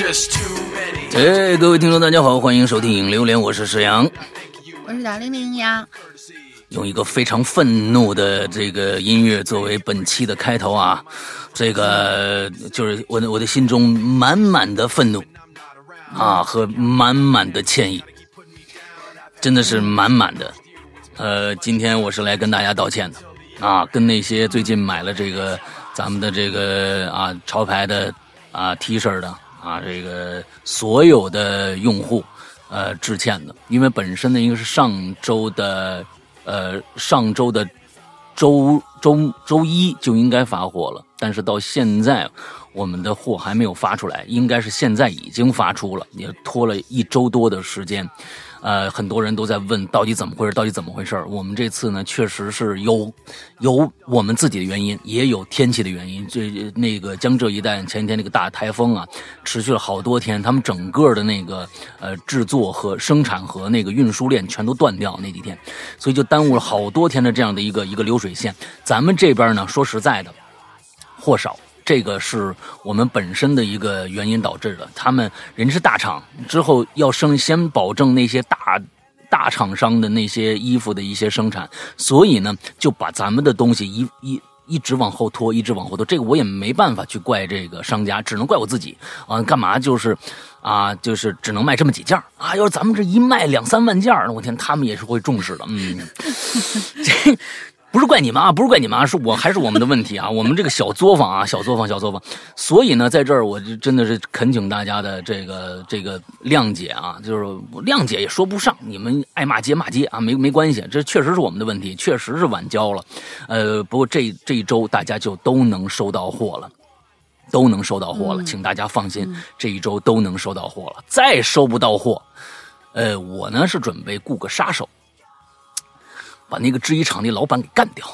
[0.00, 4.08] 哎，各位听众，大家好，欢迎收听《影榴莲》，我是石阳，
[4.86, 5.84] 我是大玲玲呀。
[6.68, 11.04] 用一个非常愤怒的这个音乐作为本期的开头啊，
[11.52, 15.20] 这个就是我的我的心中满满的愤怒
[16.14, 18.00] 啊和满满的歉意，
[19.40, 20.54] 真的是满满的。
[21.16, 25.58] 呃，今天我是来跟大家道歉的啊，跟那些最近买了这个
[25.92, 28.14] 咱们的这个啊潮牌的
[28.52, 32.24] 啊 T 恤的啊这个所有的用户
[32.68, 36.04] 呃致歉的，因为本身呢应该是上周的。
[36.44, 37.68] 呃，上周的
[38.34, 42.26] 周周周一就应该发货了，但是到现在
[42.72, 48.08] 我们的货还没有发出来，应该是现在已经发出了，也拖了一周多的时间。
[48.60, 51.22] 呃，很多人都在问到底怎么回事，到底怎么回事？
[51.28, 53.12] 我们这次呢，确实是有
[53.60, 56.26] 有我们自己的原因，也有天气的原因。
[56.28, 59.06] 这那个江浙一带前几天那个大台风啊，
[59.44, 61.68] 持续了好多天，他们整个的那个
[62.00, 65.56] 呃制作和生产和那个运输链全都断掉那几天，
[65.98, 68.54] 所以就耽误了好多天的这样的一个一个流水线。
[68.82, 70.34] 咱们这边呢，说实在的，
[71.20, 71.58] 货少。
[71.88, 72.54] 这个是
[72.84, 74.86] 我们本身的一个原因导致的。
[74.94, 78.78] 他们人是大厂，之后要生先保证那些大
[79.30, 81.66] 大厂商的那些衣服的一些生产，
[81.96, 86.04] 所以呢就把咱们的东西一一一直往后拖，一直往后拖。
[86.04, 88.94] 这个我也没办法去怪这个商家，只能怪我自己
[89.26, 89.42] 啊！
[89.42, 90.14] 干嘛就是
[90.60, 92.54] 啊，就是只能卖这么几件啊？
[92.54, 95.64] 要是咱们这一卖两三万件我天，他们也是会重视的。
[95.68, 96.06] 嗯，
[97.02, 97.38] 这。
[97.98, 102.22] 不是怪你们啊，不是怪你们啊，是我还是我们的问题啊， 我们这个小作坊啊，小作坊，小作坊。
[102.54, 107.42] 所以呢，在这儿我就真的是恳请大家的这个这个谅解啊，就是
[107.84, 113.02] 谅解也说不上，你们爱骂街骂街啊，没没关系，这确实是我们的问题，确实是晚交了。
[113.48, 116.70] 呃，不过这这一周大家就都能收到货了，
[117.50, 121.02] 都能收到货了，请大家放心，这一周都能收到货了。
[121.08, 122.22] 再收不到货，
[122.92, 124.88] 呃，我呢是准备雇个杀手。
[126.48, 128.06] 把那个制衣厂那老板给干掉，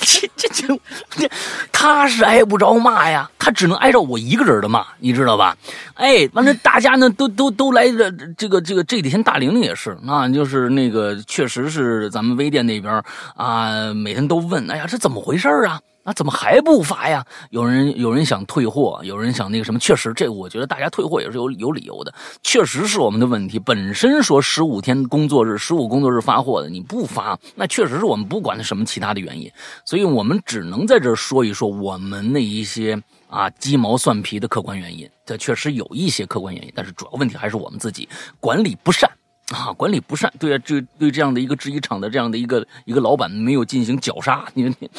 [0.00, 0.80] 这这这
[1.10, 1.30] 这，
[1.70, 5.56] 他是挨不着骂呀，他只能挨着我一个人的骂，你知道吧？
[5.94, 13.02] 哎，完了，大家呢都都都来这这个这个这几天大玲玲也是，那就是那个确实是咱们微店那边
[13.34, 15.80] 啊，每天都问，哎呀，这怎么回事啊？
[16.06, 17.26] 那怎么还不发呀？
[17.50, 19.80] 有人有人想退货，有人想那个什么。
[19.80, 22.14] 确实，这我觉得大家退货也是有有理由的。
[22.44, 23.58] 确实是我们的问题。
[23.58, 29.50] 本身说十五天工作日，十五工作日发货的，你不发，那确实是我们不管什么其他的原因。
[29.84, 32.96] 所以我们只能在这说一说我们那一些
[33.28, 35.10] 啊鸡毛蒜皮的客观原因。
[35.24, 39.10] 这确实有一些客观原因，但是主要问题还是我们自己管理不善
[39.52, 40.32] 啊，管理不善。
[40.38, 44.88] 对啊，这对这样的一个制衣厂的这样的一个一个老板没有进行绞杀，你你。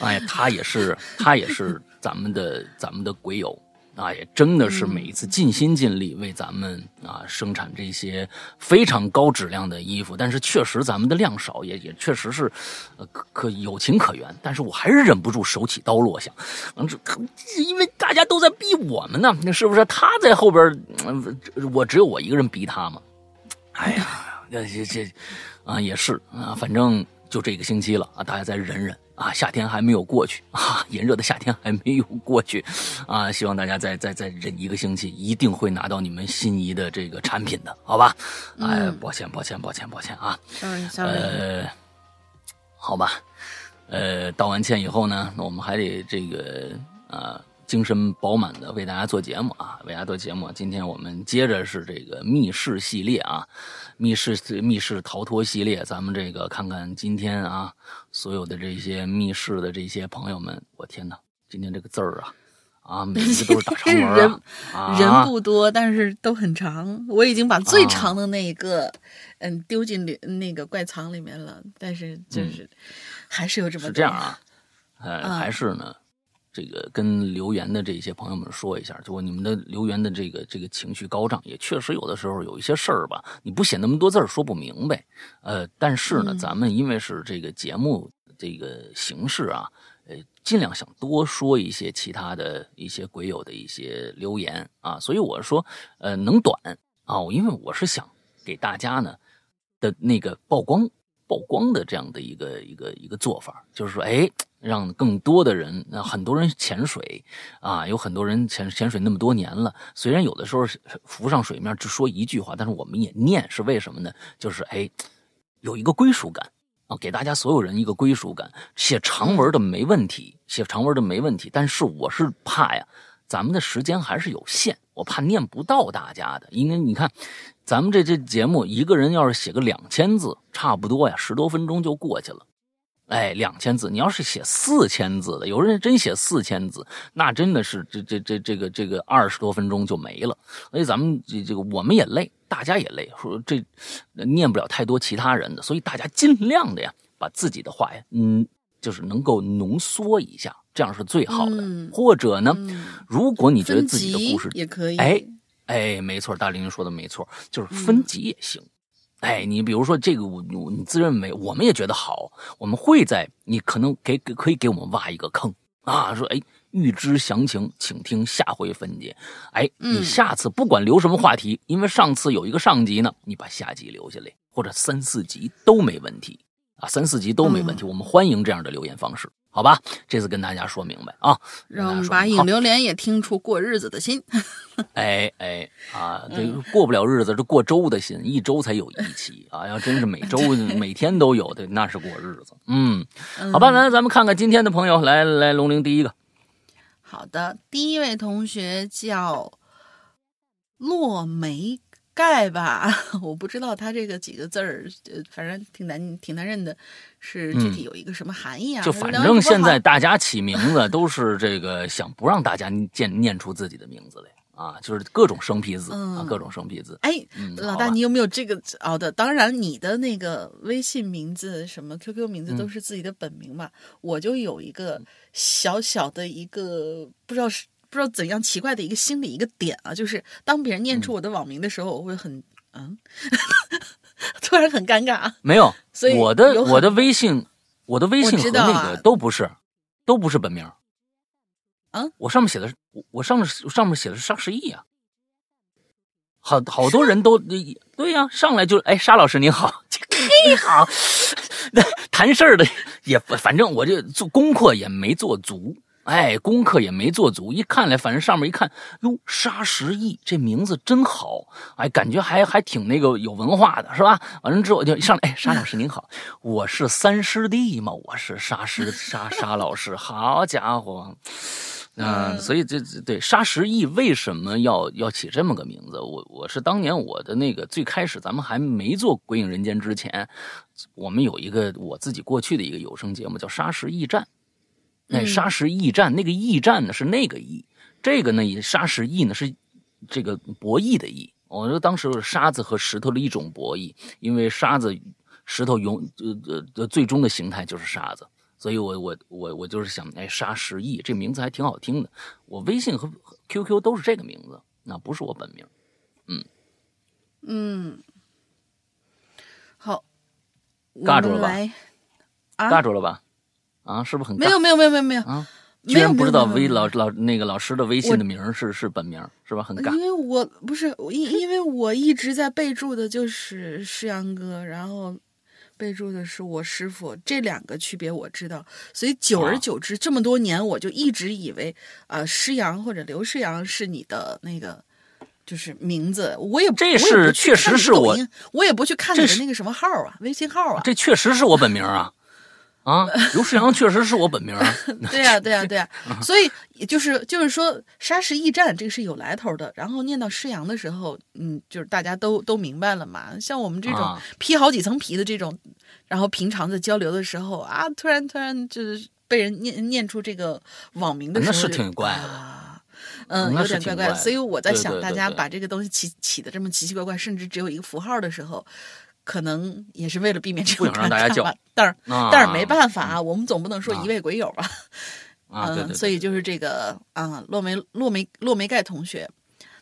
[0.00, 3.56] 哎，他也是，他也是咱们的咱们的鬼友，
[3.96, 8.28] 啊，也真的是每一次尽心尽力为咱们啊生产这些
[8.58, 10.16] 非常高质量的衣服。
[10.16, 12.50] 但是确实咱们的量少，也也确实是，
[12.96, 14.34] 呃，可有情可原。
[14.42, 16.34] 但是我还是忍不住手起刀落，想，
[16.86, 16.98] 这
[17.62, 19.84] 因为大家都在逼我们呢，那是不是？
[19.84, 20.84] 他在后边，
[21.72, 23.02] 我只有我一个人逼他吗？
[23.72, 24.06] 哎呀，
[24.50, 25.12] 这这
[25.64, 28.96] 啊也是啊，反正就这个星期了啊，大家再忍忍。
[29.20, 32.64] 啊，夏天还没有过去 啊，炎热的夏天还没有过去，
[33.06, 38.16] 啊，希望大家再再再忍一个星期，一定会拿到你们心仪的这个产品的，好吧？
[38.58, 40.38] 哎，抱歉，抱歉，抱歉，抱歉啊。
[40.96, 41.70] 呃，
[42.78, 43.20] 好吧，
[43.88, 46.70] 呃，道完歉以后呢，那我们还得这个
[47.10, 50.50] 啊，精神饱满的为大家做节目啊，为大家做节目。
[50.52, 53.46] 今天我们接着是这个密室系列啊。
[54.00, 57.70] 密室密室逃脱系列，咱们这个看看今天啊，
[58.10, 61.18] 所有的这些密室的这些朋友们，我天哪，
[61.50, 62.34] 今天这个字儿啊，
[62.80, 64.40] 啊，每一个都是大 长文人
[64.98, 67.06] 人不多，但是都很长。
[67.10, 68.90] 我已经把最长的那一个，
[69.40, 72.66] 嗯，丢进里那个怪藏里面了，但是就是
[73.28, 74.40] 还是有这么是这样啊，
[74.98, 75.94] 呃，还是呢。
[76.52, 85.04] 这个跟留言的这些朋友们说一下，就说你们的留言的这个这个情绪高涨，也确实有的时候有一些事儿吧，你不写那么多字儿说不明白。
[85.42, 89.70] 呃，但是呢，咱们因为是这个节目这个形式啊，
[90.06, 95.64] 呃，尽量想多说一些其他的一些鬼友的一些留言啊，所以我说，
[95.98, 96.58] 呃，能短
[97.04, 98.08] 啊，因为我是想
[98.44, 99.14] 给大家呢
[99.80, 100.88] 的那个曝光
[101.30, 104.28] 曝光的这样的一个一个一个做法，就是说，哎。
[104.60, 107.24] 让更多的人，那很多人潜水，
[107.62, 109.74] 啊，有很多人潜潜水那么多年了。
[109.94, 110.66] 虽然有的时候
[111.04, 114.12] 浮上水面只说一句话，但是我们也念，是为什么呢？
[114.38, 114.90] 就是哎，
[115.60, 116.46] 有一个归属感
[116.88, 118.52] 啊，给大家所有人一个归属感。
[118.76, 122.86] 写长文的没问题，写长文的没问题，但是我是怕呀，
[123.26, 126.46] 咱们的时间还是有限，我怕念不到大家的。
[126.50, 127.10] 因为你看，
[127.70, 132.44] 咱们这这节目，一个人要是写个两千字，差不多呀，十多分钟就过去了。
[133.06, 140.36] 哎，两千字，你要是写四千字的，有人真写四千字，那真的是这这这这个这个二十多分钟就没了。
[140.72, 143.64] 所以咱们这这个我们也累，大家也累，说这
[144.14, 148.44] 念不了太多其他人的，所以大家尽量的呀，把自己的话呀，嗯，
[148.80, 151.58] 就是能够浓缩一下，这样是最好的。
[151.60, 155.24] 嗯或者呢，嗯如果你觉得自己的故事也可以，哎
[155.70, 158.60] 哎，没错，大玲说的没错，就是分级也行。
[159.20, 165.54] 哎，你比如说这个，我我你自认为我们也觉得好，我们会在你可能给给可以给我们挖一个坑。
[165.82, 166.40] 啊，说哎，
[166.72, 169.16] 预知详情，请听下回分解。
[169.52, 170.04] 哎，你嗯。
[170.04, 176.40] 下次不管留什么话题，因为上次有一个上集呢，你把下集留下来，或者三四集都没问题。
[176.76, 179.80] 啊，三四集都没问题，我们欢迎这样的留言方式，好吧？
[180.08, 181.38] 这次跟大家说明白啊，
[181.68, 184.22] 让把影流连也听出过日子的心。
[184.94, 189.66] 哎哎啊，这个过不了日子，这过周的心，一周才有一期啊！
[189.68, 190.38] 要真是每周
[190.78, 192.54] 每天都有的，那是过日子。
[192.68, 193.04] 嗯，
[193.52, 196.14] 好吧，来咱们看看今天的朋友，来来，龙玲第一个，
[197.00, 199.52] 好的，第一位同学叫
[200.78, 201.78] 落梅
[202.20, 206.76] 盖吧， 我不知道他这个几个字儿，呃，反正挺难挺难认的，
[207.18, 208.84] 是具体有一个什么含义啊？
[208.84, 216.98] 就反正现在大家起名字都是这个想不让大家念念出自己的名字来啊，就是各种生僻字啊，嗯各种生僻字。
[217.00, 219.10] 哎，嗯，老大，你有没有这个熬的？
[219.10, 223.70] 当然，你的那个微信名字、什么 QQ 名字都是自己的本名嘛。
[224.02, 225.00] 我就有一个
[225.32, 232.42] 小小的一个不知道是不知道怎样奇怪的一个心理一个点啊，就是当别人念出我的网名的时候，我会很
[232.72, 232.96] 嗯，
[234.40, 235.32] 突然很尴尬。
[235.42, 237.46] 没有，所以我的我的微信，
[237.84, 239.50] 我的微信和那个啊都不是，
[240.06, 240.64] 都不是本名。
[241.90, 244.84] 啊，我上面写的是，我我上面上面写的是沙十亿啊。
[246.42, 247.38] 好好多人都
[247.96, 249.82] 对呀、上来就哎，沙老师您好，
[250.46, 250.88] 嘿好，
[251.72, 252.64] 那谈事儿的
[253.04, 255.76] 也反正我这做功课也没做足，
[256.10, 258.68] 哎，功课也没做足，一看来反正上面一看，
[259.02, 261.46] 哟，沙十一这名字真好，
[261.76, 264.20] 哎，感觉还还挺那个有文化的是吧？
[264.42, 266.10] 完了之后我就一上来，哎，沙老师您好，
[266.42, 271.16] 我是三师弟嘛，我是沙师沙沙老师，好家伙。
[271.96, 276.00] 啊、嗯所以这这对沙十亿为什么要要起这么个名字？
[276.00, 280.28] 我我是当年我的那个最开始咱们还没做《鬼影人间》之前，
[280.94, 284.22] 我们有一个我自己过去的一个有声节目叫《沙石驿站》。
[285.12, 287.64] 那嗯沙石驿站那个驿站呢是那个驿，
[288.00, 289.52] 这个呢也沙石驿呢是
[290.08, 291.28] 这个博弈的弈。
[291.48, 294.96] 我说当时是沙子和石头的一种博弈，因为沙子、
[295.44, 298.24] 石头永呃呃最终的形态就是沙子。
[298.56, 302.10] 所以我我我我就是想，哎，沙石驿这名字还挺好听的。
[302.46, 303.10] 我微信和
[303.48, 305.66] QQ 都是这个名字，那不是我本名。
[307.42, 308.02] 嗯，
[309.78, 310.04] 好，
[310.92, 311.48] 我尬住了吧
[312.58, 313.22] 尬住了吧？
[313.84, 314.40] 啊，是不是很尬？
[314.40, 315.46] 没有没有没有没有没有，啊，
[315.82, 319.62] 没有居然不知道微老老那个老师的微信的名是是本名，是吧？
[319.62, 320.00] 很尬因。
[320.00, 325.16] 为我不是因因为我一直在备注的就是诗阳哥，然后
[325.76, 331.74] 备注的是我师傅，这两个区别我知道，所以久而啊久之，这么多年我就一直以为
[332.06, 334.84] 啊、呃诗阳或者刘诗阳是你的那个。
[335.46, 338.16] 就是名字，我也这是确实是我
[338.52, 340.80] 我也不去看你的那个什么号啊，微信号啊。
[340.84, 342.12] 这确实是我本名啊！
[342.82, 344.74] 啊，刘世阳确实是我本名啊。
[345.10, 345.88] 对呀、对呀、对呀、
[346.22, 349.72] 所以就是就是说，沙石驿站这个是有来头的。
[349.76, 353.38] 然后念到诗阳的时候，嗯，就是大家都都明白了嘛。
[353.38, 355.58] 像我们这种啊披好几层皮的这种，
[356.06, 360.60] 然后平常的交流的时候啊，突然突然就是被人念念出这个
[360.94, 362.82] 网名的时候，那是挺怪的啊
[363.28, 368.66] 嗯，有点怪怪所以我在想，大家把这个东西起起的这么奇奇怪怪，甚至只有一个符号的时候，
[369.30, 371.58] 可能也是为了避免这不种想让大家叫尴尬吧。
[371.72, 374.68] 但是啊但是没办法啊，我们总不能说啊一位鬼友吧。
[375.46, 379.30] 啊，对对嗯，对，所以就是这个啊，落梅落梅落梅盖同学，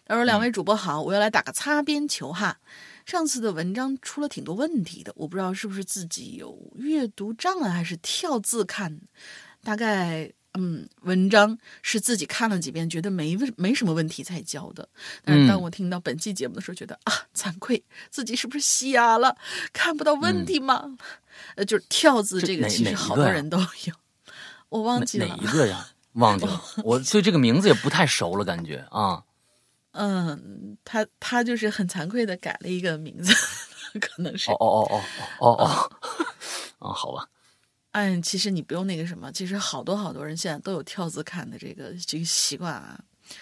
[0.05, 2.59] 他说：“嗯两位主播好，我要来打个擦边球哈。
[3.07, 9.01] 上次的文章出了挺多问题的，我不知道是不是自己有阅读障碍，还是跳字看。
[9.65, 14.89] 大概嗯，文章是自己看了几遍，觉得没问没什么问题才交的。
[15.25, 19.37] 但是当嗯我听到本期节目的时候，觉得啊，惭愧，自己是不是瞎了，
[19.73, 20.99] 看不到问题吗？
[21.55, 23.95] 呃，就是跳字嗯这这个，其实好多人都有，
[24.69, 25.37] 我忘记哪了。
[25.37, 25.87] 哪一个呀？
[26.15, 29.23] 忘记了， 我对这个名字也不太熟了，感觉啊。
[29.93, 33.33] 嗯，他他就是很惭愧的改了一个名字，
[34.01, 34.57] 可能是哦。
[34.59, 35.03] 哦哦哦
[35.39, 35.91] 哦哦
[36.79, 37.29] 哦，啊，好吧，
[37.93, 42.99] 哎，其实你不用那个什么，其实好多好多人现在都有跳字看的这个这个习惯啊。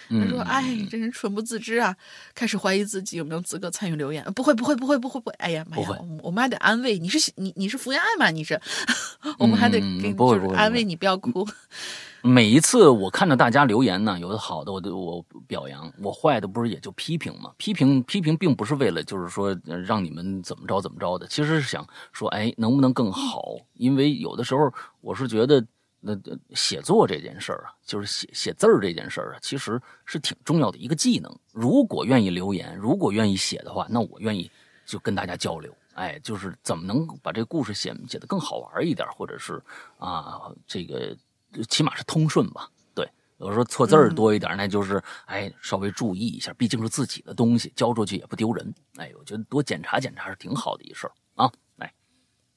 [0.09, 1.95] 他说：“嗯哎，真是蠢不自知啊！”
[2.35, 4.21] 开始怀疑自己有没有资格参与留言。
[4.33, 5.33] 不会，不会，不会，不会，不会。
[5.37, 5.87] 哎呀妈呀！
[5.87, 8.29] 我我们还得安慰你是你你是福原爱嘛？
[8.29, 8.59] 你是，
[9.39, 11.47] 我们还得嗯给你就是安慰你不要哭。
[12.21, 17.53] 每一次我看着大家留言呢，有的好的我都我表扬，我坏的不是也就批评嘛？
[17.57, 19.55] 批评批评并不是为了就是说
[19.85, 23.55] 让你们怎么着怎么着的，其实是想说，哎，能不能更好？
[23.73, 25.65] 因为有的时候我是觉得，
[25.99, 26.17] 那、
[26.53, 31.33] 写作这件事儿啊，就是写写字儿这件事儿啊，其实是挺重要的一个技能。
[31.51, 34.49] 如果愿意留言，如果愿意写的话，那我愿意
[34.85, 35.73] 就跟大家交流。
[35.93, 39.59] 哎，就是怎么能把这故事写写得更好玩一点，或者是
[39.97, 41.17] 啊，这个
[41.65, 42.69] 起码是通顺吧。
[42.93, 48.73] 对，有时候错字儿多一点，那就是哎稍微注意一下，毕竟是自己的东西，交出去也不丢人。
[48.95, 51.51] 哎，我觉得多检查检查是挺好的一事儿啊。
[51.75, 51.93] 来，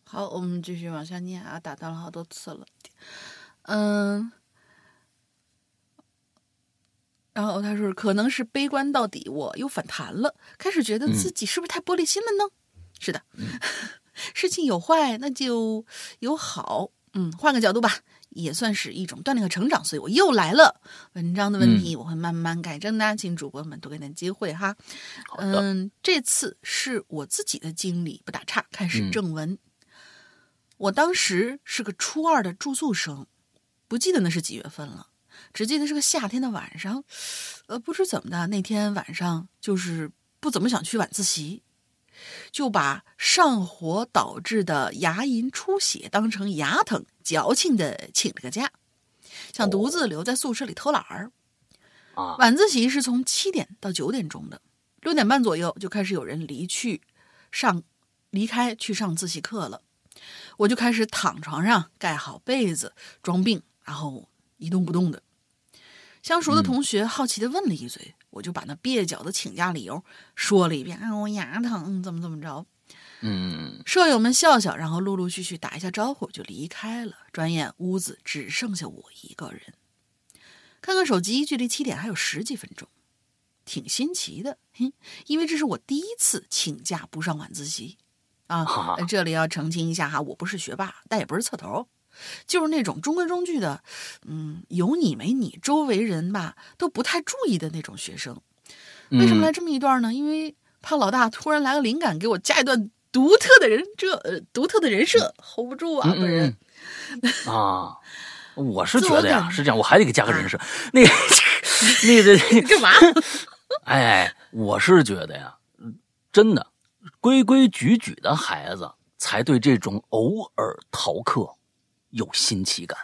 [0.04, 2.66] 好，我们继续往下念啊，打断了好多次了。
[3.62, 4.32] 嗯，
[7.32, 12.50] 然后他说，可能是悲观到底，我又反弹了，开始觉得自己是不是太玻璃心了呢？
[12.98, 13.22] 是的，
[14.34, 15.84] 事情有坏，那就
[16.18, 16.90] 有好。
[17.12, 17.90] 嗯，换个角度吧，
[18.30, 20.80] 也算是一种锻炼和成长，所以我又来了。
[21.12, 24.76] 文章的问题我会慢慢改正的，请主播们多给点机会哈。
[25.38, 28.64] 嗯，这次是我自己的经历，不打岔。
[28.72, 29.58] 开始嗯正文。
[30.76, 33.26] 我当时是个初二的住宿生，
[33.86, 35.08] 不记得那是几月份了，
[35.52, 37.04] 只记得是个夏天的晚上。
[37.66, 40.10] 呃，不知怎么的，那天晚上就是
[40.40, 41.62] 不怎么想去晚自习，
[42.50, 48.72] 就把上火导致的牙龈出血当成牙疼，矫情的请了个假，
[49.52, 51.30] 想独自留在宿舍里偷懒儿。
[52.16, 54.60] 啊，晚自习是从七点到九点钟的，
[55.00, 57.02] 六点半左右就开始有人离去
[57.52, 57.84] 上
[58.30, 59.82] 离开去上自习课了，
[60.56, 65.22] 我就开始躺床上盖好被子装病，然后一动不动的。
[66.20, 72.66] 相熟的同学好奇的问了一嘴，我就把那蹩脚的请假理由说了一遍，啊，我牙疼，怎么怎么着。
[73.22, 77.16] 嗯舍友们笑笑，然后陆陆续续打一下招呼就离开了。
[77.32, 79.74] 转眼屋子只剩下我一个人。
[80.80, 82.88] 看看手机，距离七点还有十几分钟，
[83.66, 84.56] 挺新奇的。
[84.78, 84.92] 哼，
[85.26, 87.98] 因为这是我第一次请假不上晚自习
[88.46, 91.86] 啊这里要澄清一下哈，我不是学霸，但也不是侧头，
[92.46, 93.84] 就是那种中规中矩的，
[94.26, 98.40] 嗯，有你没你，周围人吧都不太注意的那种学生。
[99.10, 100.14] 为什么来这么一段呢？
[100.14, 106.56] 因为怕老大突然来个灵感，给我加一段独特的人这呃独特的人设，hold 不住啊，嗯本人。
[107.46, 107.96] 啊，
[108.54, 110.58] 我是觉得呀，感是这样，我还得给加个人设，
[110.92, 111.12] 那个
[112.06, 112.90] 那个你 干嘛？
[113.84, 115.98] 哎，我是觉得呀，嗯
[116.32, 116.66] 真的，
[117.20, 121.48] 规规矩矩的孩子才对这种偶尔逃课
[122.10, 122.98] 有新奇感，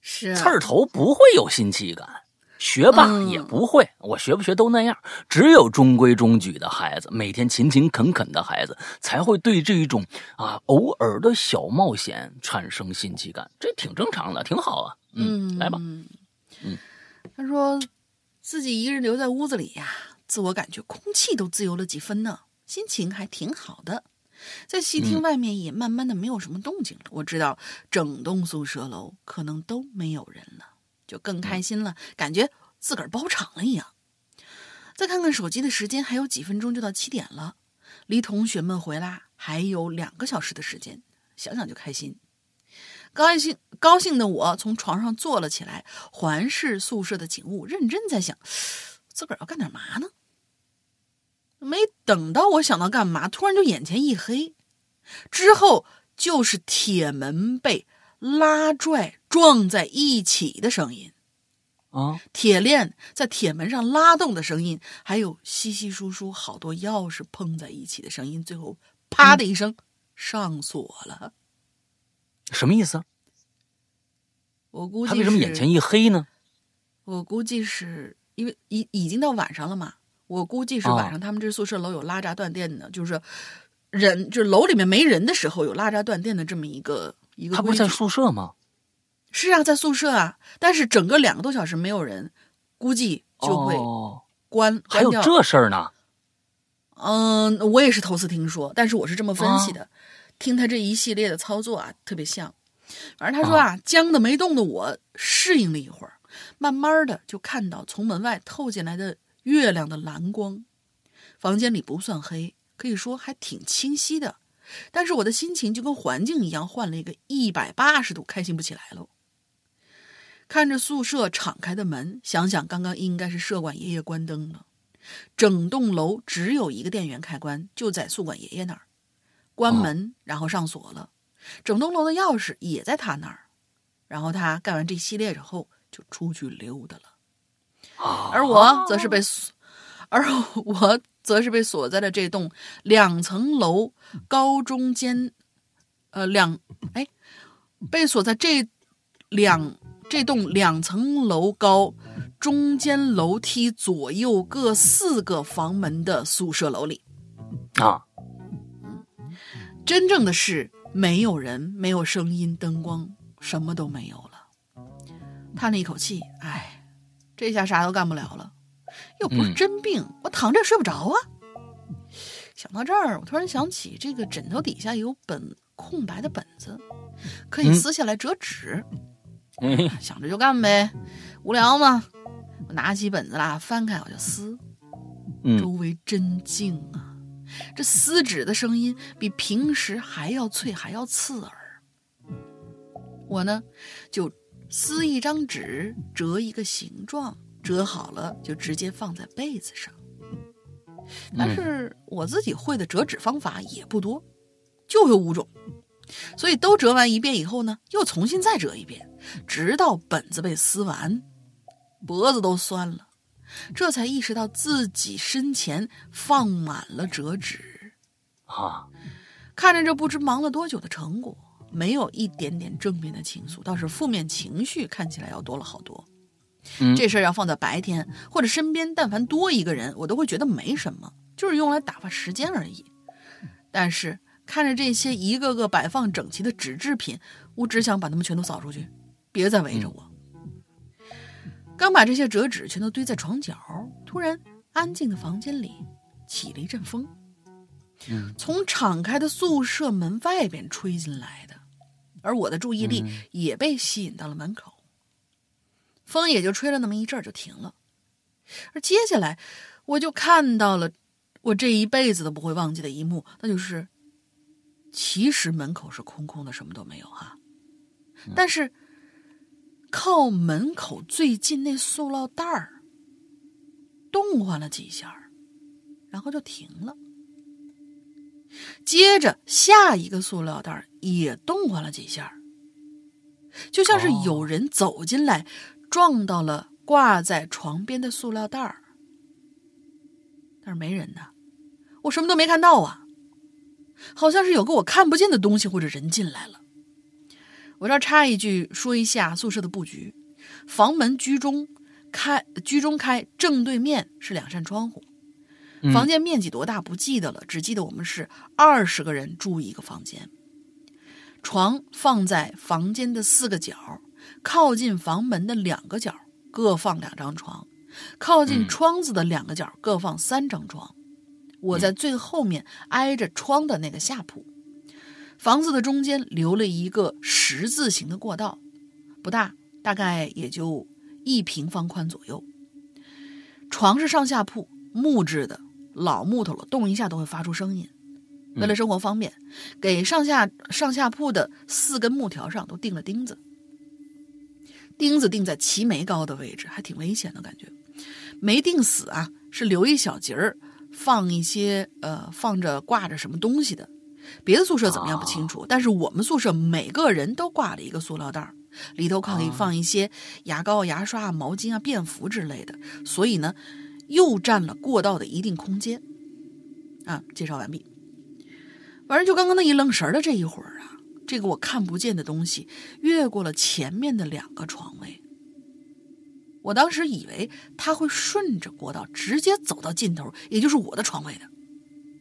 [0.00, 2.13] 是刺儿头不会有新奇感，
[2.64, 4.96] 学霸嗯也不会，我学不学都那样。
[5.28, 10.02] 只有中规中矩的孩子，每天勤勤恳恳的孩子，才会对这种
[10.38, 14.96] 啊偶尔的小冒险产生新奇感，这挺正常的，挺好啊。
[15.12, 16.06] 嗯，来吧，嗯
[16.64, 16.78] 嗯，
[17.36, 17.78] 他说
[18.40, 19.86] 自己一个人留在屋子里呀，
[20.26, 24.04] 自我感觉空气都自由了几分呢，心情还挺好的。
[24.66, 27.58] 在戏厅嗯外面也慢慢的没有什么动静了，我知道
[27.90, 30.64] 整栋宿舍楼可能都没有人了，
[31.06, 33.88] 就更开心了，感觉自个儿包场了一样。
[34.96, 37.56] 再看看手机的时间，还有几分钟就到七点了，
[38.06, 41.02] 离同学们回来还有两个小时的时间，
[41.36, 42.16] 想想就开心。
[43.12, 48.36] 高兴高兴的我从床上坐了起来，环视宿舍的景物，认真在想，
[49.08, 50.08] 自个儿要干点嘛呢？
[51.58, 54.54] 没等到我想到干嘛，突然就眼前一黑，
[55.30, 57.86] 之后就是铁门被
[58.18, 61.10] 拉拽撞在一起的声音，
[61.90, 68.76] 啊，铁链在铁门上拉动的声音，还有稀稀疏疏好多钥匙碰在一起的声音，最后
[69.10, 69.74] 啪的一声、
[70.14, 71.32] 上锁了。
[72.52, 73.04] 什么意思啊？
[74.70, 76.28] 我估计他为什么眼前一黑呢？
[77.02, 79.94] 我估计是因为已已经到晚上了嘛，
[80.28, 83.20] 我估计是晚上他们这宿舍楼有拉闸断电的，就是
[83.90, 87.56] 人就是楼里面没人的时候有拉闸断电的这么一个一个。
[87.56, 88.52] 他不是在宿舍吗？
[89.36, 92.30] 是啊，在宿舍啊，但是整个两个多小时没有人，
[92.78, 95.10] 估计就会哦，关、还有。
[95.10, 95.90] 这事儿呢？
[96.94, 99.88] 嗯，我也是头次听说，但是我是这么分析啊的，
[100.38, 102.54] 听他这一系列的操作啊，特别像。
[103.18, 106.14] 反正他说啊，僵的没动的我适应了一会儿，
[106.58, 110.64] 慢慢的就看到从门外透进来的月亮的蓝光。
[111.40, 114.36] 房间里不算黑，可以说还挺清晰的，
[114.92, 119.08] 但是我的心情就跟环境一样换了一个一百八十度，开心不起来喽。
[120.48, 124.66] 看着宿舍敞开的门，想想刚刚应该是舍管爷爷关灯了。
[125.36, 128.82] 整栋楼只有一个电源开关，就在宿管爷爷那儿。
[129.54, 131.10] 关门，然后上锁了。
[131.62, 133.40] 整栋楼的钥匙也在他那儿。
[134.08, 137.02] 然后他干完这系列之后，就出去溜达了。
[138.32, 139.52] 而我则是被锁，
[140.08, 140.24] 而
[140.64, 142.50] 我则是被锁在了这栋
[142.82, 143.92] 两层楼
[144.26, 145.32] 高中间，
[146.10, 146.58] 呃，两
[146.94, 147.06] 哎，
[147.90, 148.66] 被锁在这
[149.28, 149.76] 两
[150.08, 151.94] 这栋两层楼高
[152.38, 157.02] 中间楼梯左右各四个房门的宿舍楼里
[157.74, 158.02] 啊。
[159.84, 163.08] 真正的是没有人，没有声音，灯光
[163.40, 164.84] 什么都没有了。
[165.56, 166.70] 叹了一口气，唉。
[167.36, 168.52] 这下啥都干不了了，
[169.20, 171.18] 又不是真病，我躺着也睡不着啊。
[172.54, 176.78] 想到这儿，我突然想起这个枕头底下有本空白的本子，
[177.50, 178.84] 可以撕下来折纸。
[180.00, 180.90] 想着就干呗，
[181.42, 182.04] 无聊嘛。
[182.68, 184.58] 我拿起本子啦，翻开我就撕。
[185.58, 187.16] 周围真静啊，
[187.76, 191.52] 这撕纸的声音比平时还要脆，还要刺耳。
[193.28, 193.62] 我呢，
[194.10, 194.30] 就。
[194.70, 199.94] 撕一张纸，折一个形状，折好了就直接放在被子上。
[201.36, 204.24] 但是我自己会的折纸方法也不多，
[204.88, 205.46] 就有五种，
[206.36, 209.08] 所以都折完一遍以后呢，又重新再折一遍，
[209.46, 211.22] 直到本子被撕完，
[212.06, 213.08] 脖子都酸了，
[213.74, 217.92] 这才意识到自己身前放满了折纸。
[218.44, 218.86] 啊，
[219.56, 221.36] 看着这不知忙了多久的成果。
[221.70, 226.04] 没有一点点正面的情愫，倒是负面情绪看起来要多了好多。
[226.96, 232.84] 这事儿要放在白天，或者身边但凡多一个人，我都会觉得没什么，就是用来打发时间而已。
[233.72, 237.18] 但是看着这些一个个摆放整齐的纸制品，
[237.56, 238.86] 我只想把它们全都扫出去，
[239.34, 240.10] 别再围着我。
[241.76, 243.58] 刚把这些折纸全都堆在床角，
[244.06, 244.40] 突然
[244.72, 245.72] 安静的房间里
[246.28, 247.04] 起了一阵风，
[248.38, 251.56] 从敞开的宿舍门外边吹进来的。
[252.22, 254.72] 而我的注意力也被吸引到了门口，
[256.04, 257.74] 风也就吹了那么一阵儿就停了，
[258.72, 259.36] 而接下来
[259.84, 260.92] 我就看到了
[261.42, 263.88] 我这一辈子都不会忘记的一幕，那就是
[264.92, 267.36] 其实门口是空空的，什么都没有哈，
[268.34, 268.72] 但是
[269.96, 272.82] 靠门口最近那塑料袋儿
[274.10, 275.30] 动换了几下，
[276.10, 276.96] 然后就停了。
[278.84, 282.34] 接着，下一个塑料袋也动换了几下，
[283.70, 285.46] 就像是有人走进来，
[285.88, 288.82] 撞到了挂在床边的塑料袋儿。
[290.64, 291.30] 但是没人呐，
[292.02, 293.06] 我什么都没看到啊，
[294.12, 296.63] 好像是有个我看不见的东西或者人进来了。
[297.84, 300.14] 我这儿插一句，说一下宿舍的布局：
[300.66, 301.68] 房门居中
[302.10, 305.02] 开，居中开，正对面是两扇窗户。
[305.92, 310.30] 房间面积多大不记得了，只记得我们是二十个人住一个房间。
[311.42, 314.00] 床放在房间的四个角，
[314.42, 316.14] 靠近房门的两个角
[316.50, 317.66] 各放两张床，
[318.16, 320.94] 靠近窗子的两个角各放三张床。
[321.60, 324.46] 我在最后面挨着窗的那个下铺。
[325.38, 328.58] 房子的中间留了一个十字形的过道，
[329.22, 330.86] 不大，大概也就
[331.24, 332.42] 一平方宽左右。
[333.70, 335.60] 床是上下铺，木质的。
[335.92, 337.88] 老木头了，动一下都会发出声音。
[338.56, 339.32] 为了生活方便，
[339.80, 343.38] 给上下上下铺的四根木条上都钉了钉子。
[344.96, 347.68] 钉子钉在齐眉高的位置，还挺危险的感觉。
[348.40, 350.56] 没钉死啊，是留一小节儿，
[350.92, 353.88] 放一些呃放着挂着什么东西的。
[354.44, 358.54] 别的宿舍怎么样不清楚，但是我们宿舍每个人都挂了一个塑料袋儿，
[358.96, 360.10] 里头可以放一些
[360.44, 362.78] 牙膏、牙刷、毛巾啊、便服之类的。
[363.04, 363.54] 所以呢。
[364.06, 366.02] 又占了过道的一定空间，
[367.06, 367.24] 啊！
[367.34, 367.86] 介绍完毕。
[369.08, 372.68] 反正就刚刚那一愣神的这一会儿啊，这个我看不见的东西
[373.00, 375.22] 越过了前面的两个床位。
[376.64, 381.48] 我当时以为他会顺着过道直接走到尽头，也就是我的床位的，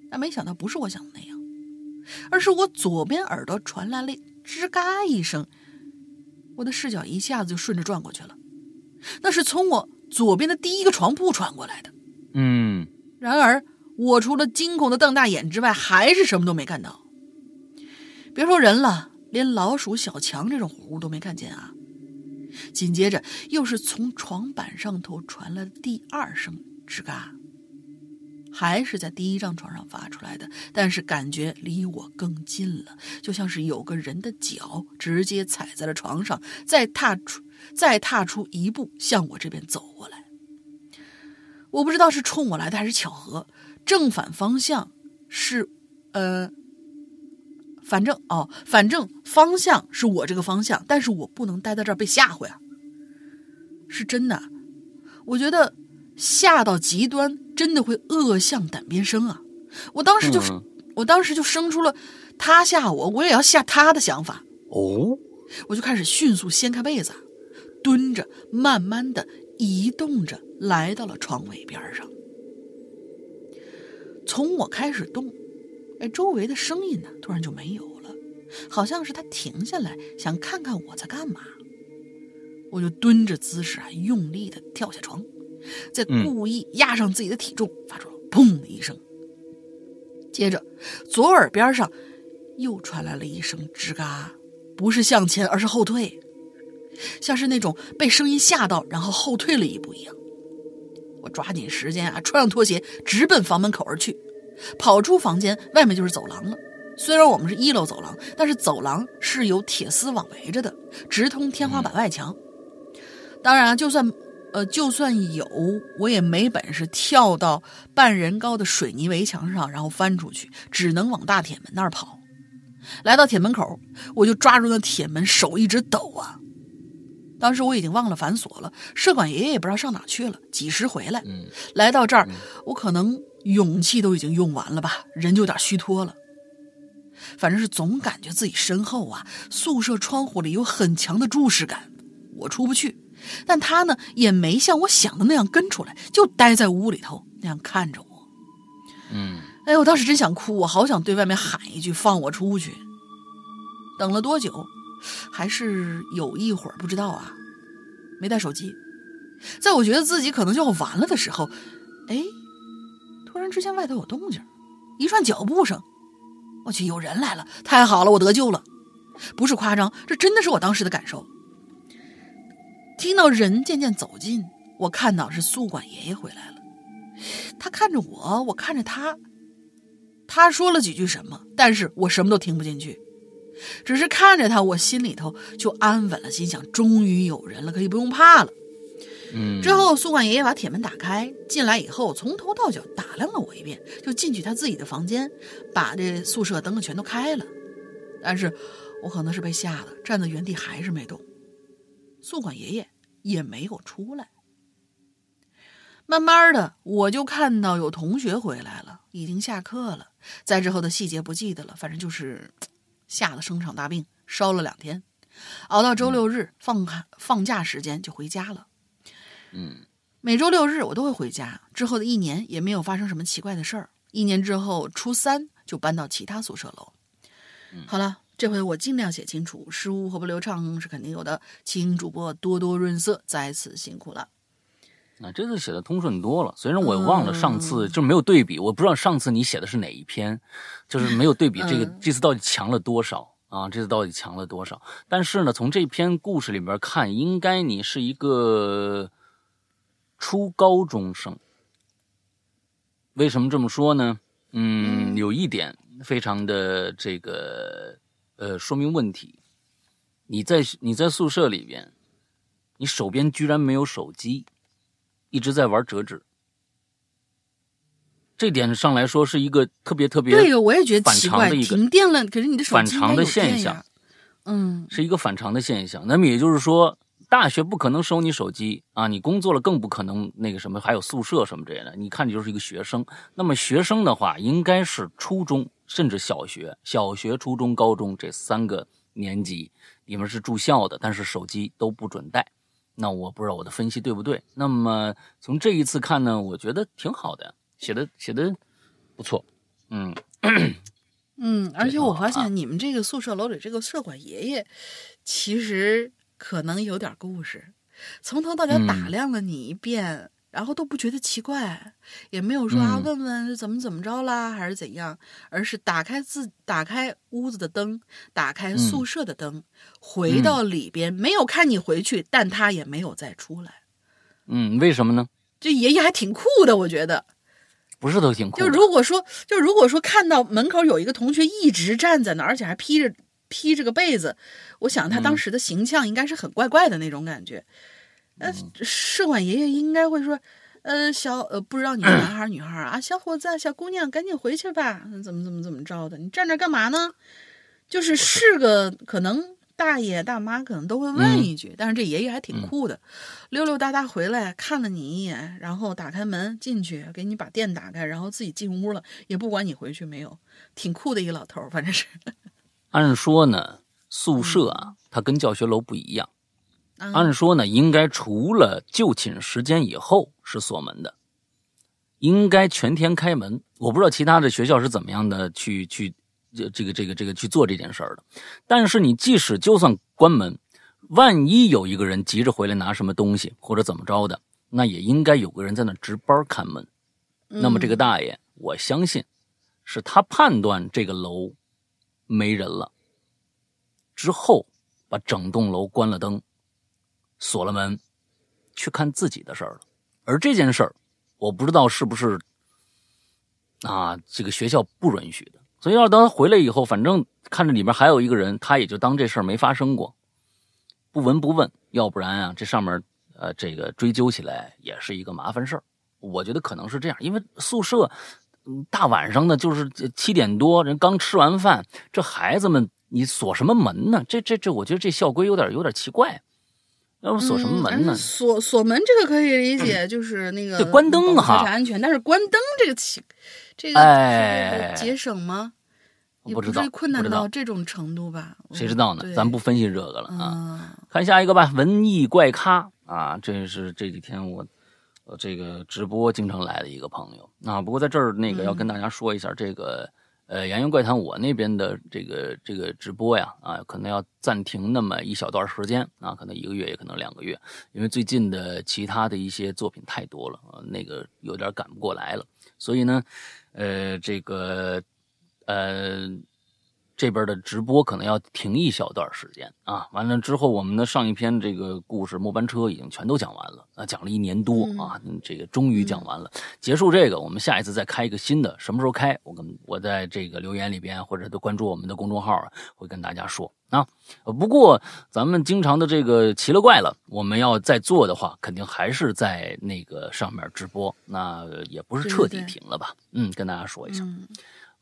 [0.10, 1.33] 但没想到不是我想的那样，
[2.32, 4.14] 而是我左边耳朵传来了
[4.44, 5.46] 吱嘎一声，
[6.58, 8.38] 我的视角一下子就顺着转过去了，
[9.22, 9.90] 那是从我。
[10.12, 11.90] 左边的第一个床铺传过来的，
[12.36, 12.86] 嗯，
[13.18, 13.64] 然而
[13.98, 17.02] 我除了惊恐的瞪大眼之外，还是什么都没看到。
[18.36, 21.74] 别说人了，连老鼠、小强这种活物都没看见啊！
[22.72, 27.34] 紧接着又是从床板上头传来的第二声吱嘎，
[28.54, 40.26] 还是在第一张床上发出来的，但是感觉离我更近了，就像是有个人的脚直接踩在了床上，再踏出再踏出一步向我这边走过来。
[41.72, 43.48] 我不知道是冲我来的还是巧合，
[43.84, 44.92] 正反方向
[45.28, 45.68] 是，
[46.12, 46.52] 呃，
[47.82, 52.60] 反正哦，反正方向是我这个方向，但是我不能待在这儿被吓唬呀，
[53.90, 54.44] 是真的，
[55.26, 55.74] 我觉得
[56.16, 57.40] 吓到极端。
[57.56, 59.40] 真的会恶向胆边生啊！
[59.94, 60.52] 我当时就是，
[60.96, 61.96] 我当时就生出了
[62.36, 64.44] 他吓我，我也要吓他的想法。
[64.72, 65.20] 哦，
[65.68, 67.12] 我就开始迅速掀开被子，
[67.84, 69.28] 蹲着，慢慢的
[69.60, 72.10] 移动着，来到了床尾边上。
[74.26, 75.32] 从我开始动，
[76.00, 78.10] 哎，周围的声音呢，突然就没有了，
[78.68, 81.42] 好像是他停下来想看看我在干嘛。
[82.72, 85.24] 我就蹲着姿势啊，用力的跳下床。
[85.92, 88.98] 在故意压上自己的体重，发出了“砰”的一声。
[90.32, 90.64] 接着，
[91.08, 91.92] 左耳边上
[92.58, 94.34] 又传来了一声“吱嘎”，
[94.76, 96.20] 不是向前，而是后退，
[97.22, 100.16] 像是那种被声音吓到，然后后退了一步一样。
[101.22, 104.18] 我抓紧时间啊，穿上拖鞋，直奔房门口而去。
[104.80, 106.58] 跑出房间，外面就是走廊了。
[106.98, 110.76] 虽然我们是一楼走廊，但是走廊是有铁丝网围着的，
[111.10, 112.36] 直通天花板外墙。
[113.44, 114.12] 当然，就算。
[114.54, 115.50] 呃，就算有，
[116.00, 117.62] 我也没本事跳到
[117.94, 122.20] 半人高的水泥围墙上，然后翻出去，只能往大铁门那儿跑。
[123.04, 123.80] 来到铁门口，
[124.16, 126.40] 我就抓住那铁门，手一直抖啊。
[127.40, 131.24] 当时我已经忘了反锁了，社管爷爷也不知道上哪去了，几时回来？
[131.76, 132.28] 来到这儿，
[132.66, 136.14] 我可能勇气都已经用完了吧，人就有点虚脱了。
[137.38, 141.92] 反正是总感觉自己身后啊，宿舍窗户里有很强的注视感，
[142.38, 143.03] 我出不去。
[143.46, 148.28] 但他呢，也没像我想的那样跟出来，就待在屋里头那样看着我。
[149.12, 152.74] 嗯，哎，我当时真想哭，我好想对外面喊一句放我出去。
[154.00, 154.66] 等了多久？
[155.32, 157.34] 还是有一会儿不知道啊，
[158.22, 158.74] 没带手机。
[159.60, 161.50] 在我觉得自己可能就要完了的时候，
[162.08, 162.24] 哎，
[163.28, 164.42] 突然之间外头有动静，
[164.98, 165.82] 一串脚步声。
[166.66, 167.46] 我去，有人来了！
[167.66, 168.64] 太好了，我得救了，
[169.36, 171.26] 不是夸张，这真的是我当时的感受。
[172.98, 174.46] 听到人渐渐走近，
[174.80, 176.56] 我看到是宿管爷爷回来了。
[177.60, 179.18] 他看着我，我看着他。
[180.28, 183.00] 他说了几句什么，但是我什么都听不进去，
[183.86, 188.50] 只是看着他，我心里头就安稳了，心想终于有人了，可以不用怕了。
[189.36, 189.62] 嗯。
[189.62, 195.30] 之后，宿管爷爷把铁门打开，进来以后，从头到脚打量了我一遍，就进去他自己的房间，
[195.74, 197.46] 把这宿舍灯全都开了。
[198.24, 198.52] 但是
[199.04, 201.20] 我可能是被吓的，站在原地还是没动。
[202.24, 202.90] 宿管爷爷
[203.22, 204.30] 也没有出来。
[206.06, 210.12] 慢慢的，我就看到有同学回来了，已经下课了。
[210.44, 212.54] 在之后的细节不记得了，反正就是
[213.08, 215.04] 吓得生场大病，烧了两天，
[215.68, 218.68] 熬到周六日放开放假时间就回家了。
[219.52, 219.86] 嗯，
[220.22, 221.62] 每周六日我都会回家。
[221.74, 223.90] 之后的一年也没有发生什么奇怪的事儿。
[224.12, 226.94] 一年之后，初三就搬到其他宿舍楼。
[227.86, 228.23] 好了。
[228.44, 234.28] 这回我尽量写清楚，失误和不流畅是肯定有的，请主播多多润色，再次辛苦了。
[235.22, 240.42] 啊这次写的通顺多了，虽然我忘了上次就没有对比，我不知道上次你写的是哪一篇，
[240.90, 243.70] 就是没有对比这个这次到底强了多少啊？
[243.70, 244.82] 这次到底强了多少？
[245.08, 249.10] 但是呢，从这篇故事里边看，应该你是一个
[250.18, 251.40] 初高中生。
[253.14, 254.20] 为什么这么说呢？
[254.52, 258.00] 嗯，有一点非常的这个。
[258.38, 259.40] 呃，说明问题。
[260.28, 261.94] 你在你在宿舍里边，
[262.78, 264.46] 你手边居然没有手机，
[265.30, 266.24] 一直在玩折纸。
[268.36, 273.86] 这点上来说是一个特别特别对我也觉得反常的一个停电了，可是你的手机反常的现象，
[274.46, 276.06] 嗯，是一个反常的现象。
[276.08, 276.98] 那么也就是说，
[277.34, 281.96] 大学不可能收你手机啊，你工作了更不可能那个什么，还有宿舍什么之类的。
[281.96, 283.04] 你看，你就是一个学生。
[283.34, 285.68] 那么学生的话，应该是初中。
[285.88, 289.72] 甚至小学、小学、初中、高中这三个年级，
[290.06, 292.46] 你们是住校的，但是手机都不准带。
[292.94, 294.44] 那我不知道我的分析对不对。
[294.54, 298.56] 那么从这一次看呢，我觉得挺好的，写的写的
[299.16, 299.44] 不错。
[299.90, 300.14] 嗯
[301.38, 304.68] 嗯， 而且我发现你们这个宿舍楼里这个舍管爷爷，
[305.24, 307.74] 其实可能有点故事，
[308.22, 310.30] 从头到脚打量了你一遍。
[310.54, 311.96] 然后都不觉得奇怪，
[312.30, 315.18] 也没有说啊问问是怎么怎么着啦，还是怎样，
[315.50, 318.00] 而是打开自打开屋子的灯，
[318.34, 319.64] 打开宿舍的灯，
[320.00, 323.82] 回到里边，没有看你回去，但他也没有再出来。
[324.46, 325.26] 嗯，为什么呢？
[325.60, 327.26] 这爷爷还挺酷的，我觉得。
[327.98, 328.64] 不是都挺酷的？
[328.64, 333.12] 就如果说，就如果说看到门口有一个同学一直站在那儿，而且还披着
[333.54, 334.36] 披着个被子，
[334.80, 337.64] 我想他当时的形象应该是很怪怪的那种感觉。
[338.40, 340.40] 呃，社管爷爷应该会说，
[340.82, 343.00] 呃，小呃，不知道你是男孩女孩啊？
[343.00, 345.08] 小伙子、小姑娘，赶紧回去吧！
[345.24, 346.18] 怎么怎么怎么着的？
[346.18, 347.12] 你站这干嘛呢？
[347.88, 349.54] 就是是个可能。
[349.76, 353.00] 大爷大妈可能都会问一句，但是这爷爷还挺酷的，
[353.50, 360.38] 溜溜达达回来看了你一眼，然后打开门进去，给你把店打开，然后自己进屋了，也不管你回去没有，
[360.76, 362.06] 挺酷的一个老头，反正是。
[362.94, 363.80] 按说呢，
[364.10, 366.30] 宿舍啊，它跟教学楼不一样，
[366.98, 371.16] 按说呢，应该除了就寝时间以后是锁门的，
[372.20, 373.62] 应该全天开门。
[373.80, 376.14] 我不知道其他的学校是怎么样的去去。
[376.56, 378.24] 这这个这个这个去做这件事儿的，
[378.68, 380.56] 但是你即使就算关门，
[381.10, 386.88] 万一有一个人急着回来拿什么东西或者怎么着的，那也应该有个人在那值班看门。
[387.48, 389.24] 那么这个大爷，我相信
[389.84, 391.52] 是他判断这个楼
[392.26, 392.92] 没人了
[394.16, 394.66] 之后，
[395.10, 396.42] 把整栋楼关了灯，
[397.40, 398.00] 锁了门，
[398.76, 399.82] 去看自己的事儿了。
[400.26, 400.96] 而这件事儿，
[401.38, 402.40] 我不知道是不是
[403.82, 405.60] 啊，这个学校不允许的。
[405.82, 410.16] 所以要等他回来以后，反正看着里面还有一个人，他也就当这事儿没发生过，
[411.12, 411.70] 不闻不问。
[411.92, 413.04] 要不然啊，这上面
[413.36, 415.84] 呃，这个追究起来也是一个麻烦事儿。
[416.20, 418.10] 我觉得可能是这样，因为宿舍
[418.90, 424.24] 大晚上的就是七点多，人刚吃完饭，这孩子们你锁什么门呢？
[424.28, 426.42] 这这这，我觉得这校规有点有点奇怪。
[427.22, 428.14] 要不锁什么门呢？
[428.16, 432.02] 锁锁门这个可以理解，就是那个关灯哈，安全。
[432.02, 433.22] 但是关灯这个奇。
[433.76, 435.74] 这个节省吗？
[436.44, 438.58] 不知道，困难到这种程度吧？
[438.74, 439.24] 谁知道呢？
[439.34, 440.96] 咱不分析这个了啊！
[441.10, 444.68] 看下一个吧，文艺怪咖啊，这是这几天我
[445.26, 447.82] 呃这个直播经常来的一个朋友啊。
[447.82, 450.10] 不过在这儿那个要跟大家说一下，这个
[450.48, 457.60] 呃《洋洋怪谈》我那边的这个这个直播呀啊，可能要暂停那么一小段时间啊，可能一个月也可能两个月，
[457.92, 462.46] 因为最近的其他的一些作品太多了啊，那个有点赶不过来了，
[462.78, 463.22] 所以呢。
[463.76, 465.02] 呃，这个，
[465.66, 466.30] 呃，
[467.16, 470.08] 这边的直播可能要停一小段时间啊。
[470.12, 476.52] 完了之后，我们的上一篇这个故事《末班车》已经全都讲完了啊，讲了一年多啊，这个终于讲完了。
[476.80, 479.38] 结束这个，我们下一次再开一个新的，什么时候开？
[479.44, 482.60] 我跟我在这个留言里边或者都关注我们的公众号，
[482.96, 483.72] 会跟大家说。
[483.90, 484.04] 啊，
[484.44, 485.00] 不过
[485.30, 493.14] 咱们经常的这个奇了怪了，我们要再做的话，肯定还是在那个上面直播，那也不是彻底停了吧？
[493.34, 494.24] 嗯，跟大家说一下，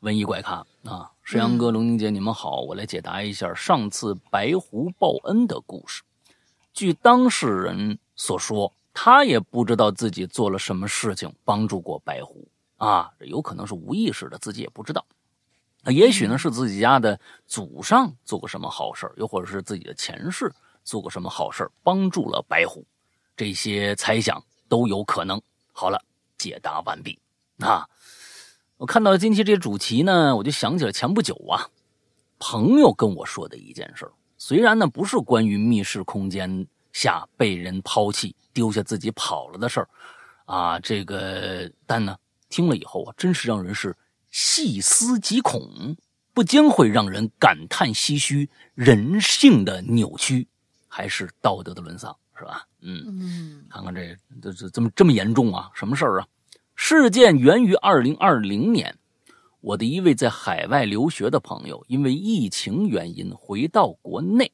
[0.02, 6.02] 文艺怪咖啊，石阳哥、龙宁姐，你们好，我来解答一下上次白狐报恩的故事。
[6.74, 15.06] 据当事人所说，他也不知道自己做了什么事情帮助过白狐啊，有可能是无意识的，自己也不知道。
[15.84, 22.84] 那也许呢是自己家的祖上做过什么好事又或者是自己的前世做过什么好事帮助了白狐，
[23.36, 25.40] 这些猜想都有可能。
[25.72, 26.04] 好了，
[26.36, 27.16] 解答完毕。
[27.58, 27.88] 啊，
[28.82, 31.70] 我看到今天这主题呢，我就想起了前不久啊，
[32.40, 39.88] 朋友跟我说的一件事虽然呢不是关于密室空间下被人抛弃、丢下自己跑了的事儿，
[40.46, 42.16] 啊，这个但呢
[42.48, 43.96] 听了以后啊，真是让人是。
[44.32, 45.94] 细思极恐，
[46.32, 50.48] 不禁会让人感叹唏嘘，人性的扭曲，
[50.88, 52.66] 还是道德的沦丧，是吧？
[52.80, 55.70] 嗯，看看这这这这么这么严重啊？
[55.74, 56.26] 什么事儿啊？
[56.84, 58.98] 事件源于二零二零年，
[59.60, 64.50] 我的一位在海外留学的朋友，因为疫情原因回到国内。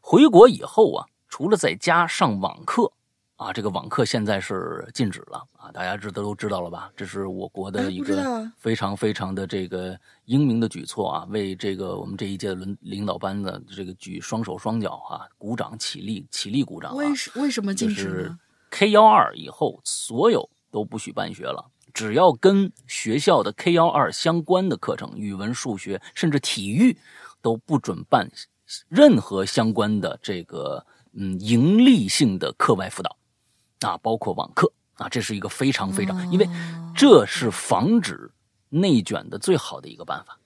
[0.00, 2.90] 回国以后啊，除了在家上网课。
[3.36, 5.70] 啊，这个网课现在是禁止了啊！
[5.70, 6.90] 大家知道都知道了吧？
[6.96, 11.26] 这是我国的一个非常非常的这个英明的举措啊！
[11.28, 16.96] 为这个我们这一届轮领领导班子这个举双手双脚啊，鼓掌起立起立鼓掌。
[16.96, 18.38] 为什为什么禁止呢
[18.70, 26.96] ？K 幺二以后所有都不许办学了，只要跟学校的 K 幺二相关的课程，语文、数学甚至体育
[27.40, 28.30] 都不准办
[28.88, 33.16] 任何相关的这个嗯盈利性的课外辅导。
[33.80, 36.48] 啊，包括网课啊，这是一个非常非常，因为
[36.94, 38.30] 这是防止
[38.68, 40.37] 内卷的最好的一个办法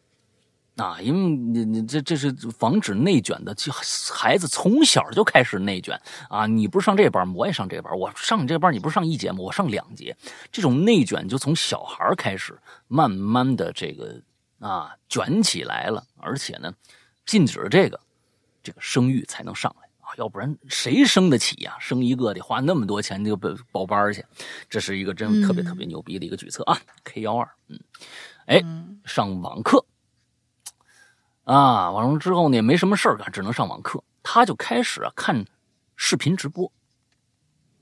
[0.77, 3.71] 啊，因为你你这这是防止内卷的，就
[4.11, 9.39] 孩子从小就开始内卷啊，你不是上这班我也上这班，我上你这班，你不是上一节吗？
[9.41, 10.17] 我上两节，
[10.51, 12.59] 这种内卷就从小孩开始
[12.89, 14.19] 慢慢的这个
[14.61, 16.73] 啊卷起来了，而且呢，
[17.27, 18.01] 禁止这个，
[18.63, 20.17] 这个生育才能上来啊。
[20.17, 21.77] 要不然谁生得起呀？
[21.79, 24.25] 生一个得花那么多钱就报报班去，
[24.71, 27.79] 这是一个真特别特别牛逼的一个举措啊！K 幺二，嗯，
[28.47, 28.63] 哎，
[29.05, 29.85] 上网课
[31.45, 34.03] 啊，完了之后呢也没什么事儿干，只能上网课。
[34.23, 35.45] 他就开始啊看
[35.97, 36.71] 视频直播，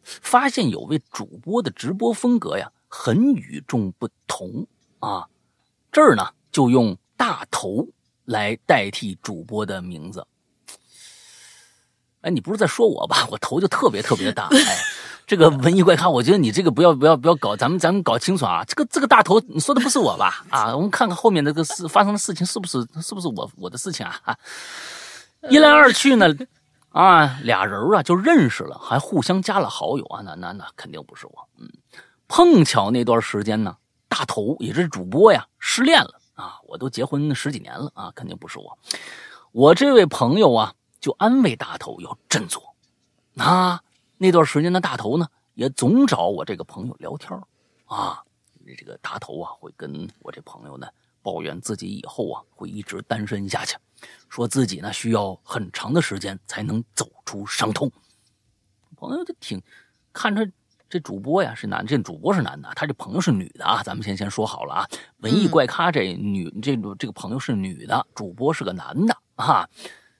[0.03, 4.67] 发现有位主播的直播风格呀很与众不同
[5.01, 5.29] 啊，
[5.93, 7.87] 这儿呢就用大头
[8.25, 10.27] 来代替主播的名字。
[12.23, 13.27] 哎，你不是在说我吧？
[13.31, 14.49] 我头就特别特别的大。
[14.51, 14.79] 哎，
[15.31, 18.65] 这个文艺怪咖，我觉得你这个不要不要不要搞，咱们咱们搞清楚啊。
[18.67, 20.45] 这个这个大头，你说的不是我吧？
[20.51, 24.37] 啊，我们看看后面那个事发生的事情是不是是不是我我的事情啊？
[25.49, 26.27] 一来二去呢，
[26.89, 30.21] 啊，俩人啊就认识了，还互相加了好友啊。
[30.25, 31.49] 那那那肯定不是我。
[31.61, 31.71] 嗯，
[32.27, 33.77] 碰巧那段时间呢，
[34.09, 36.57] 大头也是主播呀，失恋了啊。
[36.67, 38.77] 我都结婚十几年了啊，肯定不是我。
[39.53, 40.75] 我这位朋友啊。
[41.01, 42.63] 就安慰大头要振作，
[43.39, 43.81] 啊，
[44.23, 47.33] 那段时间的大头呢，也总找我这个朋友聊天
[47.87, 48.23] 啊，
[48.77, 50.87] 这个大头啊会跟我这朋友呢
[51.23, 53.79] 抱怨自己以后啊会一直单身下去，
[54.29, 57.91] 说自己呢需要很长的时间才能走出伤痛。
[58.95, 59.59] 朋友就挺
[60.13, 60.47] 看着
[60.87, 64.89] 这主播呀是男，这主播是男的，他这朋友是女的啊，咱们先先说好了啊，
[65.21, 69.67] 文艺怪咖这女这这个朋友是女的，主播是个男的啊。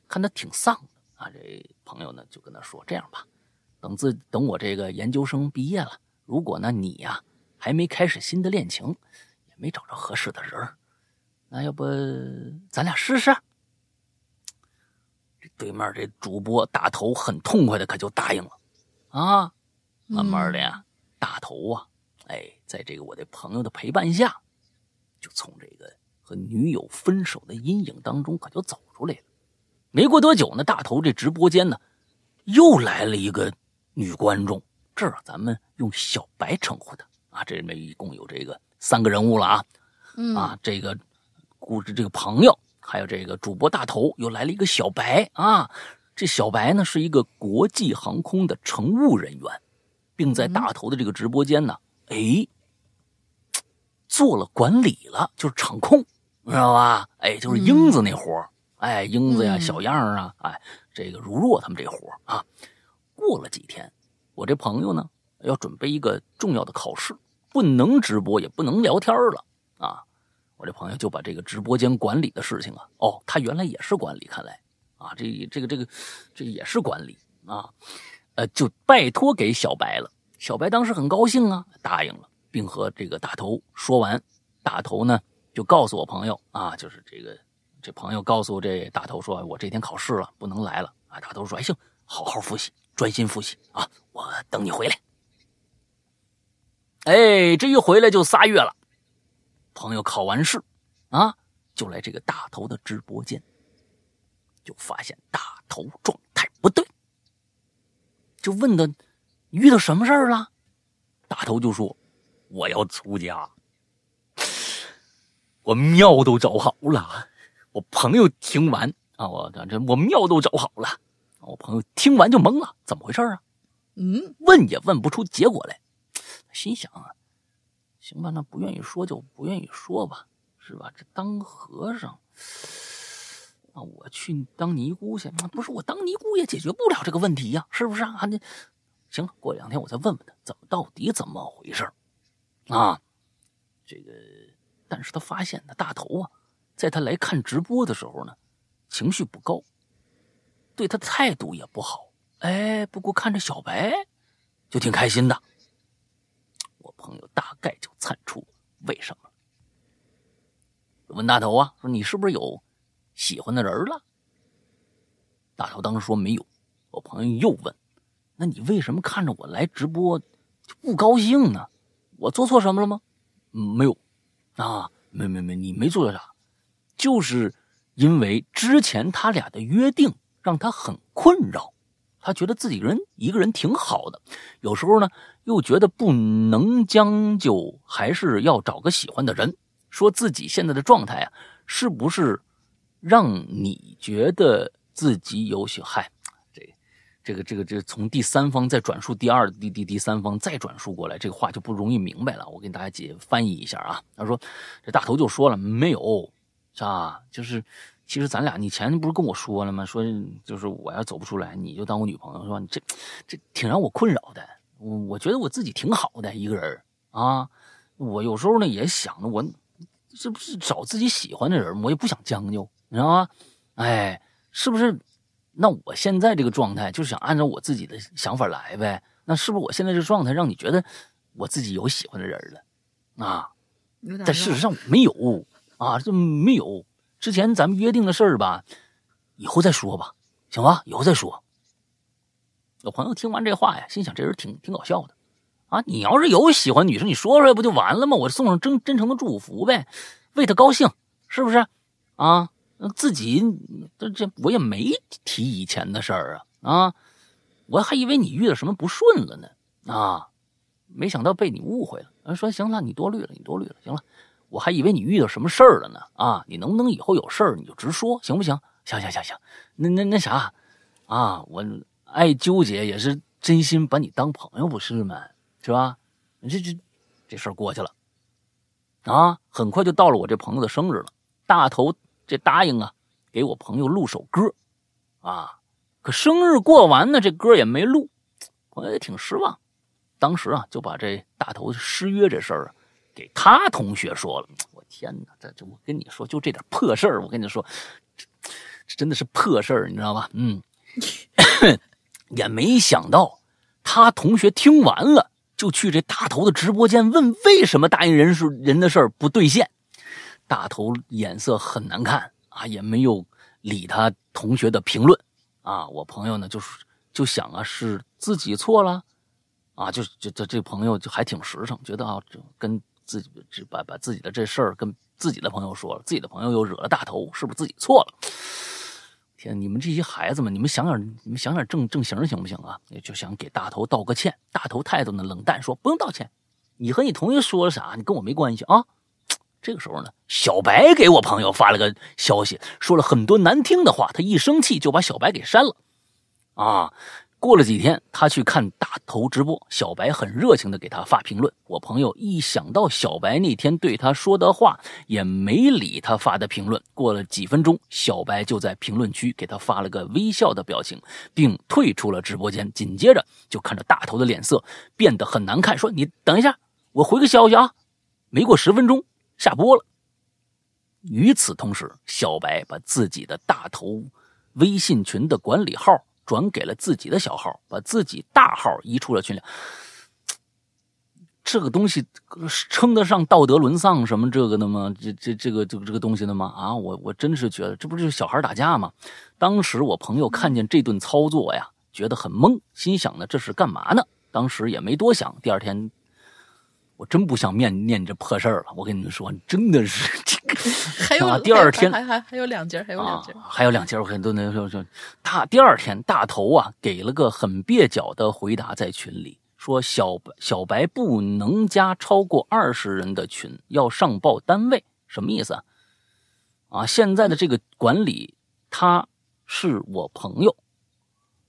[0.09, 0.89] 看他挺丧的
[1.23, 3.27] 啊，这朋友呢就跟他说：“这样吧，
[3.81, 5.93] 等自等我这个研究生毕业了，
[6.27, 7.23] 如果呢你呀
[7.57, 8.89] 还没开始新的恋情，
[9.49, 10.53] 也没找着合适的人
[11.49, 11.85] 那要不
[12.69, 13.35] 咱俩试试？”
[15.41, 18.51] 这对面这主播大头很痛快的可就答应了
[19.09, 19.53] 啊。
[20.07, 20.85] 慢慢的呀，
[21.19, 21.87] 大头啊，
[22.27, 24.41] 哎，在这个我的朋友的陪伴下，
[25.21, 25.91] 就从这个
[26.21, 29.21] 和女友分手的阴影当中可就走出来了。
[29.93, 31.81] 没过多久呢，大头这直播间呢，
[32.45, 33.53] 又来了一个
[34.01, 34.61] 女观众。
[34.97, 37.45] 这儿咱们用小白称呼她啊。
[37.45, 39.65] 这里面一共有这个三个人物了啊。
[40.35, 40.97] 啊，这个
[41.59, 45.71] 故事这个朋友，还有这个主播大头，又来了一个小白啊。
[46.17, 49.63] 这小白呢是一个国际航空的乘务人员，
[50.17, 52.47] 并在大头的这个直播间呢，哎，
[54.09, 56.05] 做了管理了，就是场控，
[56.47, 57.09] 知道吧？
[57.19, 58.51] 哎，就是英子那活儿。
[58.79, 60.61] 哎，英子呀，小样啊，哎，
[60.93, 62.45] 这个如若他们这活啊，
[63.21, 63.93] 过了几天，
[64.35, 65.09] 我这朋友呢
[65.43, 67.15] 要准备一个重要的考试，
[67.51, 69.45] 不能直播，也不能聊天了
[69.77, 70.03] 啊。
[70.57, 74.59] 我这朋友就把这个直播间管理的事情啊，哦，他原来也是管理，看来
[74.97, 75.87] 啊，这这个这个
[76.35, 77.69] 这也是管理啊，
[78.37, 80.11] 呃，就拜托给小白了。
[80.39, 84.21] 小白当时很高兴啊，答应了，并和这个大头说完，
[84.63, 85.21] 大头呢
[85.55, 87.39] 就告诉我朋友啊，就是这个。
[87.83, 95.01] 这朋友告诉这大头说：“我这天考试了，不能来了。”啊，大头说：“哎，行，好好复习，专心复习啊，我等你回来。”
[97.09, 98.77] 哎，这一回来就仨月了。
[99.73, 100.63] 朋友考完试
[101.09, 101.35] 啊，
[101.75, 103.43] 就来这个大头的直播间，
[104.63, 106.87] 就发现大头状态不对，
[108.43, 108.87] 就问他
[109.49, 110.51] 遇到什么事儿了？
[111.27, 111.97] 大头就说
[112.53, 113.51] ：“我要出家，
[115.63, 117.29] 我庙都找好了。”
[117.73, 121.01] 我朋友听完啊，我这我庙都找好了。
[121.41, 123.43] 我朋友听完就懵了，怎么回事啊？
[123.95, 125.81] 嗯，问也问不出结果来。
[126.53, 127.15] 心想啊，
[127.99, 130.27] 行吧，那不愿意说就不愿意说吧，
[130.59, 130.93] 是吧？
[130.97, 132.19] 这当和尚，
[133.73, 135.31] 那我去当尼姑去？
[135.53, 138.27] 不是我当尼姑也解决不了这个问题呀，是不是啊？
[138.27, 138.39] 那
[139.11, 141.91] 行了，过两天我再问问他，怎么到底怎么回事
[142.69, 143.01] 啊？
[143.87, 144.13] 这个，
[144.89, 146.31] 但是他发现那大头啊。
[146.77, 148.35] 在他来看直播的时候呢，
[148.89, 149.63] 情绪不高，
[150.81, 152.11] 对他态度也不好。
[152.39, 153.93] 哎，不过看着小白，
[154.71, 155.43] 就挺开心的。
[156.79, 158.43] 我朋友大概就猜出
[158.87, 159.31] 为什么。
[161.09, 162.63] 问大头啊，说你是不是有
[163.15, 164.03] 喜欢的人了？
[165.55, 166.47] 大头当时说没有。
[166.91, 167.75] 我朋友又问，
[168.37, 170.25] 那你为什么看着我来直播就
[170.81, 171.69] 不高兴呢？
[172.17, 173.03] 我做错什么了吗？
[173.53, 173.95] 嗯，没有。
[174.57, 176.33] 啊，没没没，你没做错啥。
[176.97, 177.55] 就是
[177.97, 180.15] 因为之前他俩的约定
[180.51, 181.73] 让他很困扰，
[182.21, 184.21] 他觉得自己人一个人挺好的，
[184.63, 185.09] 有时候呢
[185.45, 189.57] 又觉得不能将就，还是要找个喜欢的人。
[189.91, 191.33] 说自己现在的状态啊，
[191.67, 192.43] 是不是
[192.99, 196.11] 让你觉得自己有些嗨？
[196.53, 196.75] 这、
[197.23, 202.49] 这个、这个、这从第三方再转述第二、第第第三方再转述过来，这个话就不容易明白了。
[202.49, 204.03] 我给大家解翻译一下啊。
[204.17, 204.37] 他说
[204.85, 206.29] ：“这大头就说了没有。”
[206.79, 207.63] 啊，就是
[208.11, 209.85] 其实咱俩，你前不是跟我说了吗？
[209.87, 210.03] 说
[210.45, 212.59] 就是我要走不出来，你就当我女朋友，是吧？
[212.59, 212.83] 你这
[213.25, 214.45] 这挺让我困扰的。
[214.79, 216.83] 我我觉得我自己挺好的一个人
[217.13, 217.49] 啊。
[217.99, 219.45] 我有时候呢也想着，我
[220.09, 223.29] 这不是找自己喜欢的人，我也不想将就，你知道吗？
[223.77, 224.99] 哎，是不是？
[225.53, 229.01] 那我现在这个状态就是想按照我自己的想法来呗。
[229.25, 230.85] 那是不是我现在这状态让你觉得
[231.35, 233.51] 我自己有喜欢的人了啊？
[234.27, 235.47] 但事实上没有
[235.77, 236.85] 啊，这没有。
[237.21, 238.65] 之前咱们约定的事儿吧，
[239.37, 240.15] 以后再说吧，
[240.51, 240.83] 行吧？
[240.87, 241.45] 以后再说。
[242.83, 245.15] 有朋友听完这话呀，心想这人挺挺搞笑的
[245.69, 245.83] 啊！
[245.87, 248.17] 你要是有喜欢女生，你说出来不就完了吗？
[248.17, 249.87] 我送上真真诚的祝福呗，
[250.33, 250.89] 为她高兴，
[251.29, 251.67] 是不是？
[252.17, 252.49] 啊，
[252.97, 253.43] 自己
[253.99, 254.93] 这这我也没
[255.25, 256.95] 提以前的事儿啊啊！
[257.67, 259.49] 我还以为你遇到什么不顺了呢
[259.93, 260.29] 啊，
[260.87, 262.35] 没想到被你误会了。
[262.35, 264.03] 说行了，你多虑了，你多虑了，行了。
[264.51, 266.45] 我还以为你遇到什么事儿了呢啊！
[266.47, 268.59] 你能不能以后有事儿你就直说，行不行？
[268.85, 269.37] 行行行行，
[269.77, 270.53] 那那那啥，
[271.07, 271.65] 啊，我
[272.05, 275.23] 爱纠结也是真心把你当朋友不是吗？
[275.63, 275.97] 是吧？
[276.43, 276.77] 这这
[277.29, 277.95] 这事儿过去了，
[279.05, 281.07] 啊，很快就到了我这朋友的生日了。
[281.47, 281.95] 大头
[282.27, 282.93] 这答应啊，
[283.31, 284.53] 给我朋友录首歌，
[285.21, 285.61] 啊，
[286.03, 288.09] 可生日过完呢，这歌也没录，
[288.71, 289.59] 我也挺失望。
[290.19, 292.75] 当时啊，就把这大头失约这事儿啊。
[293.21, 297.63] 给他同学说了，我天哪，这这我跟你说，就这点破事儿，我跟你说，
[298.17, 298.25] 这
[298.97, 300.31] 真的是破事儿，你知道吧？
[300.33, 300.63] 嗯，
[302.31, 303.41] 也没想到
[303.83, 309.71] 他同学听完了，就去这大头的直播间问为什么答应人是人的事儿不兑现。
[310.47, 313.23] 大头眼色很难看啊，也没有
[313.61, 315.21] 理他同学的评论
[315.61, 315.87] 啊。
[315.89, 319.05] 我朋友呢，就是就想啊，是自己错了
[319.75, 322.81] 啊，就就这这朋友就还挺实诚，觉得啊，这跟。
[323.11, 328.15] 自己把把自己的这事儿跟自己的朋友说了，自己的朋友又惹了大头，是不是自己错了？
[329.37, 332.79] 天，你们这些孩子们，你们想想，你们想想正正形行不行啊？
[333.03, 334.39] 就想给大头道个歉。
[334.53, 336.31] 大头态度呢冷淡，说不用道歉，
[336.77, 338.85] 你和你同学说了啥，你跟我没关系啊。
[339.61, 345.75] 这个时候呢，小白给我朋友发了个消息，说了很多难听的话，他一生气就把小白给删了，
[346.55, 346.93] 啊。
[347.41, 351.51] 过了几天，他去看大头直播，小白很热情的给他发评论。
[351.67, 356.81] 我朋友一想到小白那天对他说的话，也没理他发的评论。
[356.93, 361.01] 过了几分钟，小白就在评论区给他发了个微笑的表情，
[361.33, 362.71] 并退出了直播间。
[362.75, 364.63] 紧接着就看着大头的脸色
[364.95, 366.59] 变得很难看，说：“你等一下，
[366.93, 367.73] 我回个消息啊。”
[368.29, 369.03] 没过十分钟，
[369.39, 369.87] 下播了。
[371.01, 374.05] 与此同时，小白把自己的大头
[374.53, 376.05] 微信群的管理号。
[376.31, 379.45] 转给了自己的小号，把自己大号移出了群聊。
[381.43, 382.07] 这个东西
[382.69, 384.95] 称得上道德沦丧什么这个的吗？
[385.01, 386.55] 这这这个这个这个东西的吗？
[386.57, 388.93] 啊，我我真是觉得这不就是小孩打架吗？
[389.39, 394.07] 当时我朋友看见这顿操作呀，觉得很懵，心想呢这是干嘛呢？
[394.31, 395.91] 当时也没多想，第二天。
[397.01, 400.55] 我真不想面念这破事儿了，我跟你们说，真的是这个。
[401.09, 404.85] 还有第二天还还还有两节，还有两节，还有两节，我看都能说说。
[405.23, 415.65] 他第二天大头啊，给了个很蹩脚的回答，在群里说小小白不能加超过二十人的群，要上报单位，什么意思啊？
[416.69, 418.35] 啊，现在的这个管理
[418.69, 419.09] 他
[419.47, 420.55] 是我朋友，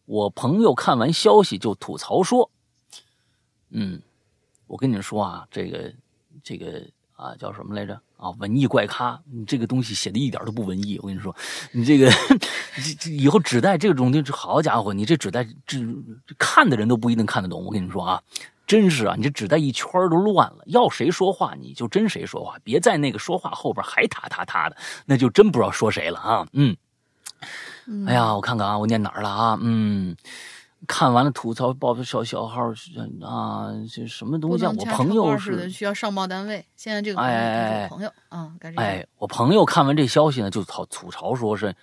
[0.06, 2.50] 我朋友看完消息就吐槽说，
[3.72, 4.02] 嗯。
[4.72, 5.94] 我跟你们说啊，这个，
[6.42, 6.82] 这个
[7.18, 8.30] 啊，叫什么来着啊？
[8.40, 10.98] 文艺怪咖，你这个东西写的一点都不文艺。
[11.02, 11.36] 我跟你说，
[11.74, 12.10] 你这个，
[12.98, 15.78] 这以后纸袋这种东西，好家伙，你这纸袋这
[16.40, 17.66] 看的人都不一定看得懂。
[17.66, 18.24] 我跟你说啊，
[18.66, 20.64] 真是啊，你这纸袋一圈都乱了。
[20.68, 26.48] 要谁说话你就真谁说话，别在那个说话后边还他他他的，那就真不知道说谁了啊。
[26.54, 26.78] 嗯，
[28.08, 29.60] 哎呀，我看看啊，我念哪儿了啊？
[29.62, 30.16] 嗯。
[30.88, 32.70] 看完了吐槽报小小号
[33.22, 34.66] 啊，这什么东西？
[34.66, 36.66] 我朋友是需要上报单位。
[36.76, 37.18] 现在这个
[37.88, 41.76] 朋友啊，哎，我朋友看完这消息呢，就吐吐槽说是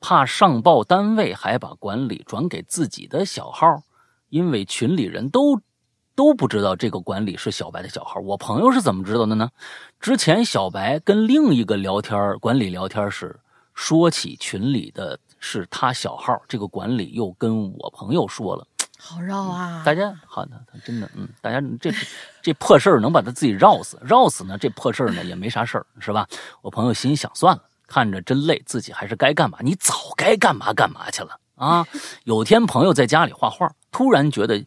[0.00, 3.84] 怕上报单位，还把管理转给自己的小号，
[4.28, 5.60] 因为群里人都
[6.16, 8.20] 都不知道这个管理是小白的小号。
[8.20, 9.50] 我朋友是怎么知道的呢？
[10.00, 13.38] 之前小白跟另一个聊天管理聊天时，
[13.72, 15.20] 说起群里的。
[15.44, 18.64] 是他小号，这个管理又跟我朋友说了，
[18.96, 19.82] 好绕啊！
[19.84, 21.90] 大家好的，真的，嗯，大家这
[22.40, 24.56] 这破事儿能把他自己绕死，绕死呢？
[24.56, 26.26] 这破事儿呢也没啥事儿，是吧？
[26.62, 31.84] 我朋友心想，算了，看着真累，自己还是该干嘛，你早该干嘛干嘛去了啊！
[32.22, 34.64] 有天朋友在家里画画，突然觉得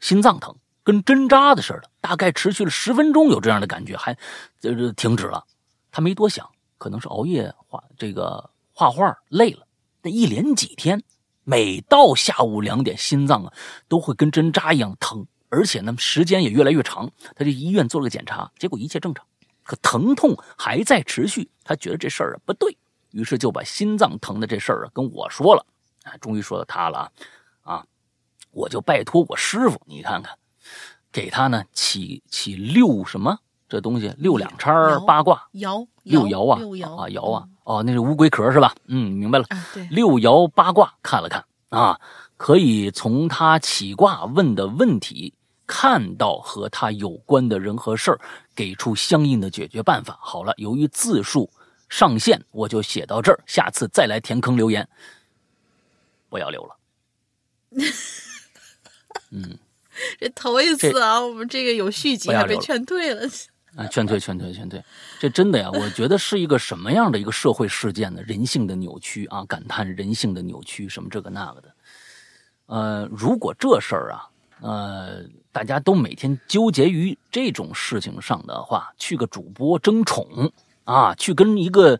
[0.00, 4.16] 心脏疼，跟针扎的似的，大概持续了十分钟，有这样的感觉，还
[4.58, 5.44] 这这停止了。
[5.92, 6.48] 他没多想，
[6.78, 8.50] 可能是熬夜画这个。
[8.76, 9.64] 画画累了，
[10.04, 11.02] 那一连几天，
[11.44, 13.52] 每到下午两点，心脏啊
[13.88, 17.10] 都会跟针扎一样疼，而且呢时间也越来越长。
[17.34, 19.26] 他去医院做了个检查，结果一切正常，
[19.62, 21.50] 可疼痛还在持续。
[21.64, 22.76] 他觉得这事儿啊不对，
[23.12, 25.64] 于是就把心脏疼的这事儿啊跟我说了。
[26.02, 27.10] 啊，终于说到他了
[27.62, 27.76] 啊！
[27.76, 27.86] 啊，
[28.50, 30.36] 我就拜托我师傅，你看看，
[31.10, 33.38] 给他呢起起六什么
[33.68, 38.74] 这东西六两叉八卦爻六爻啊六爻啊爻啊哦，那是乌龟壳是吧？
[38.86, 39.46] 嗯，明白了。
[39.90, 41.98] 六爻八卦看了看啊，
[42.36, 45.32] 可以从他起卦问的问题
[45.66, 48.20] 看到和他有关的人和事儿，
[48.54, 50.18] 给出相应的解决办法。
[50.20, 51.50] 好了，由于字数
[51.88, 54.86] 上限，我就写到这儿，下次再来填坑留言，
[56.28, 56.76] 不要留了。
[59.30, 59.58] 嗯
[60.20, 63.26] 这头一次啊，我们这个有续集还被劝退了。
[63.76, 64.82] 啊，劝退，劝退，劝退。
[65.18, 68.22] 这真的呀，我觉得是一个什么样的一个社会事件呢？
[68.22, 71.74] 人性的扭曲啊，感叹人性的扭曲，什么这个那个的。
[72.66, 74.28] 呃，如果这事儿啊，
[74.60, 80.52] 呃，大家都每天纠结于这种事情上的话，去个主播争宠
[80.84, 81.98] 啊，去跟一个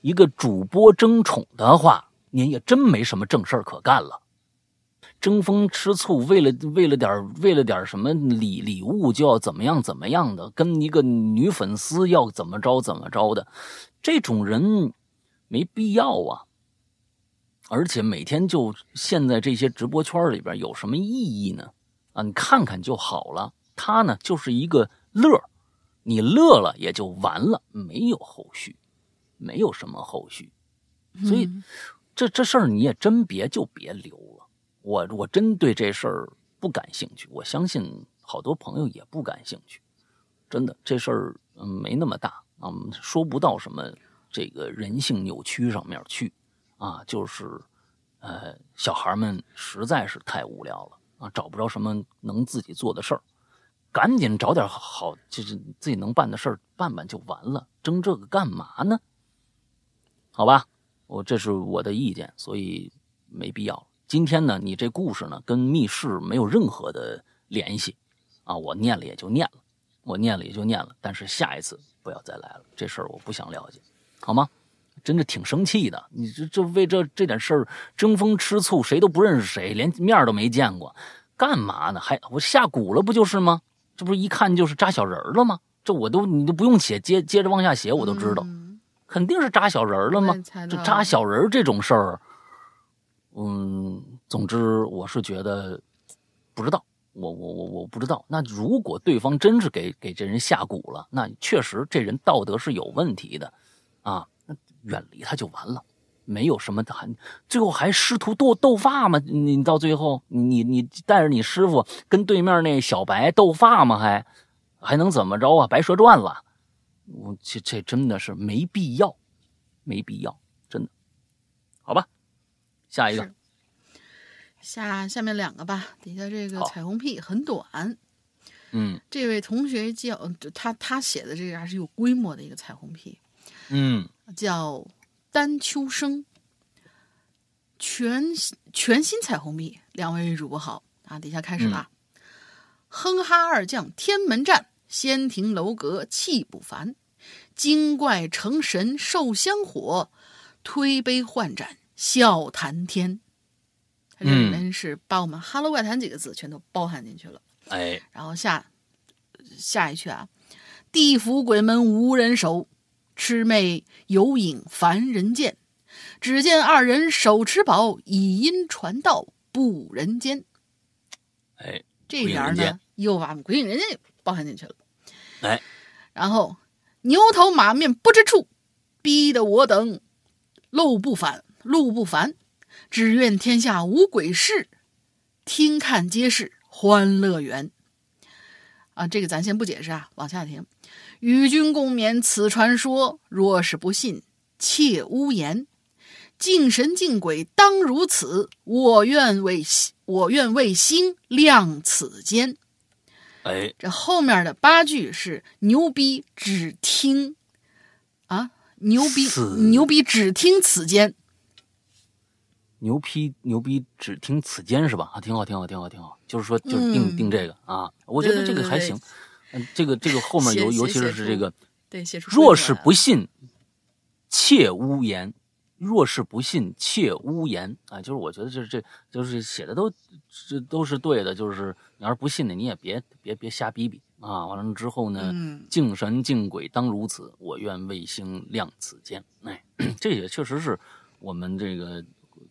[0.00, 4.20] 一个主播争宠的话，您也真没什么正事儿可干了。
[5.20, 13.46] 争风吃醋，为了为了点为了点什么礼礼物就要怎么样怎么样的，跟一个女粉丝要怎么着怎么着的，
[14.02, 14.92] 这种人
[15.48, 16.44] 没必要啊。
[17.70, 21.70] 而且每天就陷在这些直播圈里边有什么意义呢？
[22.12, 23.52] 啊，你看看就好了。
[23.74, 25.42] 他呢就是一个乐
[26.02, 28.76] 你乐了也就完了，没有后续，
[29.38, 30.52] 没有什么后续。
[31.24, 31.64] 所以嗯
[32.14, 34.33] 这这事儿你也真别就别留了。
[34.84, 36.30] 我我真对这事儿
[36.60, 39.80] 不感兴趣，我相信好多朋友也不感兴趣。
[40.50, 42.28] 真的，这事儿嗯没那么大
[42.60, 43.90] 啊，嗯说不到什么
[44.28, 46.30] 这个人性扭曲上面去
[46.76, 47.58] 啊，就是
[48.20, 53.22] 呃小孩们实在是太无聊了啊，找不着什么能自己做的事儿，
[53.90, 59.00] 赶紧找点好就是自己能办的事儿办办就完了，争这个干嘛呢？
[60.30, 60.66] 好吧，
[61.06, 62.92] 我这是我的意见，所以
[63.26, 63.88] 没必要。
[64.14, 67.96] 今天呢，你这故事呢跟密室没有任何的联系
[68.44, 69.58] 啊，我念了也就念了，
[70.04, 73.80] 我念了也就念了，但是下一次不要再来了，这事儿我不想了解，
[74.20, 74.48] 好吗？
[75.02, 80.94] 真的挺生气的，你这这为这这点事儿争风吃醋，谁都不认识谁，连面儿都没见过，
[81.36, 81.98] 干嘛呢？
[81.98, 83.62] 还我下蛊了不就是吗？
[83.96, 85.58] 这不是一看就是扎小人儿了吗？
[85.82, 90.36] 这我都你都不用写，接接着往下写，我都知道，嗯肯定是扎小人儿了吗
[90.70, 92.20] 这扎小人儿这种事儿，
[93.36, 95.80] 嗯，总之我是觉得
[96.54, 98.24] 不知道，我我我我不知道。
[98.28, 103.52] 那如果对方真是给给这人下蛊了，那确实这人道德是有问题的
[104.02, 105.82] 啊，那远离他就完了，
[106.24, 107.12] 没有什么还
[107.48, 109.18] 最后还师徒斗斗发吗？
[109.24, 113.98] 你到最后你你带着你师傅跟对面那小白斗发吗？
[113.98, 114.24] 还
[114.78, 115.66] 还能怎么着啊？
[115.66, 116.44] 白蛇传了。
[117.06, 119.16] 我这这真的是没必要，
[119.82, 120.90] 没必要，真的，
[121.82, 122.06] 好吧，
[122.94, 123.34] 下一个是，
[124.60, 127.98] 下下面两个吧，底下这个彩虹屁很短。
[128.70, 133.18] 嗯这位同学叫呃他他写的这个还是有规模的一个彩虹屁，
[133.70, 134.86] 嗯叫
[135.32, 136.24] 丹秋生。
[137.76, 138.22] 全
[138.72, 141.18] 全新彩虹屁，两位主播好啊！
[141.18, 141.88] 底下开始了，
[142.88, 146.94] 哼哈二将天门战，仙庭楼阁气不凡，
[147.56, 150.08] 精怪成神受香火，
[150.62, 153.20] 推杯换盏笑谈天。
[154.16, 157.42] 它这里面是把我们“哈喽怪谈”几个字全都包含进去了。
[157.68, 158.66] 哎，然后下
[159.56, 160.28] 下一句啊，
[160.92, 162.68] 地府鬼门无人守，
[163.16, 165.56] 魑魅有影凡人见。
[166.20, 170.44] 只见二人手持宝，以音传道不人间。
[171.56, 174.74] 哎，这一点儿鬼影人间呢，又把鬼影人间给包含进去了。
[175.42, 175.60] 哎，
[176.12, 176.56] 然后
[177.02, 178.48] 牛头马面不知处，
[179.02, 180.00] 逼得我等
[180.70, 182.34] 路不返，路不凡。
[182.90, 184.68] 只愿天下无鬼事，
[185.44, 187.70] 听看皆是欢乐园。
[188.94, 190.64] 啊，这个咱先不解释啊，往下听。
[191.20, 194.22] 与君共勉此传说，若是不信，
[194.58, 195.66] 切勿言。
[196.38, 199.64] 敬神敬鬼当如此，我愿为
[200.04, 202.56] 我愿为星亮此间。
[203.44, 207.36] 哎，这后面的八句是牛逼，只听
[208.26, 209.28] 啊，牛逼
[209.70, 211.14] 牛逼，只听此间。
[212.84, 215.10] 牛批牛逼，只听此间是吧？
[215.14, 216.18] 啊，挺好，挺好，挺好，挺好。
[216.26, 218.94] 就是说，就是定、嗯定这个啊，我觉得这个还行。
[219.52, 221.50] 嗯，这个这个后面尤尤其是这个，
[221.88, 223.26] 对，写出若是不信，
[224.28, 225.32] 切勿言。
[225.76, 227.98] 若是不信，切勿言啊！
[228.00, 229.90] 就是我觉得这这就是写的都
[230.48, 234.46] 这都是对的，就是你要是不信呢，你也别别别瞎逼逼啊！
[234.46, 239.22] 完了之后呢，嗯敬神敬鬼当如此，我愿卫星亮此间。
[239.42, 239.62] 哎，
[240.00, 240.78] 这也确实是
[241.18, 242.02] 我们这个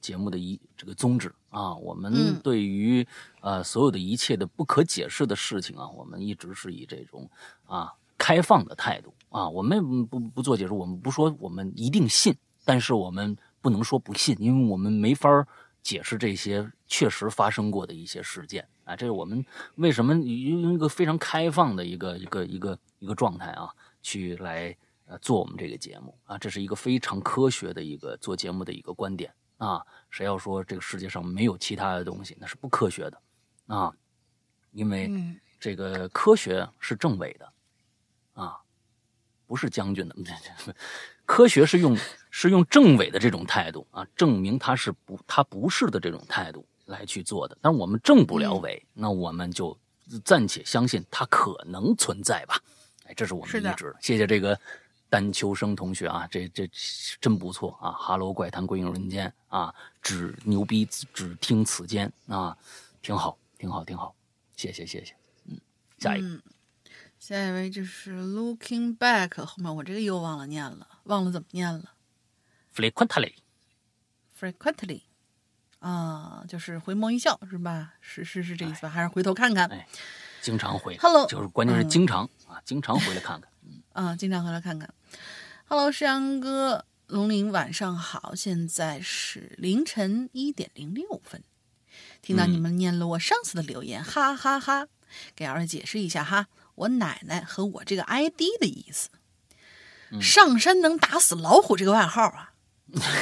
[0.04, 1.74] 节目的一这个宗旨啊。
[1.76, 3.08] 我们嗯对于、
[3.41, 7.28] 呃所有的一切的不可解释的事情啊，我们一直是以这种
[7.66, 15.47] 啊开放的态度啊，我们不不不做解释，我们不说我们一定信，但是我们不能说不信，因为我们没法儿
[15.82, 18.95] 解释这些确实发生过的一些事件啊。
[18.95, 19.43] 这是我们
[19.76, 23.70] 为什么用一个非常开放的一个一个一个一个状态啊，
[24.01, 24.76] 去来
[25.06, 29.34] 呃做我们这个节目啊，这是一个非常科学的一个做节目的一个观点
[29.64, 29.86] 啊。
[30.09, 33.20] 谁要说这个世界上没有其他的东西，那是不科学的
[33.66, 33.91] 啊，
[34.72, 37.53] 因为嗯这个科学是政委的
[38.34, 38.59] 啊，
[39.47, 40.16] 不是将军的。
[41.26, 41.97] 科学是用
[42.30, 47.57] 是用政委的这种态度啊，证明他是不他不是的这种态度来去做的。
[47.59, 49.76] 但是我们政不了委，那我们就
[50.24, 52.61] 暂且相信它可能存在吧。
[53.05, 54.59] 哎，这是我们一直谢谢这个
[55.14, 56.68] 丹秋生同学啊，这这
[57.22, 57.91] 真不错啊！
[57.91, 60.84] 哈喽怪谈归影人间啊，只牛逼
[61.14, 62.57] 只听此间啊，
[62.99, 64.16] 挺好，挺好，挺好，
[64.55, 65.59] 谢谢谢谢，嗯，
[65.99, 66.28] 下一个。
[66.28, 66.41] 嗯，
[67.20, 71.91] 下一位就是 Looking Back，后面我这个又忘了念了，忘了怎么念了
[74.36, 75.03] frequently，，frequently，
[75.78, 77.93] 啊，就是回眸一笑是吧？
[78.01, 78.89] 是是是这意思吧？
[78.89, 79.68] 还是回头看看？
[79.70, 79.88] 哎
[80.41, 83.49] 经常回 Hello，就是关键是嗯经常、啊，经常回来看看。
[83.93, 84.93] 啊，经常回来看看。
[85.76, 91.43] Hello，石阳哥，龙鳞晚上好，现在是凌晨一点零六分。
[92.21, 94.88] 听到你们念了我上次的留言，哈哈哈
[95.36, 96.45] 给二位解释一下哈，
[96.76, 99.09] 我奶奶和我这个 ID 的意思。
[100.21, 102.53] 上山能打死老虎这个外号啊，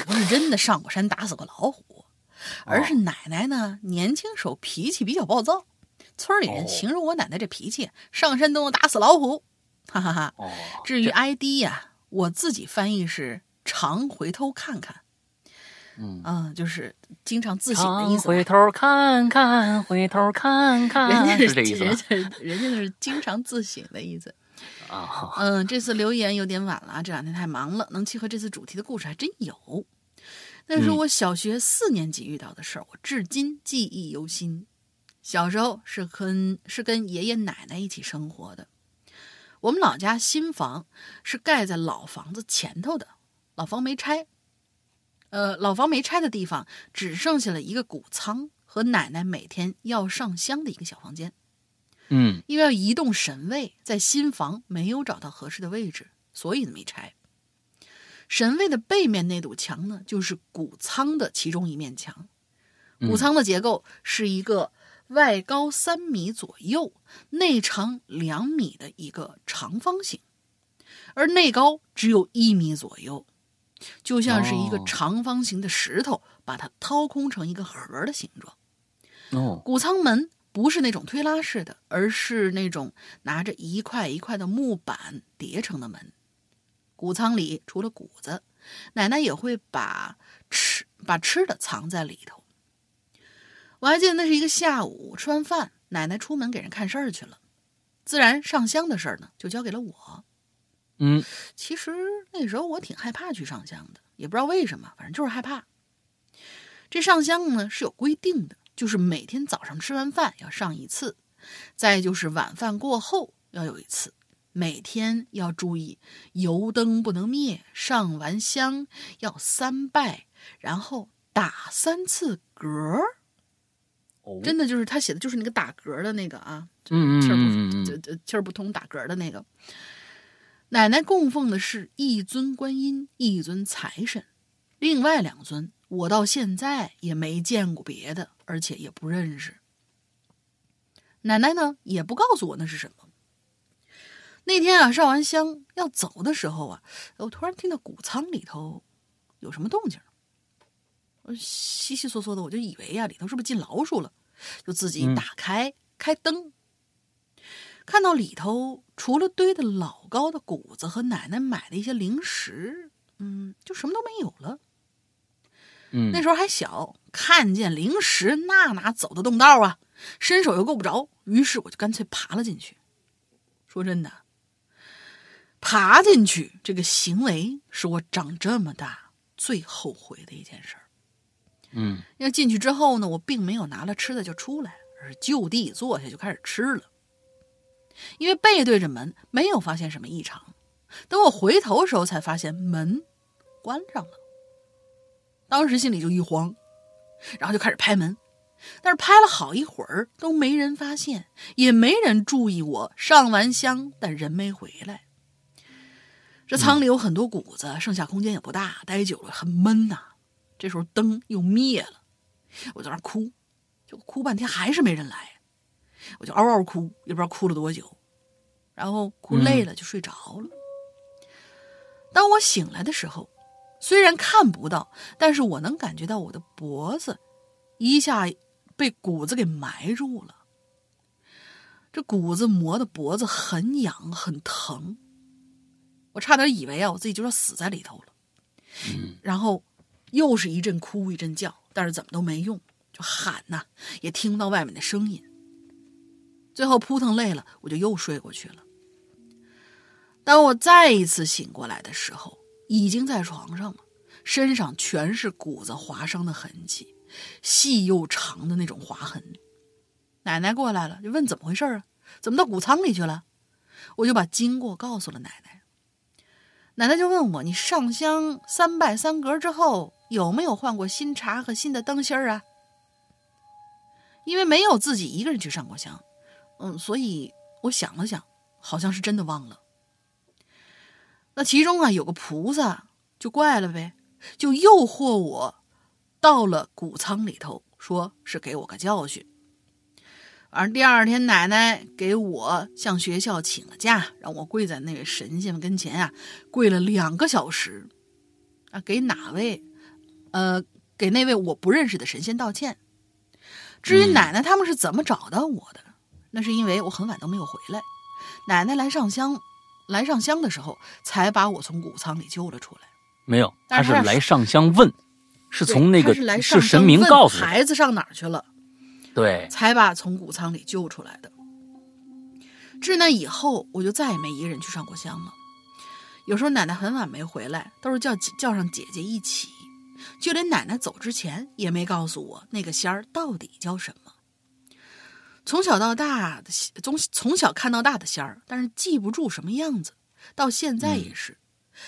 [0.06, 2.04] 不是真的上过山打死过老虎，
[2.68, 5.66] 而是奶奶呢年轻时候脾气比较暴躁，
[6.18, 9.42] 村里人哦形容我奶奶这脾气，上山都能打死老虎，
[9.88, 10.34] 哈哈哈。
[10.36, 10.52] 哦，
[10.84, 15.02] 至于 ID 呀、我自己翻译是常回头看看，
[15.98, 16.96] 嗯，嗯，就是
[17.26, 22.00] 经常自省的意思回头看看，回头看 看人看，家是这意思人吗？
[22.30, 24.34] 家人家是经常自省的意思。
[24.88, 29.56] 啊，好嗯，这次留言有点晚了，这两天太忙了，能契合这次主题的故事还真有。
[30.68, 34.68] 那是嗯我小学四年级遇到的事儿，我至今记忆犹新。
[35.24, 38.68] 小时候是跟是跟爷爷奶奶一起生活的，
[39.62, 40.86] 我们老家新房
[41.24, 43.08] 是盖在老房子前头的，
[43.56, 44.28] 老房没拆。
[45.30, 51.34] 呃，老房没拆的地方只剩下了一个谷仓和奶奶每天要上香的一个小房间。
[52.10, 57.14] 嗯因为要移动神位，在新房没有找到合适的位置，所以没拆。
[58.28, 62.28] 神位的背面那堵墙呢，就是谷仓的其中一面墙。
[63.00, 64.72] 谷仓的结构是一个
[65.12, 66.94] 外高三米左右、
[67.32, 70.22] 内长两米的一个长方形，
[71.14, 73.26] 而内高只有一米左右，
[74.04, 78.58] 就像是一个哦长方形的石头，把它掏空成一个盒的形状。
[79.32, 82.94] 哦，谷仓门不是那种推拉式的，而是那种
[83.24, 86.14] 拿着一块一块的木板叠成的门。
[86.96, 88.44] 谷仓里除了谷子，
[88.94, 90.18] 奶奶也会把
[90.50, 92.41] 吃把吃的藏在里头。
[93.82, 97.40] 我还记得那是一个下午，吃完饭，奶奶出门给人看事儿去了，
[98.06, 100.24] 自然上香的事儿呢就交给了我。
[101.00, 101.24] 嗯
[101.56, 101.92] 其实
[102.32, 105.66] 那时候我挺害怕去上香的，也不知道为什么，反正就是害怕。
[106.92, 111.18] 这上香呢是有规定的，就是每天早上吃完饭要上一次，
[111.76, 114.14] 再就是晚饭过后要有一次。
[114.52, 115.98] 每天要注意
[116.34, 118.86] 油灯不能灭，上完香
[119.22, 120.28] 要三拜，
[120.60, 123.21] 然后打三次嗝儿。
[124.24, 129.44] 哦，真的就是他写的就是那个打嗝的那个啊，嗯嗯气儿不就就气儿不通打嗝的那个。
[130.70, 134.24] 奶奶供奉的是一尊观音，一尊财神，
[134.80, 139.58] 另外两尊我到现在也没见过别的，而且也不认识。
[141.24, 143.10] 奶奶呢也不告诉我那是什么。
[144.46, 146.82] 那天啊，上完香要走的时候啊，
[147.18, 148.82] 我突然听到谷仓里头
[149.40, 150.00] 有什么动静
[151.38, 154.12] 悉悉嗦嗦的，我就以为呀、里头是不是进老鼠了，
[154.66, 156.52] 就自己嗯打开、开灯，
[157.86, 164.60] 看到里头除了堆的老高的谷子和奶奶买的一些零食，嗯，就什么都没有了。
[165.92, 169.78] 嗯，那时候还小，看见零食那哪走得动道啊，
[170.20, 172.78] 伸手又够不着，于是我就干脆爬了进去。
[173.68, 174.24] 说真的，
[175.60, 180.81] 爬进去这个行为是我长这么大最后悔的一件事儿。
[181.74, 186.84] 嗯因为进去之后呢，我并没有拿了吃的就出来，而是就地坐下就开始吃了。
[188.18, 190.54] 因为背对着门，没有发现什么异常。
[191.08, 193.04] 等我回头的时候，才发现门
[193.62, 194.12] 关上了。
[195.48, 196.56] 当时心里就一慌，
[197.40, 198.18] 然后就开始拍门，
[198.82, 205.04] 但是拍了好一会儿都没人发现，也没人注意我上完香，但人没回来。
[206.48, 210.00] 这仓里有很多谷子，剩下空间也不大，待久了很闷呐、
[210.62, 212.04] 这时候灯又灭了，
[212.76, 213.32] 我在那儿哭，
[213.88, 215.42] 就哭半天还是没人来，
[216.20, 217.98] 我就嗷嗷哭，也不知道哭了多久，
[218.76, 220.48] 然后哭累了就睡着了。
[222.14, 223.28] 当我醒来的时候，
[223.80, 227.20] 虽然看不到，但是我能感觉到我的脖子
[227.80, 228.28] 一下
[228.76, 230.46] 被谷子给埋住了。
[231.92, 234.96] 这谷子磨的脖子很痒很疼，
[236.12, 238.14] 我差点以为啊我自己就要死在里头了。
[239.22, 239.64] 然后
[240.12, 242.60] 又是一阵哭一阵叫，但是怎么都没用，
[242.94, 243.66] 就喊呐、
[244.02, 245.24] 也听不到外面的声音。
[246.54, 248.64] 最后扑腾累了，我就又睡过去了。
[250.24, 252.38] 当我再一次醒过来的时候，
[252.68, 253.80] 已经在床上了，
[254.24, 256.96] 身上全是谷子划伤的痕迹，
[257.42, 259.24] 细又长的那种划痕。
[260.24, 261.86] 奶奶过来了，就问怎么回事啊？
[262.20, 263.24] 怎么到谷仓里去了？
[263.96, 265.64] 我就把经过告诉了奶奶。
[266.76, 272.44] 奶奶就问我：“你上香三拜三格之后，有没有换过新茶和新的灯芯儿啊？”
[274.28, 276.04] 因为没有自己一个人去上过香，
[276.60, 277.34] 嗯，所以
[277.64, 278.22] 我想了想，
[278.60, 279.60] 好像是真的忘了。
[281.34, 282.88] 那其中啊有个菩萨
[283.18, 283.94] 就怪了呗，
[284.38, 285.56] 就诱惑我
[286.20, 289.26] 到了谷仓里头，说是给我个教训。
[290.50, 296.14] 而第二天，奶奶给我向学校请了假，让我跪在那位神仙跟前啊，
[296.52, 297.88] 跪了两个小时，
[298.72, 299.64] 啊，给哪位？
[300.32, 300.64] 呃，
[300.98, 302.78] 给那位我不认识的神仙道歉。
[303.82, 305.82] 至于嗯奶奶他们是怎么找到我的，
[306.32, 307.82] 那是因为我很晚都没有回来，
[308.48, 309.40] 奶奶来上香，
[309.88, 312.82] 来上香的时候才把我从谷仓里救了出来。
[313.26, 314.92] 没有，他是来上香问，
[315.50, 318.46] 是从那个他是来上是神明告诉孩子上哪儿去了。
[319.14, 321.32] 对，才把从谷仓里救出来的。
[322.82, 325.34] 至那以后，我就再也没一个人去上过香了。
[326.28, 329.50] 有时候奶奶很晚没回来，都是叫叫上姐姐一起。
[330.22, 334.14] 就连奶奶走之前也没告诉我那个仙儿到底叫什么。
[335.44, 336.52] 从小到大的
[336.84, 339.94] 从从小看到大的仙儿，但是记不住什么样子，
[340.36, 341.40] 到现在也是。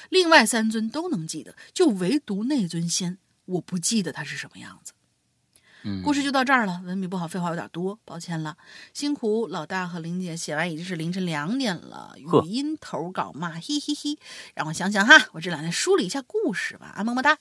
[0.10, 4.94] 另外三尊都能记得，就唯独那尊仙，我不记得他是什么样子。
[5.84, 8.58] 嗯，故事就到这儿了，文笔不好，废话有点多，抱歉了。
[8.94, 14.18] 辛苦老大和玲姐写完已经是凌晨两点了，语音投稿嘛，嘿嘿嘿。
[14.56, 17.38] 让我想想哈，我这两天梳理一下故事吧，啊，么么哒。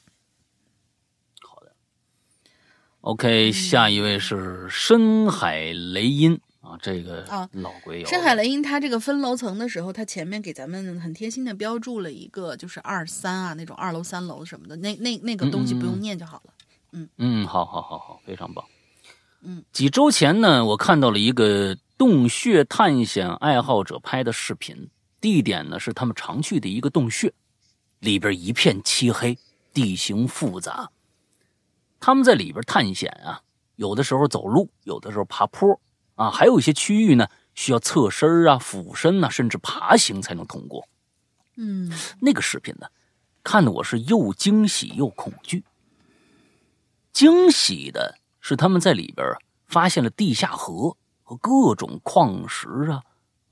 [3.02, 16.52] OK，下一位是深海雷音啊，这个啊老鬼友，深海雷音它这个分楼层的时候，它前面给咱们很贴心的标注了一个，就是二三啊那种二楼三楼什么的，那那那个东西不用念就好了。
[17.18, 18.64] 嗯，好好好好，非常棒。
[19.40, 24.88] 嗯，几周前呢，我看到了一个洞穴探险爱好者拍的视频，
[25.20, 27.32] 地点呢是他们常去的一个洞穴，
[27.98, 29.36] 里边一片漆黑，
[29.74, 30.88] 地形复杂。
[32.02, 33.40] 他们在里边探险啊，
[33.76, 35.80] 有的时候走路，有的时候爬坡
[36.16, 40.88] 啊，还有一些区域呢需要侧身啊、俯身呐、甚至爬行才能通过。
[41.56, 42.88] 嗯那个视频呢，
[43.44, 45.64] 看得我是又惊喜又恐惧。
[47.12, 49.24] 惊喜的是他们在里边
[49.66, 53.00] 发现了地下河和各种矿石啊、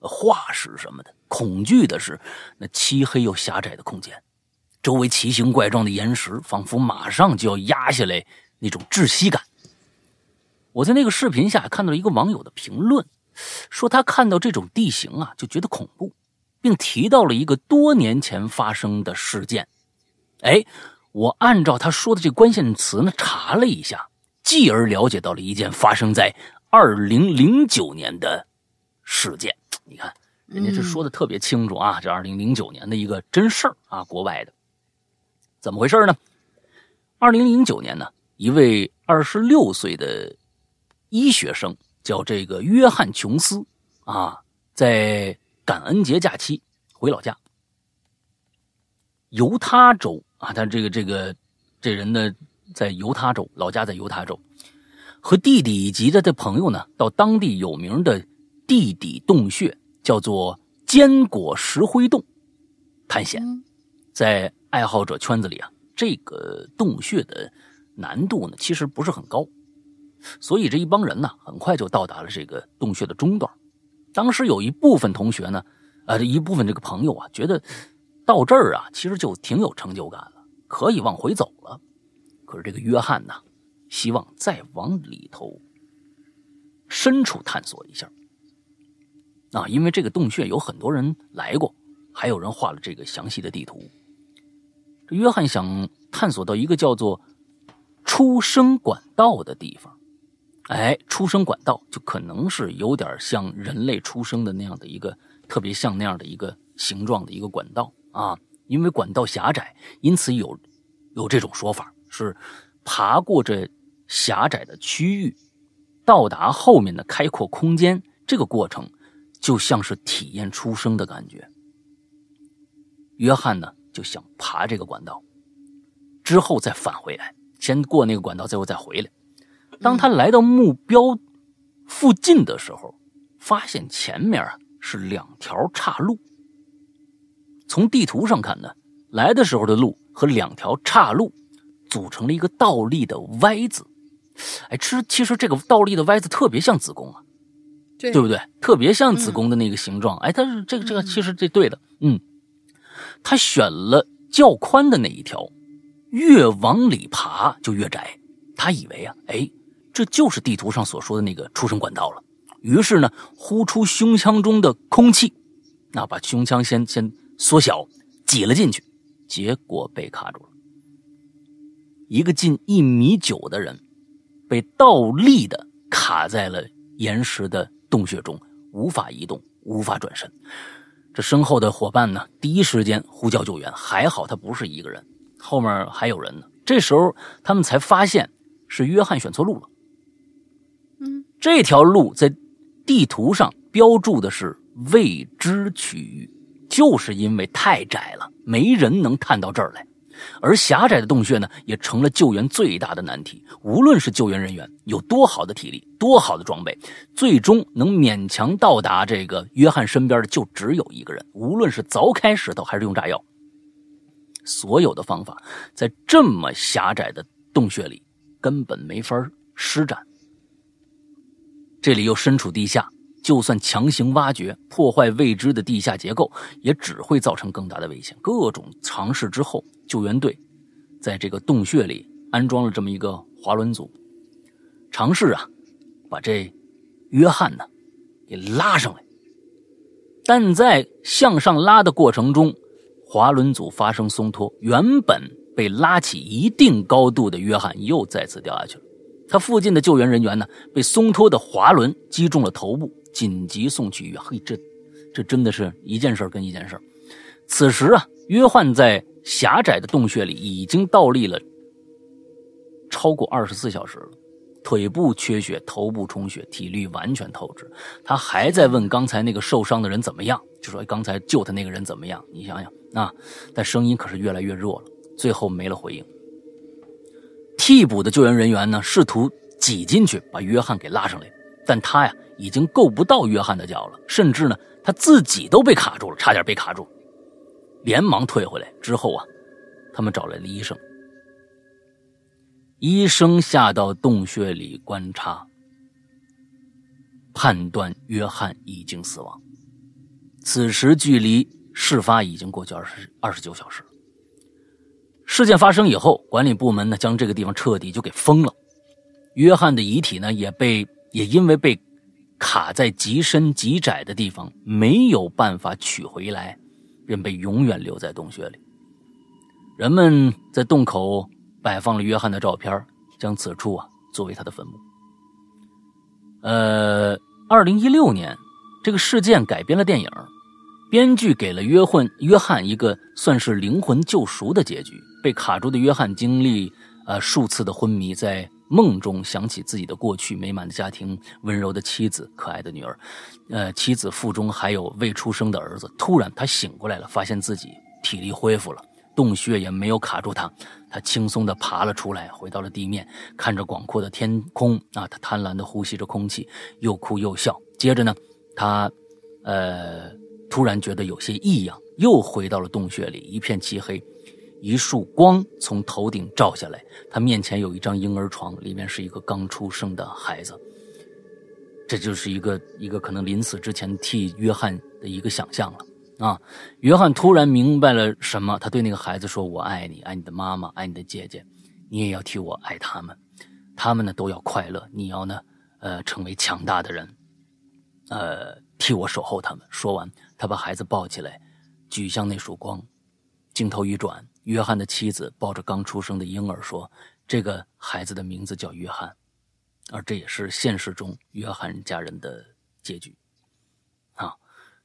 [0.01, 1.15] 呃化石什么的。
[1.29, 2.19] 恐惧的是
[2.59, 4.21] 那漆黑又狭窄的空间，
[4.83, 8.25] 周围奇形怪状的岩石仿佛马上就要压下来
[8.59, 9.43] 那种窒息感。
[10.73, 13.05] 我在那个视频下看到了一个网友的评论，
[13.71, 16.13] 说他看到这种地形啊就觉得恐怖。
[16.63, 19.67] 并提到了一个多年前发生的事件。
[20.43, 20.63] 哎，
[21.11, 24.09] 我按照他说的这关键词呢查了一下，
[24.43, 26.35] 继而了解到了一件发生在
[26.69, 28.47] 二零零九年的
[29.05, 29.57] 事件。
[29.85, 30.13] 你看，
[30.45, 34.53] 人家这说的特别清楚啊，这二零零九年的一个真事儿啊，国外的，
[35.61, 36.17] 怎么回事呢？
[37.19, 40.35] 二零零九年呢，一位二十六岁的
[41.11, 43.63] 医学生叫这个约翰·琼斯
[44.05, 44.41] 啊，
[44.73, 46.63] 在感恩节假期
[46.95, 47.37] 回老家，
[49.29, 51.37] 犹他州啊，他这个这个
[51.79, 52.35] 这人呢，
[52.75, 54.41] 在犹他州，老家在犹他州，
[55.21, 58.25] 和弟弟以及他的朋友呢，到当地有名的
[58.67, 62.25] 地底洞穴，叫做坚果石灰洞
[63.07, 63.43] 探险。
[64.21, 67.51] 在爱好者圈子里啊，这个洞穴的
[67.95, 69.49] 难度呢，其实不是很高，
[70.43, 73.51] 所以这一帮人呢，很快就到达了这个洞穴的中段。
[74.13, 75.65] 当时有一部分同学呢，
[76.07, 77.63] 呃，一部分这个朋友啊，觉得
[78.27, 81.81] 到这儿啊，其实就挺有成就感了，可以往回走了。
[82.45, 83.33] 可是这个约翰呢，
[83.89, 85.59] 希望再往里头
[86.91, 88.07] 深处探索一下
[89.53, 91.75] 啊，因为这个洞穴有很多人来过，
[92.13, 93.83] 还有人画了这个详细的地图。
[95.11, 97.21] 约翰想探索到一个叫做
[98.05, 99.97] 出生管道的地方。
[100.69, 105.17] 哎，出生管道就可能是有点像人类出生的那样的一个
[105.49, 108.39] 特别像那样的一个形状的一个管道啊，
[108.69, 110.57] 因为管道狭窄，因此有
[111.17, 112.37] 有这种说法是
[112.85, 113.69] 爬过这
[114.07, 115.37] 狭窄的区域，
[116.05, 118.89] 到达后面的开阔空间，这个过程
[119.41, 121.49] 就像是体验出生的感觉。
[123.17, 125.23] 约翰呢就想爬这个管道，
[126.23, 129.11] 之后再返回来，先过那个管道，最后再回来。
[129.81, 131.19] 当他来到目标
[131.87, 132.95] 附近的时候，
[133.39, 136.19] 发现前面啊是两条岔路。
[137.67, 138.71] 从地图上看呢，
[139.11, 141.33] 来的时候的路和两条岔路
[141.89, 143.87] 组成了一个倒立的 Y 字。
[144.69, 147.23] 哎，其实其实这个倒立的 Y 字特别像子宫啊，
[147.99, 148.41] 对对不对？
[148.61, 150.17] 特别像子宫的那个形状。
[150.19, 151.79] 哎，它是这个这个，其实这对的。
[152.01, 152.21] 嗯，
[153.23, 155.47] 他选了较宽的那一条，
[156.11, 158.19] 越往里爬就越窄。
[158.57, 159.51] 他以为啊，哎。
[159.93, 162.23] 这就是地图上所说的那个出生管道了。
[162.61, 165.35] 于是呢，呼出胸腔中的空气，
[165.91, 167.85] 那把胸腔先先缩小，
[168.25, 168.85] 挤了进去，
[169.27, 170.49] 结果被卡住了。
[172.09, 173.81] 一个近一米九的人，
[174.49, 176.65] 被倒立的卡在了
[176.97, 178.41] 岩石的洞穴中，
[178.73, 180.33] 无法移动，无法转身。
[181.13, 185.05] 这身后的伙伴呢，第一时间呼叫救援，还好他不是一个人，
[185.39, 186.47] 后面还有人呢。
[186.65, 188.31] 这时候他们才发现
[188.69, 189.63] 是约翰选错路了。
[191.41, 192.33] 这条路在
[192.87, 194.57] 地图上标注的是
[194.93, 196.31] 未知区域，
[196.69, 199.87] 就是因为太窄了，没人能探到这儿来。
[200.41, 203.45] 而狭窄的洞穴呢，也成了救援最大的难题。
[203.63, 206.77] 无论是救援人员有多好的体力、多好的装备，
[207.15, 211.25] 最终能勉强到达这个约翰身边的就只有一个人。
[211.33, 213.23] 无论是凿开石头还是用炸药，
[214.45, 215.43] 所有的方法
[215.75, 218.03] 在这么狭窄的洞穴里
[218.41, 219.17] 根本没法
[219.55, 219.99] 施展。
[221.83, 222.87] 这里又身处地下，
[223.23, 228.17] 就算强行挖掘、破坏未知的地下结构，也只会造成更大的危险。
[228.21, 230.39] 各种尝试之后，救援队
[231.03, 233.91] 在这个洞穴里安装了这么一个滑轮组，
[234.93, 235.49] 尝试啊，
[236.09, 236.51] 把这
[237.09, 237.65] 约翰呢
[238.29, 239.03] 给拉上来。
[240.25, 242.55] 但在向上拉的过程中，
[243.05, 245.21] 滑轮组发生松脱，原本
[245.57, 248.85] 被拉起一定高度的约翰又再次掉下去了。
[249.29, 254.23] 他附近的救援人员呢，被松脱的滑轮击中了头部，紧急送去医院。
[254.23, 254.57] 嘿，这，
[255.13, 256.79] 这真的是一件事跟一件事
[257.49, 261.39] 此时啊，约翰在狭窄的洞穴里已经倒立了
[262.91, 264.09] 超过二十四小时了，
[264.65, 267.71] 腿部缺血，头部充血，体力完全透支。
[268.05, 272.25] 他还在问刚才那个受伤的人怎么样，就说刚才救他那个人怎么样？
[272.33, 273.13] 你想想啊，
[273.55, 276.05] 但声音可是越来越弱了，最后没了回应。
[277.57, 281.31] 替补的救援人员呢，试图挤进去把约翰给拉上来，
[281.67, 286.85] 但他呀已经够不到约翰的脚了，甚至呢他自己都被卡住了，差点被卡住，
[287.83, 288.73] 连忙退回来。
[288.81, 289.25] 之后啊，
[289.93, 290.79] 他们找来了医生，
[292.79, 295.47] 医生下到洞穴里观察，
[297.35, 299.41] 判断约翰已经死亡。
[300.43, 303.83] 此时距离事发已经过去二十二十九小时。
[305.27, 308.53] 事件发生以后，管理部门呢将这个地方彻底就给封了。
[309.35, 311.81] 约翰的遗体呢也被也因为被
[312.37, 316.59] 卡在极深极窄的地方，没有办法取回来，
[317.11, 318.59] 便被永远留在洞穴里。
[319.77, 321.29] 人们在洞口
[321.61, 322.87] 摆放了约翰的照片，
[323.19, 324.75] 将此处啊作为他的坟墓。
[326.43, 328.37] 呃，二零一六年，
[328.85, 330.09] 这个事件改编了电影。
[330.89, 334.93] 编剧给了约翰约翰一个算是灵魂救赎的结局。
[335.21, 336.73] 被卡住的约翰经历
[337.07, 342.99] 呃数次的昏迷，在梦中想起自己的过去、美满的家庭、温柔的妻子、可爱的女儿，
[343.51, 345.93] 呃，妻子腹中还有未出生的儿子。
[345.99, 348.81] 突然，他醒过来了，发现自己体力恢复了，
[349.17, 350.49] 洞穴也没有卡住他，
[350.89, 353.05] 他轻松地爬了出来，回到了地面，
[353.37, 356.49] 看着广阔的天空啊，他贪婪地呼吸着空气，
[356.79, 357.61] 又哭又笑。
[357.77, 358.15] 接着呢，
[358.55, 358.89] 他
[359.45, 360.19] 呃。
[360.53, 364.03] 突然觉得有些异样，又回到了洞穴里，一片漆黑，
[364.61, 370.59] 一束光从头顶照下来，他面前有一张婴儿床，里面是一个刚出生的孩子。
[371.89, 375.79] 这就是一个一个可能临死之前替约翰的一个想象了
[376.25, 376.41] 啊！
[376.81, 381.45] 约翰突然明白了什么，他对那个孩子说：“我爱你，爱你的妈妈，爱你的姐姐，
[381.91, 383.17] 你也要替我爱他们，
[383.75, 385.41] 他们呢都要快乐，你要呢，
[385.81, 387.09] 呃，成为强大的人，
[388.11, 390.09] 呃，替我守候他们。”说完，
[390.39, 391.41] 他把孩子抱起来，
[391.89, 392.81] 举向那束光。
[393.53, 396.91] 镜头一转，约翰的妻子抱着刚出生的婴儿说
[397.25, 399.15] ：“这个孩子的名字叫约翰。”
[399.93, 402.45] 而这也是现实中约翰家人的
[402.83, 403.15] 结局。
[404.15, 404.35] 啊，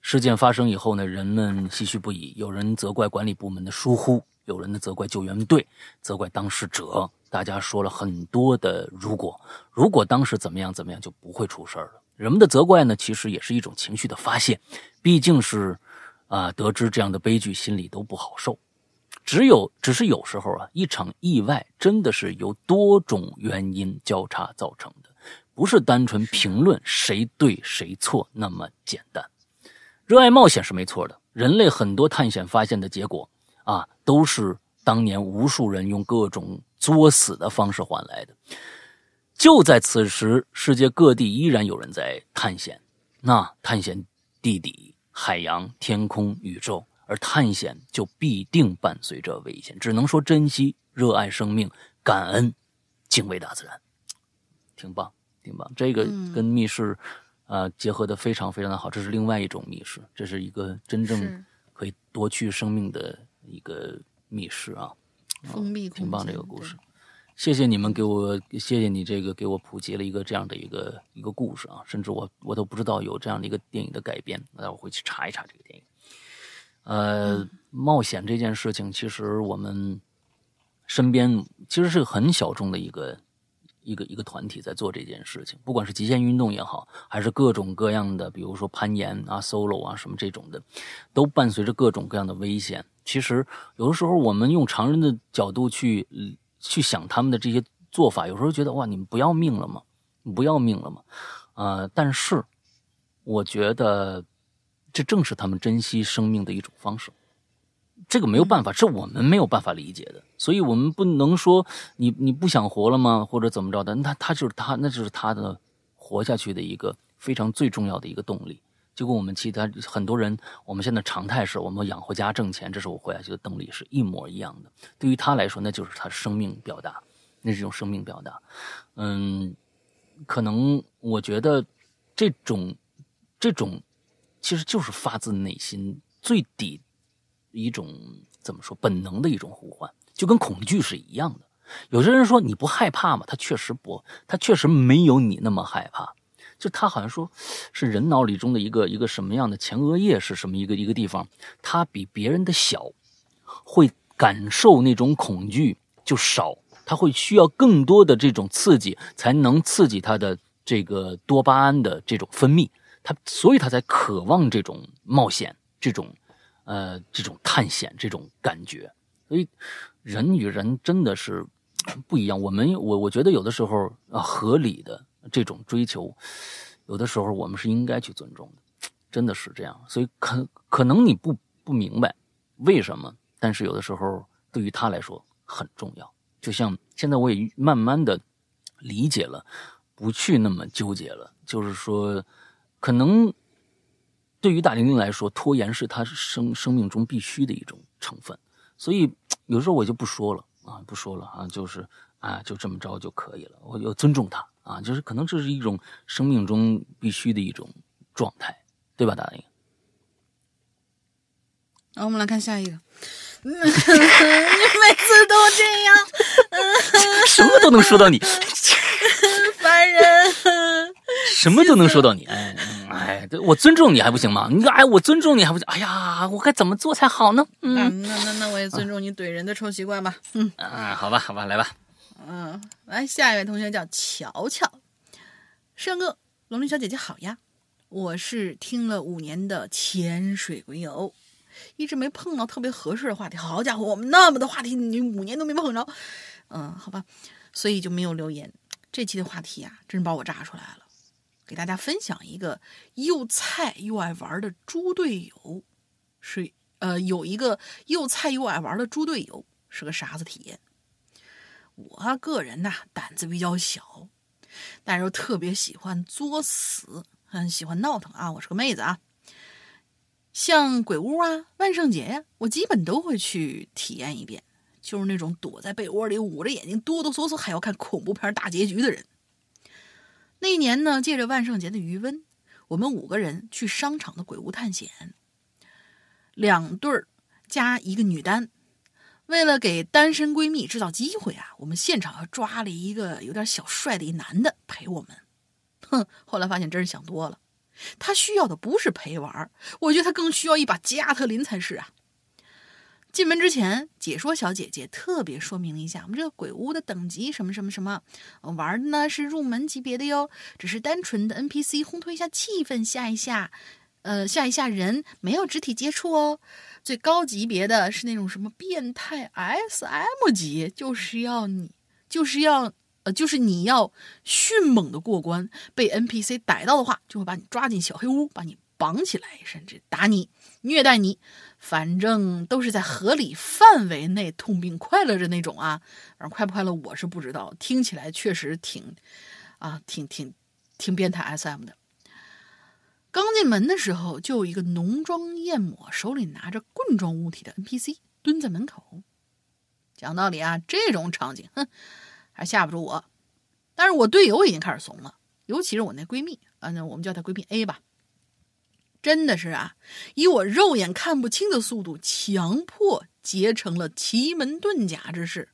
[0.02, 5.68] 事件发生以后呢，人们唏嘘不已，有人责怪管理部门的疏忽，有人呢责怪救援队，
[6.00, 7.10] 责怪当事者。
[7.32, 9.40] 大家说了很多的如果，
[9.72, 12.04] 如果当时怎么样怎么样，就不会出事了。
[12.16, 14.60] 人们的责怪呢，其实也是一种情绪的发泄，
[15.02, 15.76] 毕竟是
[16.28, 18.56] 啊，得知这样的悲剧，心里都不好受。
[19.26, 25.10] 只有，只是有时候啊，一场意外真的是由多种原因交叉造成的，
[25.56, 29.26] 不是单纯评论谁对谁错那么简单。
[30.06, 33.28] 热爱冒险是没错的，人类很多探险发现的结果
[33.64, 38.36] 啊，都是当年无数人用各种作死的方式换来的。
[39.34, 42.80] 就在此时，世界各地依然有人在探险，
[43.22, 44.06] 那探险
[44.40, 46.86] 地底、海洋、天空、宇宙。
[47.06, 51.70] 而探险就必定伴随着危险，只能说珍惜、热爱生命、
[52.04, 52.54] 感恩、
[53.08, 53.80] 敬畏大自然，
[54.76, 55.12] 挺棒，
[55.44, 55.72] 挺棒。
[55.76, 56.98] 这个跟密室
[57.46, 64.92] 啊结合的非常非常的好，这是另外一种密室，这是一个真正可以夺去生命的一个密室啊，
[65.44, 66.76] 封闭，挺棒这个故事。
[67.36, 75.86] 谢谢你们给我，谢谢你这个给我普及了一个这样的一个一个故事啊，甚至我我都不知道有这样的一个电影的改编，那我回去查一查这个电影。
[76.86, 80.00] 呃，冒险这件事情，其实我们
[80.86, 83.18] 身边其实是很小众的一个
[83.82, 85.58] 一个一个团体在做这件事情。
[85.64, 90.62] 不管是极限运动也好，还是各种各样的，比如说攀岩啊、solo 啊什么这种的，
[91.12, 92.86] 都伴随着各种各样的危险。
[93.04, 93.44] 其实
[93.78, 96.08] 有的时候，我们用常人的角度去
[96.60, 99.82] 去想他们的这些做法，有时候觉得哇，你们不要命了吗？
[100.36, 101.02] 不要命了吗？
[101.56, 102.44] 啊，但是
[103.24, 104.24] 我觉得。
[104.96, 107.12] 这正是他们珍惜生命的一种方式，
[108.08, 111.68] 这个没有办法，是我们没有办法理解的，所以我们不能说
[111.98, 113.94] 你你不想活了吗，或者怎么着的？
[113.96, 115.60] 那他就是他，那就是他的
[115.98, 118.62] 活下去的一个非常最重要的一个动力。
[118.96, 124.72] 就跟我们其他很多人，我们现在常态是我们养活家挣钱，这是我活下去的动力，是一模一样的。
[124.98, 127.04] 对于他来说，那就是他生命表达，
[127.42, 128.42] 那是一种生命表达。
[128.96, 129.54] 嗯，
[130.26, 131.66] 可能我觉得
[132.16, 132.74] 这种
[133.38, 133.78] 这种。
[134.46, 136.80] 其实就是发自内心最底
[137.50, 137.92] 一种
[138.44, 141.40] 怎么说本能的一种呼唤，就跟恐惧是一样的。
[141.90, 143.24] 有些人说你不害怕吗？
[143.26, 146.14] 他确实不，他确实没有你那么害怕。
[146.60, 147.32] 就他好像说
[147.74, 151.28] 是人脑里中的一个一个什么样的前额叶是什么一个一个地方，
[151.64, 152.92] 他比别人的小，
[153.64, 162.70] 会感受那种恐惧就少，他会需要更多的这种刺激才能刺激他的这个多巴胺的这种分泌。
[163.06, 166.12] 他所以他才渴望这种冒险，这种，
[166.64, 168.92] 呃，这种探险，这种感觉。
[169.30, 169.48] 所以，
[170.02, 171.46] 人与人真的是
[172.08, 172.42] 不一样。
[172.42, 176.12] 我们我我觉得有的时候啊，合理的这种追求，
[176.88, 179.80] 有的时候我们是应该去尊重的，真的是这样。
[179.88, 182.16] 所以可可能你不不明白
[182.56, 186.12] 为什么，但是有的时候对于他来说很重要。
[186.42, 188.20] 就像现在我也慢慢的
[188.80, 189.46] 理解了，
[189.94, 191.32] 不去那么纠结了。
[191.46, 192.26] 就是说。
[192.86, 193.34] 可能
[194.40, 198.38] 对于大玲玲来说，拖延是她生生命中必须的一种成分，
[198.78, 199.12] 所以
[199.48, 201.84] 有时候我就不说了啊，不说了啊，就是
[202.20, 203.58] 啊，就这么着就可以了。
[203.64, 207.68] 我要尊重她啊，就是可能这是一种生命中必须的一种
[208.14, 208.56] 状态，
[208.96, 209.44] 对吧，大玲？
[211.96, 212.72] 那我们来看下一个。
[213.42, 215.96] 你每次都这样，
[217.30, 218.20] 什么都能说到你，
[219.58, 220.04] 烦人。
[221.36, 222.56] 什么都能说到你， 哎
[222.90, 224.48] 哎，我尊重你还不行吗？
[224.52, 225.66] 你哎，我尊重你还不行？
[225.68, 227.46] 哎呀，我该怎么做才好呢？
[227.62, 230.16] 嗯，那那那我也尊重你怼人的臭习惯吧。
[230.34, 231.70] 嗯啊，好吧，好吧，来吧。
[232.28, 234.70] 嗯，来下一位同学叫乔乔，
[235.76, 236.18] 山哥，
[236.48, 237.38] 龙鳞小姐姐好呀。
[237.90, 241.14] 我是听了五年的潜水鬼友，
[241.78, 243.38] 一直没碰到特别合适的话题。
[243.38, 245.86] 好家伙，我们那么多话题，你五年都没碰着。
[246.50, 247.04] 嗯，好吧，
[247.54, 248.52] 所以就没有留言。
[248.96, 250.86] 这期的话题啊，真是把我炸出来了。
[251.46, 252.62] 给大家分享一个
[252.94, 255.64] 又菜又爱玩的猪队友，
[256.22, 260.62] 是呃有一个又菜又爱玩的猪队友，是个傻子体验。
[261.76, 264.08] 我个人呐，胆子比较小，
[264.86, 268.32] 但是又特别喜欢作死，很喜欢闹腾啊。
[268.32, 269.00] 我是个妹子啊，
[270.32, 274.42] 像鬼屋啊、万圣节呀，我基本都会去体验一遍。
[274.86, 279.04] 就是那种躲在被窝里捂着眼睛哆哆嗦嗦还要看恐怖片大结局的人。
[280.40, 282.24] 那一年呢，借着万圣节的余温，
[282.68, 285.16] 我们五个人去商场的鬼屋探险，
[286.36, 287.08] 两对儿
[287.48, 288.52] 加一个女单。
[289.26, 295.18] 为了给单身闺蜜制造机会啊，我们现场还抓了一个有点小帅的一男的陪我们。
[295.90, 297.40] 哼，后来发现真是想多了，
[297.98, 301.90] 他需要的不是陪玩，我觉得他更需要一把加特林才是啊。
[303.16, 308.02] 进门之前，解说小姐姐特别说明一下我们这个鬼屋的等级，什么什么什么，
[308.42, 313.50] 玩的呢是入门级别的哟，只是单纯的 NPC 烘托一下气氛，吓一吓，
[314.02, 316.42] 呃，吓一吓人，没有肢体接触哦。
[316.84, 321.72] 最高级别的是那种什么变态 SM 级，就是要你，
[322.10, 323.94] 就是要，呃，就是你要
[324.26, 330.28] 迅猛的过关，被 NPC 逮到的话，就会把你抓进小黑屋，把你绑起来，甚至打你、
[330.64, 331.18] 虐待你。
[331.68, 335.82] 反正都是在合理范围内痛并快乐着那种啊，
[336.16, 338.96] 反正快不快乐我是不知道，听起来确实挺，
[339.58, 340.32] 啊，挺挺
[340.78, 341.76] 挺变态 SM 的。
[343.10, 349.02] 刚进门的时候，就有一个浓妆艳抹、手里拿着棍状物体的 NPC 蹲在门口。
[349.96, 351.68] 讲道理啊，这种场景，哼，
[352.32, 353.06] 还吓不住我。
[353.74, 355.16] 但是我队友已经开始怂了，
[355.48, 357.80] 尤其是我那闺蜜，啊，那我们叫她闺蜜 A 吧。
[359.06, 359.76] 真的是啊，
[360.16, 365.50] 以我肉眼看不清的速度，强迫结成了奇门遁甲之势。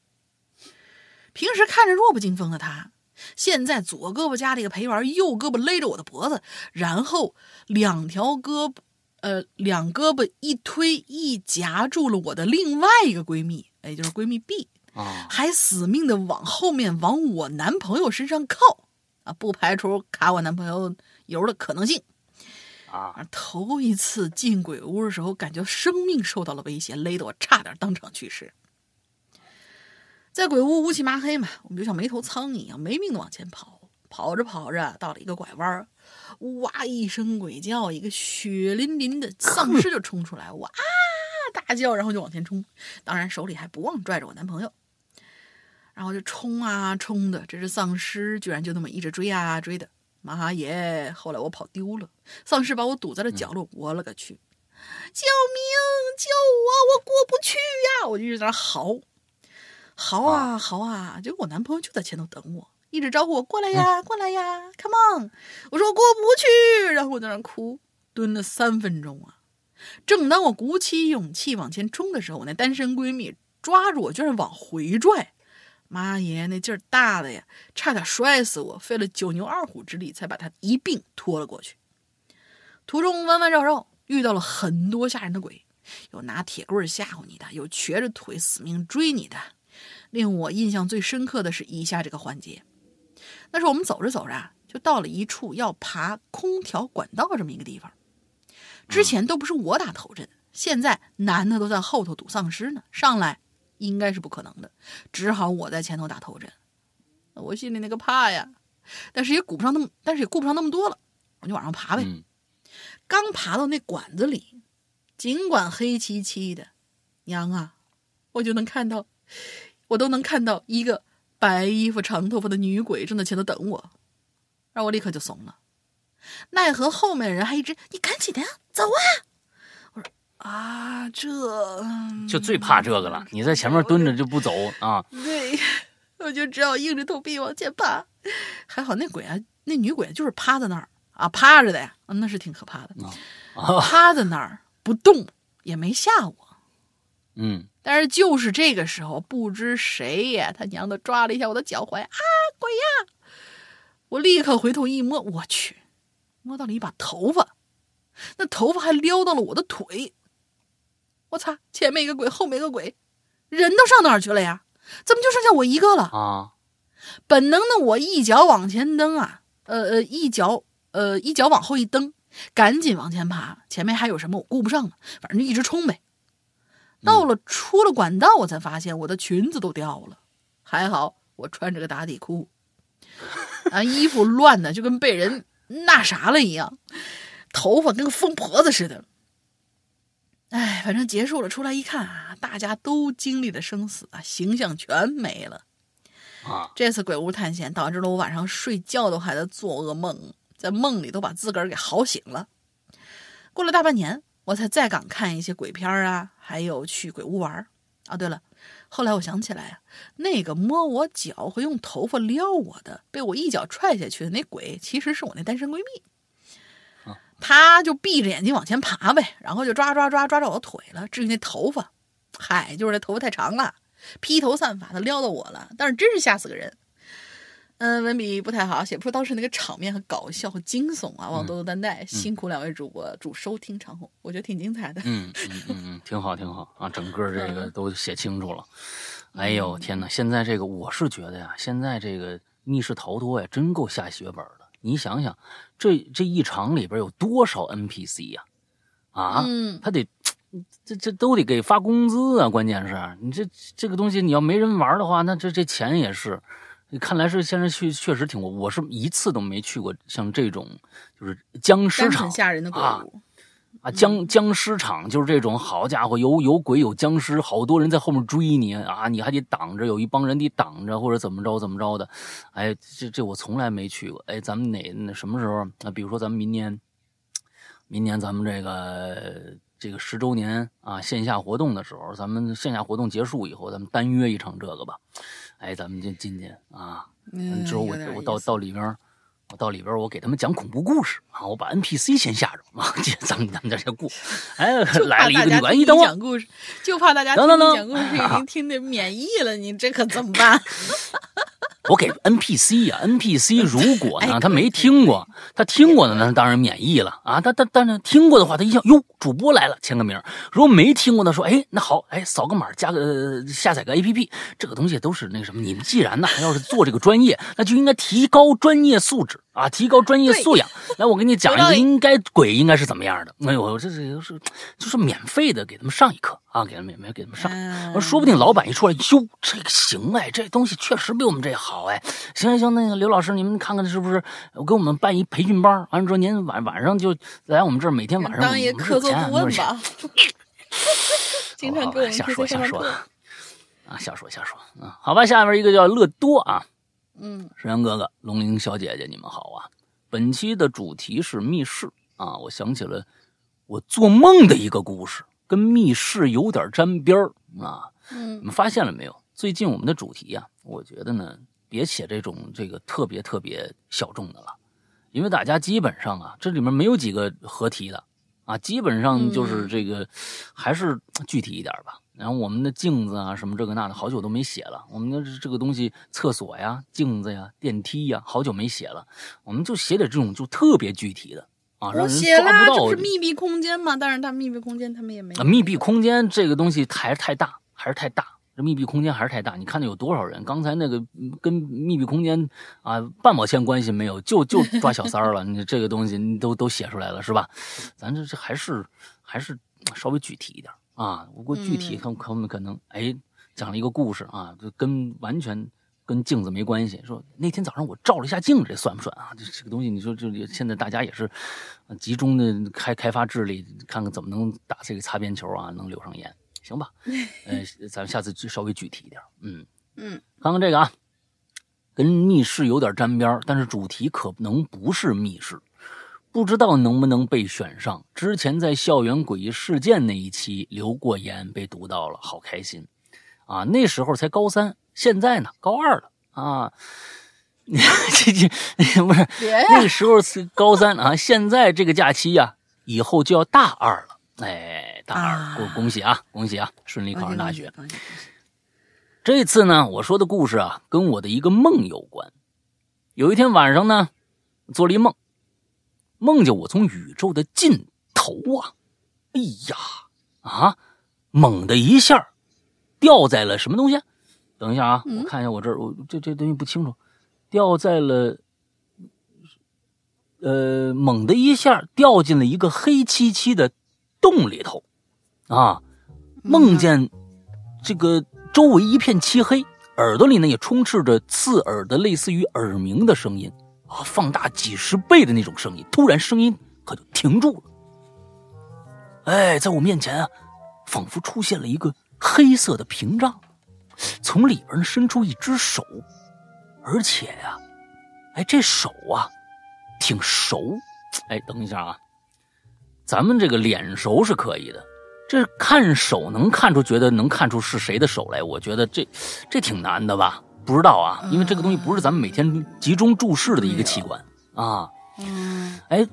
[1.34, 2.92] 平时看着弱不禁风的他，
[3.36, 6.42] 现在左胳膊夹了一个陪玩，右胳膊勒着我的脖子，
[6.72, 7.36] 然后
[7.68, 8.76] 两条胳膊，
[9.20, 18.88] 呃，两胳膊一推一夹住了我的另外一个闺蜜，也就是闺蜜 B 啊，还死命的往后面往我男朋友身上靠
[19.24, 20.96] 啊，不排除卡我男朋友
[21.26, 22.02] 油的可能性。
[22.92, 23.28] 啊！
[23.32, 28.54] 头一次进鬼屋的时候，感觉生命受到了威胁，勒得我差点当场去世。
[30.32, 33.80] 在鬼屋乌漆麻黑嘛，我们就像没头苍蝇一样没命的往前跑。
[34.14, 35.88] 跑着跑着，到了一个拐弯，
[36.64, 40.74] 哇一声鬼叫，一个血淋淋的丧尸就冲出来，我啊
[41.54, 42.66] 大叫，然后就往前冲，
[43.06, 44.74] 当然手里还不忘拽着我男朋友，
[45.94, 49.88] 然后就冲啊冲的，这只丧尸居然就那么一直追啊追的。
[50.22, 51.14] 妈耶！
[51.16, 52.10] 后来我跑丢了，
[52.46, 53.68] 丧尸把我堵在了角落。
[53.72, 54.40] 我勒个去！
[55.14, 55.64] 救命！
[56.18, 56.30] 救
[56.66, 56.70] 我！
[56.94, 58.08] 我过不去呀！
[58.08, 59.00] 我就一直在那嚎，
[59.96, 61.20] 嚎啊嚎啊！
[61.24, 65.32] 结果我男朋友就在前头等我，一直招呼我过来呀，过来呀，Come on！
[65.72, 67.80] 我说我过不去，然后我在那哭，
[68.14, 69.38] 蹲了三分钟啊。
[70.06, 75.34] 正当我鼓起勇气往前冲的时候，我那单身闺蜜抓住我，居然往回拽。
[75.92, 78.78] 妈耶，那劲儿大的呀，差点摔死我！
[78.80, 81.76] 费了九牛二虎之力，才把他一并拖了过去。
[82.88, 85.66] 途中弯弯绕绕，遇到了很多吓人的鬼，
[86.12, 89.38] 有拿铁棍吓唬你的，有瘸着腿死命追你的。
[90.12, 92.64] 令我印象最深刻的是以下这个环节：
[93.52, 97.92] 那是我们走着走着，就到了一处要爬空调管道这么一个地方。
[98.88, 103.41] 之前都不是我打头阵，现在男的都在后头堵丧尸呢，上来。
[103.82, 104.72] 应该是不可能的，
[105.12, 106.52] 只好我在前头打头阵。
[107.34, 108.48] 我心里那个怕呀，
[109.12, 110.98] 但是也顾不上那么，但是也顾不上那么多了，
[111.40, 112.06] 我就往上爬呗。
[113.08, 114.62] 刚爬到那管子里，
[115.18, 116.68] 尽管黑漆漆的，
[117.24, 117.76] 娘啊，
[118.34, 119.08] 我就能看到，
[119.88, 121.04] 我都能看到一个
[121.40, 123.92] 白衣服、长头发的女鬼正在前头等我，
[124.74, 125.58] 让我立刻就怂了。
[126.52, 129.00] 奈何后面的人还一直，你赶紧的呀，走啊！
[130.42, 131.30] 啊，这
[132.28, 133.26] 就最怕这个了。
[133.32, 135.06] 你在前面蹲着就不走啊？
[135.12, 135.60] 对，
[136.18, 138.06] 我就只好硬着头皮往前爬。
[138.66, 142.96] 还好那鬼啊，那女鬼就是趴在那儿啊，趴着的呀，那是挺可怕的。
[143.82, 145.28] 趴在那儿不动，
[145.64, 146.36] 也没吓我。
[147.36, 152.10] 嗯，但是就是这个时候，不知谁呀，他娘的抓了一下我的脚踝啊，
[152.60, 153.14] 鬼呀！
[154.10, 155.78] 我立刻回头一摸，我去，
[156.42, 157.56] 摸到了一把头发，
[158.38, 160.14] 那头发还撩到了我的腿。
[161.32, 161.60] 我擦！
[161.74, 162.96] 前面一个鬼，后面一个鬼，
[163.50, 164.64] 人都上哪儿去了呀？
[165.06, 166.54] 怎么就剩下我一个了啊？
[167.28, 172.14] 本能的我一脚往前蹬啊，呃呃，一脚呃一脚往后一蹬，
[172.54, 173.60] 赶紧往前爬。
[173.70, 174.92] 前面还有什么我顾不上了，
[175.22, 176.02] 反正就一直冲呗。
[177.04, 180.20] 到了出了管道，我才发现我的裙子都掉了，
[180.64, 182.50] 还好我穿着个打底裤，
[183.72, 185.46] 啊，衣服乱的就跟被人
[185.88, 186.78] 那啥了一样，
[187.54, 189.06] 头发跟个疯婆子似的。
[190.52, 195.66] 哎，反正结束了，出来一看啊，大家都经历了生死啊，形象全没了。
[196.44, 202.48] 啊，这次鬼屋探险导致了我晚上睡觉都还在做噩梦，在梦里都把自个儿给嚎醒了。
[203.54, 207.66] 过了大半年，我才再敢看一些鬼片啊，还有去鬼屋玩
[208.08, 208.18] 啊。
[208.18, 208.42] 对了，
[208.90, 209.80] 后来我想起来啊，
[210.18, 216.04] 那个摸我脚和用头发撩我的，被我一脚踹下去的那鬼，其实是我那单身闺蜜。
[217.42, 221.06] 他就闭着眼睛往前爬呗，然后就抓抓抓抓着我的腿了。
[221.10, 221.92] 至于那头发，
[222.40, 223.74] 嗨，就是那头发太长了。
[224.20, 226.76] 披头散发的撩到我了，但是真是吓死个人。
[227.78, 232.06] 嗯，文笔不太好，写不出当时那个场面和搞笑和惊悚啊，望多多担待。
[232.06, 235.02] 辛苦两位主播，主收听长虹，我觉得挺精彩的。
[235.04, 238.64] 嗯嗯嗯嗯，挺好挺好啊，整个这个都写清楚了。
[239.34, 244.66] 哎呦天哪，现在这个我是觉得呀，现在这个密室逃脱呀，真够下血本的。
[244.82, 245.36] 你想想，
[245.82, 248.44] 这这一场里边有多少 NPC 呀？
[249.12, 249.44] 啊，
[249.82, 250.08] 他得。
[250.84, 252.50] 这这都得给发工资啊！
[252.50, 253.48] 关键是你这
[253.78, 256.42] 这个东西，你要没人玩的话，那这这钱也是。
[257.00, 260.68] 看来是现在去确实挺，我是一次都没去过像这种
[261.18, 263.02] 就是僵尸场吓人的鬼屋啊，
[263.90, 265.58] 僵僵尸场就是这种。
[265.58, 272.08] 好家伙，有有鬼有僵尸，好多人在后面追你啊，你还得挡着，有一帮人得挡着或者怎么着怎么着的。
[272.52, 274.22] 哎，这这我从来没去过。
[274.28, 275.66] 哎，咱们哪那什么时候？
[275.80, 276.80] 那比如说咱们明年，
[277.88, 279.56] 明年咱们这个。
[279.82, 284.96] 这个十周年啊，线下活动的时候，咱们线下活动结束以后，咱们单约一场这个吧。
[285.58, 287.08] 哎，咱们就进去啊。
[287.34, 287.66] 嗯。
[287.66, 288.96] 之后我我到到里边，
[289.52, 291.46] 我到里边，我给他们讲恐怖故事啊。
[291.46, 292.94] 我把 NPC 先吓着啊。
[293.04, 294.10] 这 咱们咱们在这过。
[294.58, 294.74] 哎，
[295.06, 296.06] 来了一个女的，一等我。
[296.06, 296.48] 讲故事，
[296.84, 300.62] 就怕大家听你讲故事已经听得免疫了，你这可怎么办？
[301.92, 307.42] 我给 NPC 呀，NPC 如果呢他没听过，他听过的呢当然免疫了啊。
[307.42, 310.18] 他他但是听过的话，他一想哟，主播来了，签个名。
[310.54, 315.62] 如果没听过的说，哎，那好，哎，扫个码，加个下载个 APP，这个东西都是那什么。
[315.62, 320.68] 你们既然呢要是做这个专业，那就应该提高专业素质啊，提高专业素养。
[320.98, 323.34] 来，我给你讲 一个，应该鬼应该是怎么样的。
[323.48, 324.40] 哎呦，这这都是
[324.78, 328.02] 就是免费的给他们上一课啊，给他们免费给他们上。
[328.02, 331.72] 说不定老板一出来，哟，这个行哎，这东西确实比我们这好。
[331.72, 332.02] 好哎，
[332.36, 334.22] 行行行，那个刘老师，你们看看是不是
[334.54, 335.88] 我给我们办一培训班？
[335.92, 337.16] 完了之后，您晚晚上就
[337.46, 339.80] 来我们这儿，每天晚上当一个客座顾问 吧。
[341.58, 342.80] 经常给我瞎说瞎说
[343.88, 344.98] 啊，瞎说瞎说啊。
[345.02, 346.66] 好吧，下面一个叫乐多啊，
[347.24, 349.70] 嗯，石阳哥哥、龙玲小姐姐，你们好啊。
[350.10, 353.06] 本期的主题是密室啊，我想起了
[353.68, 357.90] 我做梦的一个故事，跟密室有点沾边儿啊。
[358.12, 359.16] 嗯，你们发现了没有？
[359.34, 361.38] 最近我们的主题呀，我觉得呢。
[361.72, 364.48] 别写这种这个特别特别小众的了，
[365.12, 368.04] 因为大家基本上啊，这里面没有几个合题的
[368.44, 370.06] 啊，基本上就是这个
[370.54, 371.98] 还是具体一点吧。
[372.22, 374.86] 然后我们的镜子啊，什么这个那的，好久都没写了。
[374.92, 379.08] 我们的这个东西，厕所呀、镜子呀、电梯呀，好久没写了。
[379.44, 381.48] 我们就写点这种就特别具体的
[381.80, 382.90] 啊，让人抓不到。
[382.92, 383.98] 是密闭空间嘛？
[383.98, 385.34] 但是它密闭空间他们也没。
[385.44, 388.24] 密闭空间这个东西还是太大，还是太大。
[388.56, 390.44] 这密闭空间还是太大，你看那有多少人？
[390.44, 391.04] 刚才那个
[391.42, 392.48] 跟密闭空间
[392.84, 395.44] 啊半毛钱关系没有，就就抓小三儿了。
[395.44, 397.50] 你这个东西你都都写出来了是吧？
[397.96, 398.86] 咱这这还是
[399.24, 399.58] 还是
[399.96, 400.72] 稍微具体一点
[401.02, 401.28] 啊。
[401.34, 403.16] 不过具体他他们可能哎
[403.56, 405.70] 讲了一个故事啊，就跟完全
[406.06, 407.02] 跟镜子没关系。
[407.04, 409.32] 说那天早上我照了一下镜子，这算不算啊？
[409.38, 411.30] 这这个东西你说这现在大家也是
[412.00, 416.34] 集中的开开发智力，看看怎么能打这个擦边球啊，能留上言。
[416.64, 416.92] 行吧，
[417.48, 419.20] 呃，咱们下次就稍微具体一点。
[419.42, 419.66] 嗯
[419.96, 420.92] 嗯，看看这个啊，
[421.96, 425.60] 跟密室有点沾边但是主题可能不是密室，
[426.32, 428.06] 不知道能不能被选上。
[428.16, 432.88] 之前在校园诡异事件那一期留过言，被读到了，好开心
[433.46, 433.64] 啊！
[433.66, 436.72] 那时候才高三，现在呢高二了啊。
[437.66, 438.48] 这这
[439.04, 439.28] 不是
[439.70, 442.56] 那个时候是高三啊，现在这个假期呀，
[442.86, 444.18] 以后就要大二了。
[444.46, 447.72] 哎，大二，恭恭喜啊，恭喜啊，顺利考上大学。
[449.24, 452.32] 这次呢，我说的故事啊，跟我的一个梦有关。
[453.14, 454.10] 有一天晚上呢，
[454.74, 455.14] 做了一梦，
[456.22, 458.78] 梦见我从宇宙的尽头啊，
[459.32, 459.76] 哎呀
[460.42, 460.78] 啊，
[461.32, 462.30] 猛的一下
[463.00, 464.00] 掉在了什么东西？
[464.60, 466.94] 等一下啊，我看一下我这儿，我这这东西不清楚，
[467.50, 468.38] 掉在了。
[470.42, 473.72] 呃，猛的一下掉进了一个黑漆漆的。
[474.22, 474.84] 洞里头，
[475.48, 475.82] 啊，
[476.44, 477.10] 梦见
[477.84, 478.24] 这个
[478.54, 479.66] 周围一片漆黑，
[479.98, 483.52] 耳朵里呢也充斥着刺耳的、类似于耳鸣的声音
[483.92, 485.86] 啊，放大几十倍的那种声音。
[485.92, 487.64] 突然，声音可就停住了。
[489.26, 490.28] 哎，在我面前啊，
[490.88, 493.38] 仿佛出现了一个黑色的屏障，
[494.22, 495.84] 从里边伸出一只手，
[496.84, 497.58] 而且呀，
[498.36, 499.28] 哎，这手啊，
[500.00, 500.78] 挺熟。
[501.28, 501.98] 哎，等一下啊，
[503.06, 504.82] 咱们这个脸熟是可以的，
[505.28, 509.06] 这看手能看出，觉得能看出是谁的手来，我觉得这
[509.50, 510.42] 这挺难的吧？
[510.72, 514.24] 不知道啊，因为这个东西不是咱们每天集中注视的一个器官
[514.56, 514.90] 啊。
[515.20, 516.08] 嗯，哎，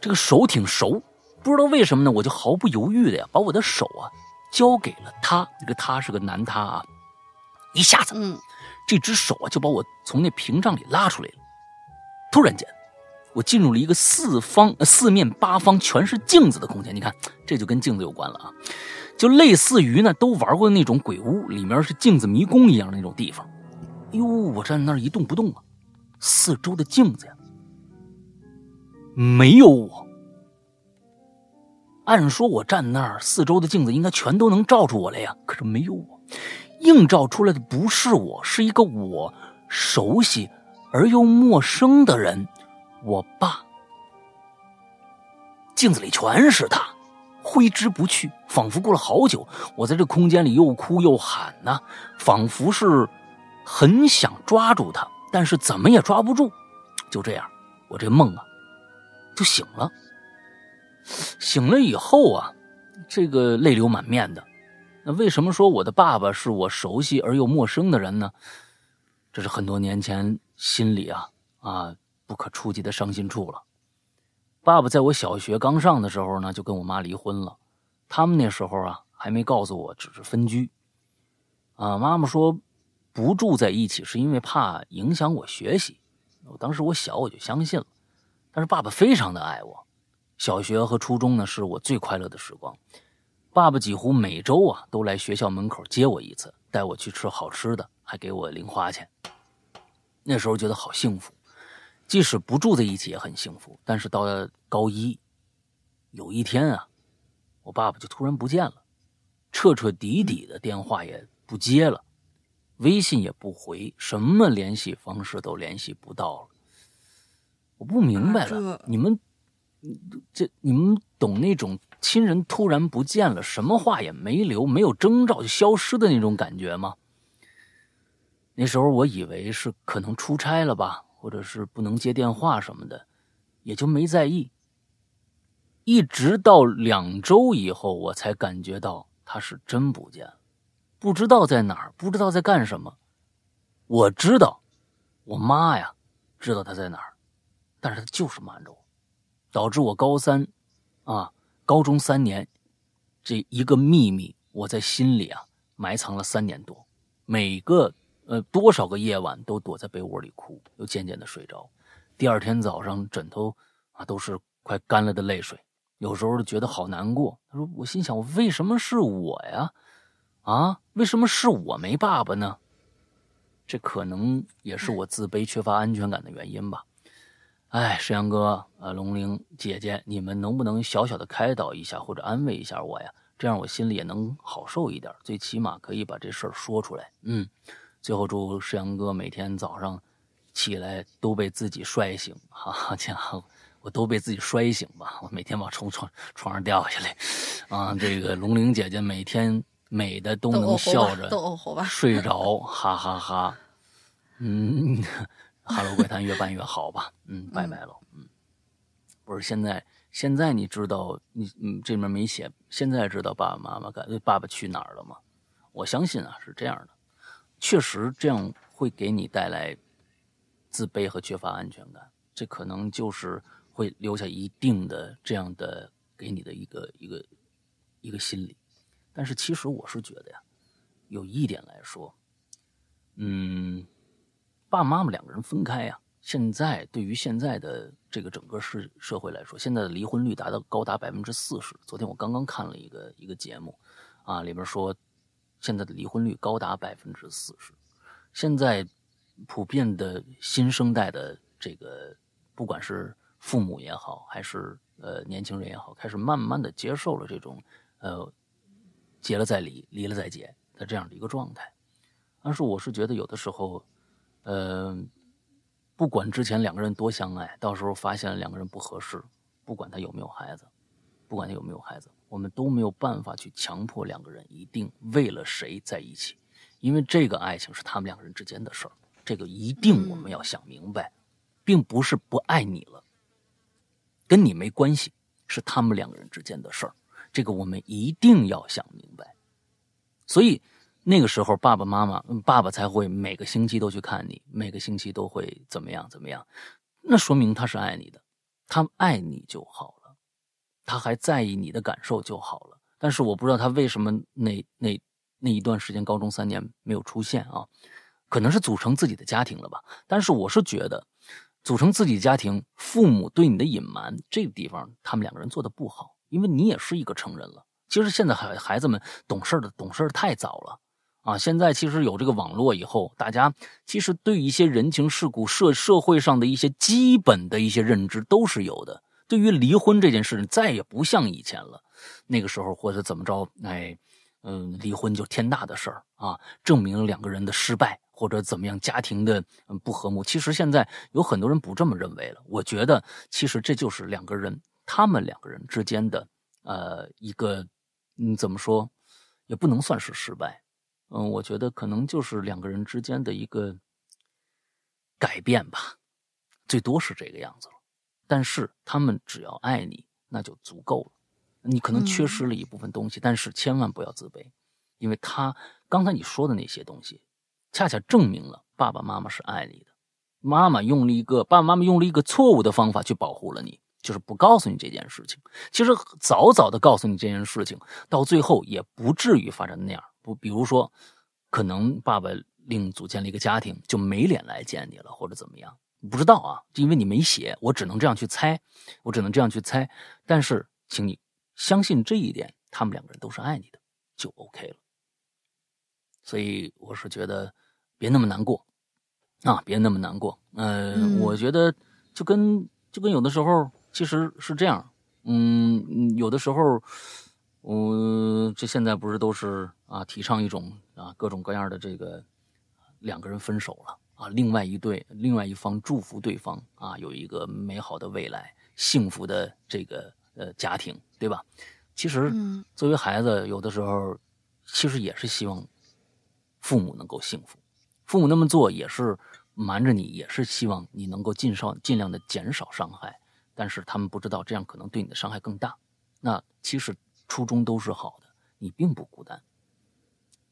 [0.00, 1.00] 这个手挺熟，
[1.44, 2.10] 不知道为什么呢？
[2.10, 4.10] 我就毫不犹豫的呀，把我的手啊
[4.52, 5.46] 交给了他。
[5.60, 6.82] 这个他是个男他啊，
[7.72, 8.36] 一下子，嗯，
[8.88, 11.34] 这只手啊就把我从那屏障里拉出来了。
[12.32, 12.68] 突然间，
[13.32, 16.92] 我进入了一个四方、四面八方全是镜子的空间。
[16.92, 17.14] 你看，
[17.46, 18.50] 这就跟镜子有关了啊，
[19.16, 23.48] 就类似于呢，都玩过的那种鬼屋，里面是镜子迷宫一样的那种地方。
[24.12, 25.62] 哟，我站在那儿一动不动啊，
[26.18, 27.32] 四周的镜子呀。
[29.14, 30.06] 没有我。
[32.06, 36.20] 按说我站那儿，四周的镜子应该全都能照出我来呀，可是没有我，
[36.80, 39.32] 映照出来的不是我，是一个我
[39.68, 40.48] 熟悉
[40.92, 42.48] 而又陌生的人，
[43.04, 43.60] 我爸。
[45.76, 46.82] 镜子里全是他，
[47.42, 49.46] 挥之不去，仿佛过了好久，
[49.76, 51.78] 我在这空间里又哭又喊呢，
[52.18, 53.08] 仿佛是
[53.72, 56.50] 很想抓住他，但是怎么也抓不住。
[57.08, 57.48] 就这样，
[57.88, 58.42] 我这梦啊。
[59.36, 59.88] 就醒了，
[61.38, 62.52] 醒了以后啊，
[63.08, 64.44] 这个泪流满面的。
[65.04, 68.32] 那为什么说我的爸爸是我熟悉而又陌生的人呢？
[69.32, 71.28] 这是很多年前心里啊
[71.60, 71.94] 啊
[72.26, 73.62] 不可触及的伤心处了。
[74.62, 77.56] 爸爸在我小学刚上的时候呢，就跟我妈离婚了。
[78.08, 80.70] 他们那时候啊还没告诉我，只是分居。
[81.76, 82.58] 啊，妈妈说
[83.12, 85.98] 不住在一起是因为怕影响我学习。
[86.44, 87.86] 我当时我小，我就相信了。
[88.52, 89.86] 但是爸爸非常的爱我，
[90.38, 92.76] 小学和初中呢是我最快乐的时光。
[93.52, 99.08] 爸爸几乎每周啊都来学校门口接我一次，带我去吃好吃的，还给我零花钱。
[100.22, 101.32] 那时候觉得好幸福，
[102.06, 103.78] 即使不住在一起也很幸福。
[103.84, 105.18] 但是到了高一，
[106.12, 106.86] 有一天啊，
[107.62, 108.74] 我爸爸就突然不见了，
[109.50, 112.04] 彻彻底底的电话也不接了，
[112.80, 116.48] 微信也不回，什么联系方式都联系不到了。
[117.78, 119.18] 我不明白了，你们
[120.32, 126.96] 这你们懂那种亲人突然不见了，什么话也没留，没有征兆就消失的那种感觉吗？
[128.54, 133.06] 那时候我以为是可能出差了吧，或者是不能接电话什么的，
[133.62, 134.50] 也就没在意。
[135.84, 140.39] 一直到两周以后，我才感觉到他是真不见了，
[141.00, 142.98] 不知道在哪儿，不知道在干什么。
[143.86, 144.60] 我知道，
[145.24, 145.94] 我妈呀，
[146.38, 147.14] 知道他在哪儿。
[147.80, 148.76] 但是他就是瞒着我，
[149.50, 150.46] 导致我高三，
[151.04, 151.32] 啊，
[151.64, 152.46] 高中三年，
[153.24, 155.42] 这一个秘密我在心里啊
[155.74, 156.86] 埋藏了三年多，
[157.24, 157.90] 每个
[158.26, 161.66] 呃多少个夜晚都躲在被窝里哭，又渐渐的睡着，
[162.18, 163.56] 第二天早上枕头
[163.92, 165.58] 啊都是快干了的泪水，
[165.96, 167.40] 有时候觉得好难过。
[167.48, 169.72] 他说我心想为什么是我呀？
[170.42, 172.56] 啊，为什么是我没爸爸呢？
[173.66, 176.84] 这可能也是我自卑、缺乏安全感的原因吧。
[177.68, 183.08] 哎，石阳哥，呃，龙玲姐姐，你们能不能小小的开导一下或者安慰一下我呀？
[183.38, 187.10] 这样我心里也能好受一点，最起码可以把这事儿说出来。
[187.22, 187.48] 嗯，
[188.02, 190.02] 最后祝石阳哥每天早上
[190.52, 193.44] 起来都被自己摔醒，好家伙，
[193.80, 197.16] 我都被自己摔醒吧，我每天往床床床上掉下来。
[197.68, 201.28] 啊，这个龙玲姐姐每天美的都能笑着
[201.84, 203.58] 睡着，哈哈哈。
[204.38, 205.04] 嗯。
[205.62, 207.12] 哈喽，怪谈越办越好吧？
[207.26, 207.96] 嗯，拜拜喽。
[208.12, 208.26] 嗯，
[209.24, 215.16] 不是现在，现在你知道你嗯这面没写，现在知道爸爸妈妈感爸爸去哪儿了吗？
[215.70, 216.88] 我相信啊是这样的，
[217.60, 219.76] 确实这样会给你带来
[220.70, 223.40] 自卑和缺乏安全感，这可能就是
[223.72, 227.24] 会留下一定的这样的给你的一个一个
[228.00, 228.56] 一个心理。
[229.20, 230.40] 但是其实我是觉得呀，
[231.08, 232.14] 有一点来说，
[233.16, 233.86] 嗯。
[234.70, 241.76] 爸爸妈妈两个人分开呀，现在对于现在的这个整个社社会来说，现在的离婚率达到高达百分之四十。
[241.84, 243.78] 昨天我刚刚看了一个一个节目，
[244.22, 244.96] 啊，里边说
[245.60, 247.74] 现在的离婚率高达百分之四十。
[248.32, 248.88] 现在
[249.46, 252.16] 普遍的新生代的这个，
[252.54, 257.62] 不管是父母也好，还是呃年轻人也好，开始慢慢的接受了这种
[257.98, 258.32] 呃
[259.20, 261.72] 结了再离，离了再结的这样的一个状态。
[262.42, 263.84] 但是我是觉得有的时候。
[264.42, 264.96] 呃，
[265.96, 269.22] 不管之前两个人多相爱，到时候发现了两个人不合适，
[269.66, 270.66] 不管他有没有孩子，
[271.28, 276.38] 不管他有没有孩子，我们都没有办法去强迫两个人一定为了谁在一起，
[276.80, 278.92] 因为这个爱情是他们两个人之间的事儿，
[279.26, 281.12] 这个一定我们要想明白，
[281.62, 283.04] 并不是不爱你了，
[284.26, 285.12] 跟你没关系，
[285.46, 286.94] 是他们两个人之间的事儿，
[287.32, 289.36] 这个我们一定要想明白。
[290.26, 290.60] 所以
[291.02, 296.46] 那个时候，爸爸妈妈，爸爸才会每个星期都去看你，每个星期都会怎么样怎么样，
[297.00, 298.22] 那说明他是爱你的，
[298.68, 300.16] 他爱你就好了。
[300.84, 305.00] 他还在意你的感受就好了，但是我不知道他为什么那那
[305.38, 307.64] 那一段时间高中三年没有出现啊？
[308.28, 309.82] 可能是组成自己的家庭了吧。
[310.06, 311.06] 但是我是觉得，
[311.62, 317.66] 组成自己家庭，父母对你的隐瞒，这个地方他们两个人做的不好，因为你也是一个成人了。
[317.88, 320.78] 其实现在孩孩子们懂事的懂事太早了
[321.22, 321.36] 啊！
[321.36, 323.52] 现在其实有这个网络以后，大家
[323.84, 329.02] 其实对一些人情世故、社社会上的一些基本的一些认知都是有的。
[329.28, 331.82] 对于离婚这件事，再也不像以前了。
[332.26, 333.96] 那个时候或者怎么着，哎，
[334.42, 339.44] 嗯，离婚就天大的事儿啊，证明了两个人的失败或者怎么样，家庭的
[339.84, 340.24] 不和睦。
[340.24, 342.40] 其实现在有很多人不这么认为了。
[342.46, 344.60] 我觉得，其实这就是两个人，
[344.92, 346.26] 他们两个人之间的
[346.62, 347.64] 呃一个，
[348.16, 348.90] 嗯，怎么说，
[349.46, 350.64] 也不能算是失败。
[351.10, 353.78] 嗯，我觉得可能就是两个人之间的一个
[355.16, 355.78] 改变吧，
[356.66, 357.74] 最多是这个样子了。
[358.26, 361.12] 但是他们只要爱你，那就足够了。
[361.62, 364.50] 你可能缺失了一部分东西，但是千万不要自卑，
[364.98, 365.54] 因为他
[365.88, 367.22] 刚才你说的那些东西，
[367.70, 369.92] 恰恰证明了爸爸妈妈是爱你的。
[370.40, 375.40] 妈妈用了一个爸爸妈妈用了一个错误的方法去保护了你，就是不告诉你这件事情。
[375.70, 377.78] 其实早早的告诉你这件事情，
[378.08, 380.02] 到最后也不至于发展那样。
[380.22, 380.92] 不，比如说，
[381.48, 382.30] 可能爸爸
[382.66, 385.76] 另组建了一个家庭，就没脸来见你了，或者怎么样。
[386.10, 388.60] 不知道啊，因为你没写，我只能这样去猜，
[389.02, 389.88] 我只能这样去猜。
[390.24, 391.18] 但是，请你
[391.56, 393.78] 相信这一点，他们两个人都是爱你的，
[394.16, 394.76] 就 OK 了。
[396.22, 397.54] 所以，我是觉得
[397.98, 398.64] 别那么难过
[399.42, 400.38] 啊，别那么难过。
[400.54, 401.74] 嗯，我觉得
[402.14, 404.90] 就跟就跟有的时候其实是这样，
[405.24, 406.82] 嗯，有的时候，
[407.62, 412.24] 嗯，这现在不是都是啊，提倡一种啊各种各样的这个
[413.00, 413.98] 两个人分手了。
[414.14, 421.42] 啊，另外一对，另外一方祝福对方啊，有一个美好的未来，幸福的这个呃家庭，对吧？
[421.94, 422.30] 其实，
[422.76, 424.14] 作为孩子，有的时候
[424.66, 425.66] 其实也是希望
[426.60, 427.58] 父母能够幸福。
[428.04, 429.18] 父母那么做也是
[429.54, 433.19] 瞒着你，也是希望你能够尽少尽量的减少伤害。
[433.60, 435.76] 但是他们不知道这样可能对你的伤害更大。
[436.20, 436.96] 那其实
[437.28, 438.26] 初衷都是好的，
[438.56, 439.42] 你并不孤单，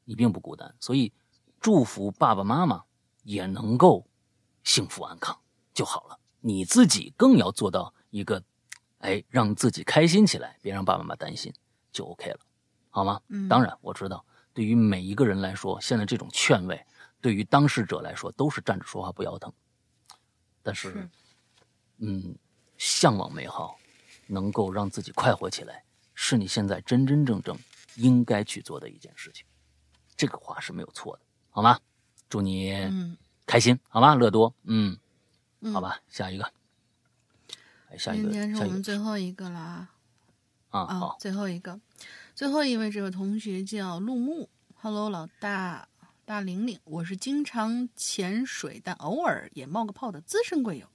[0.05, 0.75] 你并不孤单。
[0.79, 1.13] 所以
[1.59, 2.85] 祝福爸爸妈妈。
[3.25, 4.07] 也能够
[4.65, 5.39] 幸福安康
[5.75, 6.19] 就好了。
[6.41, 8.43] 你自己更要做到一个，
[9.01, 11.53] 哎，让自己开心起来，别让爸爸妈妈担心，
[11.93, 12.39] 就 OK 了，
[12.89, 13.21] 好吗？
[13.29, 13.47] 嗯。
[13.47, 14.25] 当然，我知道，
[14.55, 16.83] 对于每一个人来说，现在这种劝慰，
[17.21, 19.53] 对于当事者来说，都是站着说话不腰疼。
[20.63, 21.11] 但是，
[21.99, 22.35] 嗯，
[22.79, 23.79] 向往美好，
[24.29, 25.85] 能够让自己快活起来，
[26.15, 27.59] 是你现在真真正正
[27.97, 29.45] 应该去做的一件事情。
[30.17, 31.79] 这个话是没有错的，好吗？
[32.29, 32.73] 祝你
[33.47, 34.15] 开心，好吗？
[34.15, 34.99] 乐多，嗯，
[35.73, 36.53] 好吧，下一个，
[37.99, 39.91] 下一个，今天是我们最后一个了啊！
[40.71, 41.81] 啊，好，最后一个，
[42.35, 44.49] 最后一位这位同学叫陆木
[44.81, 45.89] ，Hello，老大
[46.25, 50.87] 大玲玲，我是经常潜水但偶尔也冒个泡的资深贵友。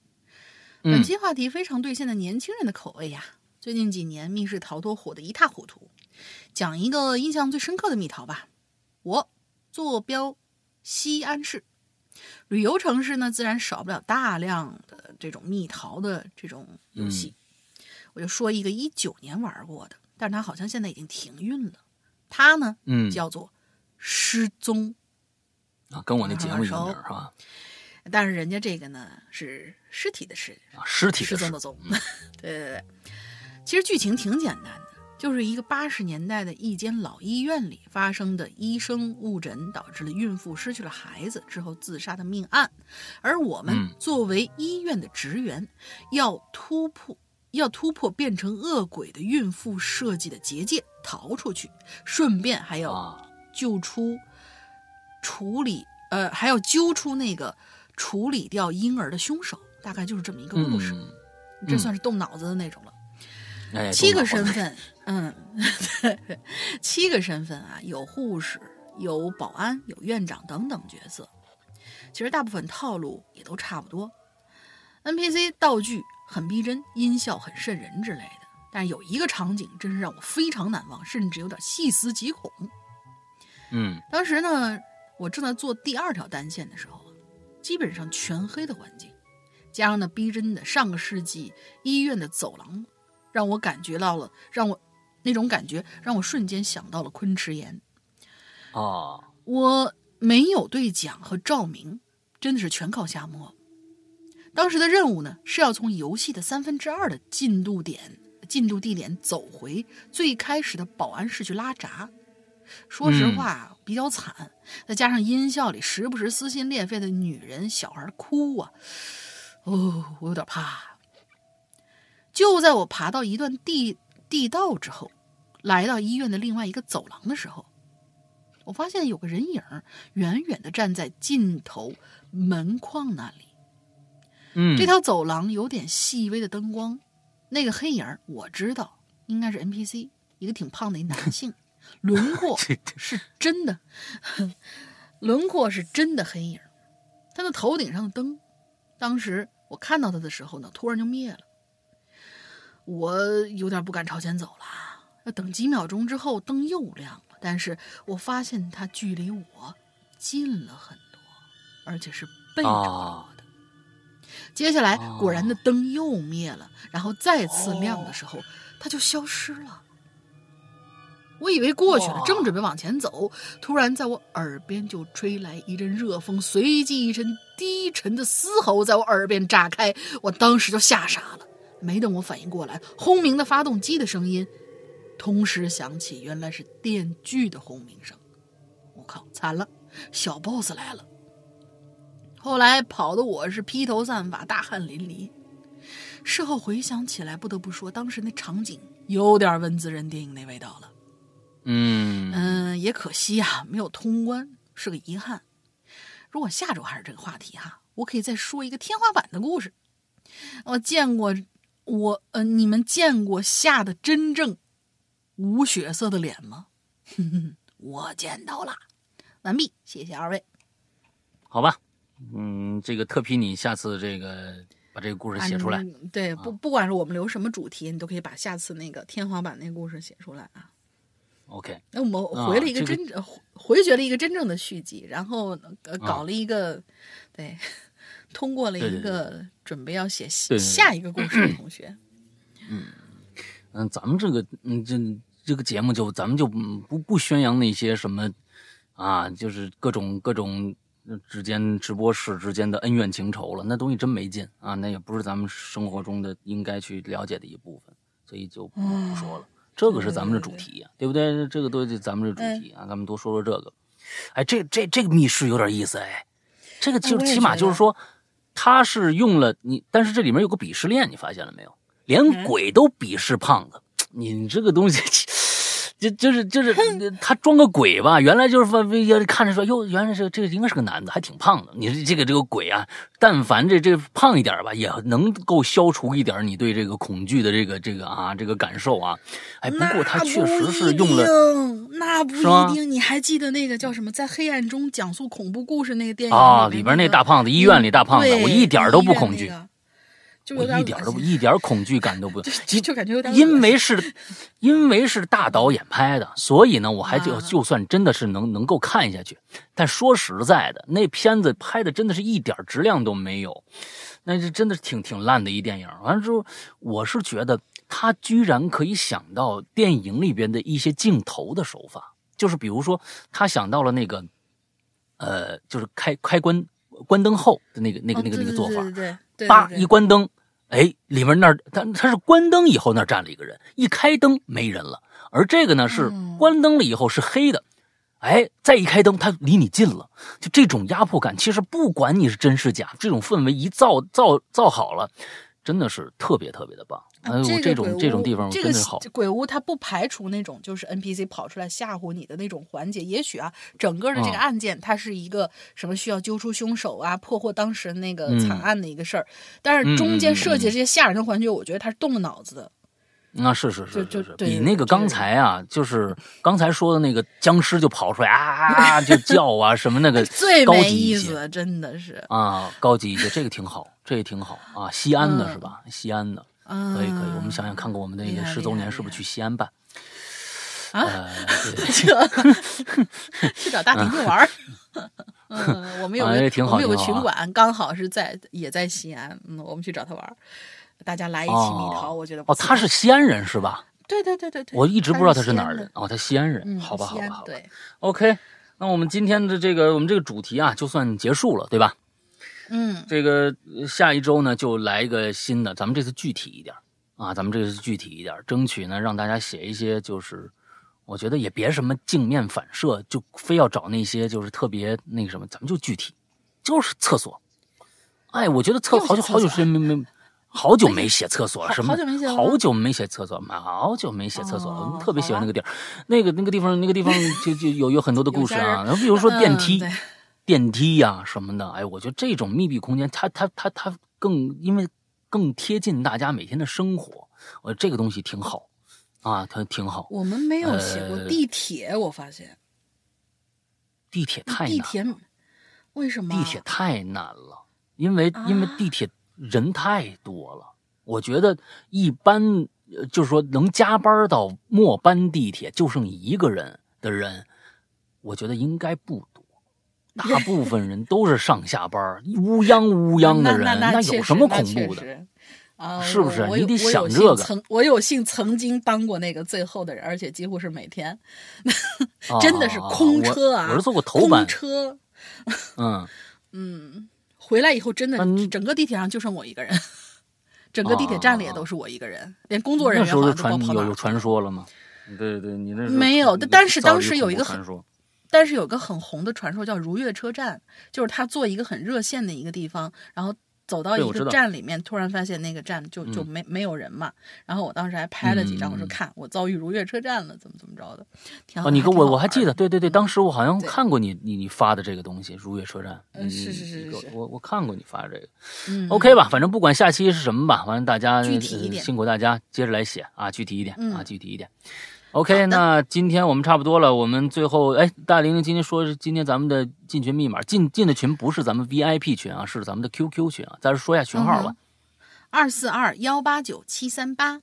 [0.84, 3.24] 本期话题非常对现在年轻人的口味呀！
[3.58, 5.88] 最近几年密室逃脱火得一塌糊涂，
[6.52, 8.48] 讲一个印象最深刻的密逃吧。
[9.02, 9.30] 我
[9.72, 10.36] 坐标。
[10.82, 11.64] 西安市
[12.48, 17.32] 旅游城市呢，自然少不了大量的这种密逃的这种游戏。
[18.12, 21.72] 我就说一个一九年玩过的，但是它好像现在已经停运了。
[22.28, 23.50] 它呢，嗯，叫做
[23.96, 24.94] 失踪
[25.88, 27.32] 啊，跟我那节目有点儿是吧？
[28.10, 31.76] 但是人家这个呢是尸体的尸啊，尸体失踪的踪。
[32.40, 32.84] 对对对，
[33.64, 34.84] 其实剧情挺简单的。
[35.16, 42.70] 就是一个八十年代的一间老医院里发生的医生误诊导致了孕妇失去了孩子之后自杀的命案，
[43.22, 45.66] 而我们作为医院的职员，
[46.12, 47.16] 要突破
[47.52, 51.70] 要突破变成恶鬼的孕妇设计的结界逃出去，
[52.04, 54.18] 顺便还要救出
[55.22, 57.56] 处理呃还要揪出那个
[57.96, 60.94] 处理掉婴儿的凶手，大概就是这么一个故事，
[61.68, 62.92] 这算是动脑子的那种了。
[63.92, 64.76] 七个身份，
[65.06, 65.34] 嗯，
[66.80, 68.60] 七个身份啊，有护士，
[68.98, 71.28] 有保安，有院长等等角色。
[72.12, 74.08] 其实大部分套路也都差不多。
[75.02, 78.46] NPC 道具很逼真，音效很瘆人之类的。
[78.72, 82.50] 但是有一个场景真是让我非常难忘，甚至有点细思极恐。
[83.72, 84.78] 嗯当时呢，
[85.18, 87.03] 我正在做第二条单线的时候，
[87.64, 89.10] 基本上全黑的环境，
[89.72, 91.50] 加上那逼真的上个世纪
[91.82, 92.84] 医院的走廊，
[93.32, 94.78] 让我感觉到了，让我
[95.22, 97.80] 那种感觉让我瞬间想到了昆池岩。
[98.72, 102.00] 哦我没有对讲和照明，
[102.38, 103.54] 真的是全靠瞎摸。
[104.54, 112.10] 当时的任务呢，是要从游戏的三分之二的进度点、进度地点走回最开始的保安室去拉闸。
[112.88, 114.50] 说实话，比较惨，
[114.86, 118.70] 再加上音效里时不时撕心裂肺的女人、小孩哭啊，
[119.64, 120.96] 哦，我有点怕。
[122.32, 123.96] 就在我爬到一段地
[124.28, 125.10] 地道之后，
[125.62, 127.64] 来到医院的另外一个走廊的时候，
[128.64, 129.62] 我发现有个人影
[130.14, 131.92] 远远的站在尽头
[132.30, 133.46] 门框那里。
[134.54, 136.98] 嗯，这条走廊有点细微的灯光，
[137.48, 141.54] 那个黑影我知道应该是 NPC，一个挺胖的一男性，
[142.00, 142.56] 轮廓
[142.96, 143.78] 是真的，
[145.20, 146.70] 轮廓是真的黑影儿。
[147.34, 148.38] 他的头顶上的灯，
[148.98, 151.38] 当时我看到他的时候呢，突然就灭了。
[152.84, 154.64] 我有点不敢朝前走了，
[155.24, 159.74] 要等几秒钟之后，灯又亮了，但是我发现他距离我
[160.18, 161.18] 近了很多，
[161.86, 163.44] 而且是背着我的。
[164.52, 168.38] 接下来果然的灯又灭了，然后再次亮的时候，
[168.78, 169.82] 它就消失了。
[171.40, 173.30] 我以为过去了，正准备往前走，
[173.60, 177.24] 突然在我耳边就吹来一阵热风，随即一声
[177.56, 181.46] 低沉的嘶吼在我耳边炸开，我当时就吓傻了。
[181.80, 184.46] 没等我反应过来，轰鸣的发动机的声音
[185.18, 188.16] 同时响起，原来是电锯的轰鸣声。
[188.94, 189.68] 我靠，惨了，
[190.12, 191.04] 小 boss 来了！
[192.38, 195.30] 后来跑的我是披头散发、大汗淋漓。
[196.22, 200.90] 事后回想起来，不得不说，当时那场景有点文字人电影那味道了。
[201.64, 205.42] 嗯嗯，也可惜啊，没有通关，是个遗憾。
[206.30, 209.72] 如果下周还是这个话题哈，我可以再说一个天花板的故事。
[210.64, 211.34] 我见过，
[211.84, 214.56] 我呃，你们见过下的真正
[215.36, 216.66] 无血色的脸吗？
[217.16, 218.74] 哼哼，我见到了。
[219.42, 220.44] 完毕，谢谢二位。
[221.48, 221.76] 好吧，
[222.34, 224.56] 嗯，这个特批你下次这个
[224.92, 225.78] 把这个故事写出来。
[225.82, 230.70] 嗯对，不不管是我们留什么主题，你都可以把下次那个天花板那故事写出来啊。
[231.46, 236.82] OK，那我们回了一个啊这个真正、回回绝了一个真正的续集，然后呃搞啊了一个、
[237.32, 237.56] 对，
[238.32, 241.96] 通过了一个准备要写对对下一个故事的同学。
[242.68, 242.84] 嗯。
[243.76, 244.96] 嗯，咱们这个嗯这
[245.44, 248.30] 这个节目就咱们就嗯不不宣扬那些什么
[248.92, 250.72] 啊，就是各种各种
[251.28, 257.92] 之间直播室之间的恩怨情仇了，那东西真没劲啊，那也不是咱们生活中的应该去了解的一部分，
[258.24, 259.48] 所以就不不说了。
[259.76, 261.46] 这个是咱们的主题呀、对不对？
[261.48, 263.72] 这个都是咱们的主题啊，咱们多说说这个。
[264.34, 266.26] 哎，这这这个密室有点意思哎，
[266.80, 267.96] 这个就起码就是说，
[268.54, 271.74] 他是用了你，但是这里面有个鄙视链，你发现了没有？
[272.04, 273.80] 连鬼都鄙视胖子，
[274.10, 275.00] 你这个东西，
[276.10, 276.74] 就就是就是
[277.20, 278.84] 他装个鬼吧，原来就是说
[279.26, 281.72] 看着说哟，原来是这个应该是个男的，还挺胖的。
[281.76, 282.86] 你说这个这个鬼啊，
[283.18, 289.16] 但凡这这胖一点吧，也能够消除一点你对这个恐惧的这个这个啊这个感受啊。
[289.60, 291.24] 哎，不过他确实是用了
[291.92, 292.90] 那不一定。
[292.90, 299.50] 你还记得那个叫什么，在黑暗中讲述恐怖故事那个电影啊，里里边那大胖子，医院里大胖子，对我一点都不恐惧，
[300.44, 302.40] 就我有点一点都不一点恐惧感都不。
[302.66, 304.14] 就就感觉有点因为是，
[304.60, 309.38] 因为是大导演拍的，所以呢，我还就啊就算真的是能能够看下去。
[309.74, 313.64] 但说实在的，那片子拍的真的是一点质量都没有，
[314.24, 315.88] 那是真的是挺挺烂的一电影。
[316.02, 316.44] 完了之后，
[316.78, 317.58] 我是觉得
[317.88, 323.00] 他居然可以想到电影里边的一些镜头的手法，就是比如说
[323.32, 324.22] 他想到了那个，
[325.16, 326.64] 呃，就是开开关
[327.06, 329.16] 关灯后的那个那个那个那个做法，对，
[329.48, 330.28] 叭对一关灯，
[330.68, 336.36] 哎，里面那儿他他是关灯以后那儿站了一个人，一开灯没人了，而这个呢是嗯。
[336.38, 337.62] 关灯了以后是黑的，
[338.18, 345.08] 哎，再一开灯，他离你近了，就这种压迫感，其实不管你是真是假，这种氛围一造造造好了，
[345.62, 347.00] 真的是特别特别的棒。
[347.24, 348.70] 哎呦，这这种个这种地方这个。
[349.12, 359.26] 鬼屋它不排除那种就是 NPC 跑出来吓唬你的那种环节，也许啊，整个的这个嗯案件它是一个什么需要揪出凶手啊，破获当时那个嗯惨案的一个事儿，
[359.62, 362.70] 但是中间设计这些吓人的环节，我觉得他是动了脑子的。
[363.36, 372.24] 那是是是就是就对比那个刚才啊，就是刚才说的那个僵尸就跑出来啊，就叫啊什么那个 最没意思，真的是。
[372.28, 374.88] 啊，高级一些，这个挺好，这个挺好啊。
[374.92, 375.82] 西安的嗯是吧？
[375.90, 379.68] 西安的，啊，可以可以，我们想想看看我们的那厉害个十周年是不是去西安办？
[380.92, 381.28] 啊
[383.54, 384.48] 去找大婷婷玩儿。
[385.48, 386.32] 嗯，我们有个、
[386.66, 390.36] 我们有个群管，刚好是在也在西安，嗯，我们去找他玩儿，
[391.04, 393.84] 大家来一起蜜桃，我觉得不哦，他是西安人是吧？
[394.06, 395.90] 对对对对对，我一直不知道他是哪儿人。
[395.94, 397.42] 哦，他西安人，嗯，好吧好吧好吧。
[397.44, 397.68] 对
[398.00, 398.38] ，OK，
[398.78, 401.94] 那我们今天的这个我们这个主题啊，就算结束了，对吧？
[402.70, 406.74] 嗯这个呃下一周呢，就来一个新的，咱们这次具体一点
[407.16, 410.50] 啊，咱们这次具体一点，争取呢让大家写一些，就是
[411.04, 416.14] 我觉得也别什么镜面反射，就非要找那些就是特别那个什么，咱们就具体，
[416.62, 417.40] 就是厕所。
[418.32, 420.04] 哎，我觉得厕好久好久时间没没。
[420.56, 421.88] 好久没写厕所了，好 什么？
[421.88, 424.78] 好久没写了吗好久没写厕所，好久没写厕所了。
[424.78, 425.66] 哦我特别喜欢那个地儿，
[426.06, 427.12] 那个那个地方，那个地方
[427.44, 428.84] 就就有有很多的故事啊。
[428.86, 429.82] 然后比如说电梯，
[430.44, 434.86] 电梯呀、什么的，哎，我觉得这种密闭空间，它它它它更因为
[435.30, 437.28] 更贴近大家每天的生活，
[437.62, 438.68] 我这个东西挺好
[439.22, 440.06] 啊，它挺好。
[440.10, 442.58] 我们没有写过呃地铁，我发现
[444.10, 445.06] 地铁太难，地铁
[445.94, 447.64] 为什么地铁太难了，
[447.96, 450.74] 因为因为啊地铁人太多了。
[451.04, 451.56] 我觉得
[451.90, 452.42] 一般
[452.94, 457.46] 呃就是说能加班到末班地铁就剩一个人的人，
[458.20, 459.33] 我觉得应该不多。
[460.16, 465.00] 大部分人都是上下班，乌泱乌泱的人，那确实有什么那恐怖的？
[465.00, 465.26] 确实
[465.76, 471.18] 啊，是不是我我你得有我有想这个幸曾我有幸曾经当过那个最后的人，而且几乎是每天，
[472.40, 473.66] 真的是啊空车啊！
[473.68, 474.98] 我我是坐过头班空，车，
[475.76, 476.06] 嗯，
[476.52, 478.18] 嗯，回来以后真的
[478.48, 479.76] 整个地铁上就剩我一个人，
[480.72, 484.64] 整个地铁站里也都是我一个人，连工作人员好像就传有有传说了吗？
[485.18, 487.84] 对对，你那时候没有你但是当时有一个恐怖传说，
[488.34, 493.32] 但是有个很红的传说叫如月车站，就是他坐一个很热线的一个地方，然后
[493.68, 497.12] 走到一个站里面，突然发现那个站就就嗯没、没有人嘛。
[497.46, 501.06] 然后我当时还拍了几张，嗯我说看我遭遇如月车站了，怎么怎么着的，
[501.46, 501.68] 挺好。
[501.68, 508.28] 哦，你跟我我还记得，对对对，当时我好像看过你你你发的这个东西，如月车站，嗯是是是我是我我看过你发的这个
[508.68, 514.50] 嗯，OK 吧，反正不管下期是什么吧，反正大家具体一点呃辛苦大家，接着来写啊，具体一点啊，嗯具体一点。
[515.14, 516.92] OK，那今天我们差不多了。
[516.92, 523.56] 我们最后，哎，大玲玲今天说是今天咱们的进群密码，进进的群不是咱们 VIP 群啊，是咱们的 QQ 群啊。
[523.60, 524.56] 再说一下群号吧。
[525.30, 527.40] 二四二幺八九七三八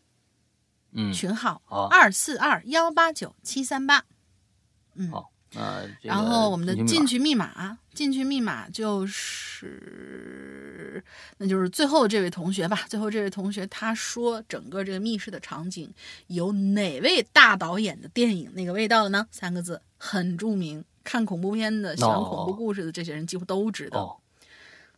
[0.92, 4.04] 嗯，群号好二四二幺八九七三八。
[4.96, 11.04] 嗯，好呃，这个然后我们的进去密码，进去密码就是，
[11.38, 12.86] 那就是最后这位同学吧。
[12.88, 15.94] 最后这位同学他说，整个这个密室的场景
[16.28, 19.28] 有哪位大导演的电影那个味道了呢？
[19.32, 20.84] 三个字，很著名。
[21.04, 24.02] 看恐怖片的、喜欢恐怖故事的这些人几乎都知道。
[24.02, 24.16] 哦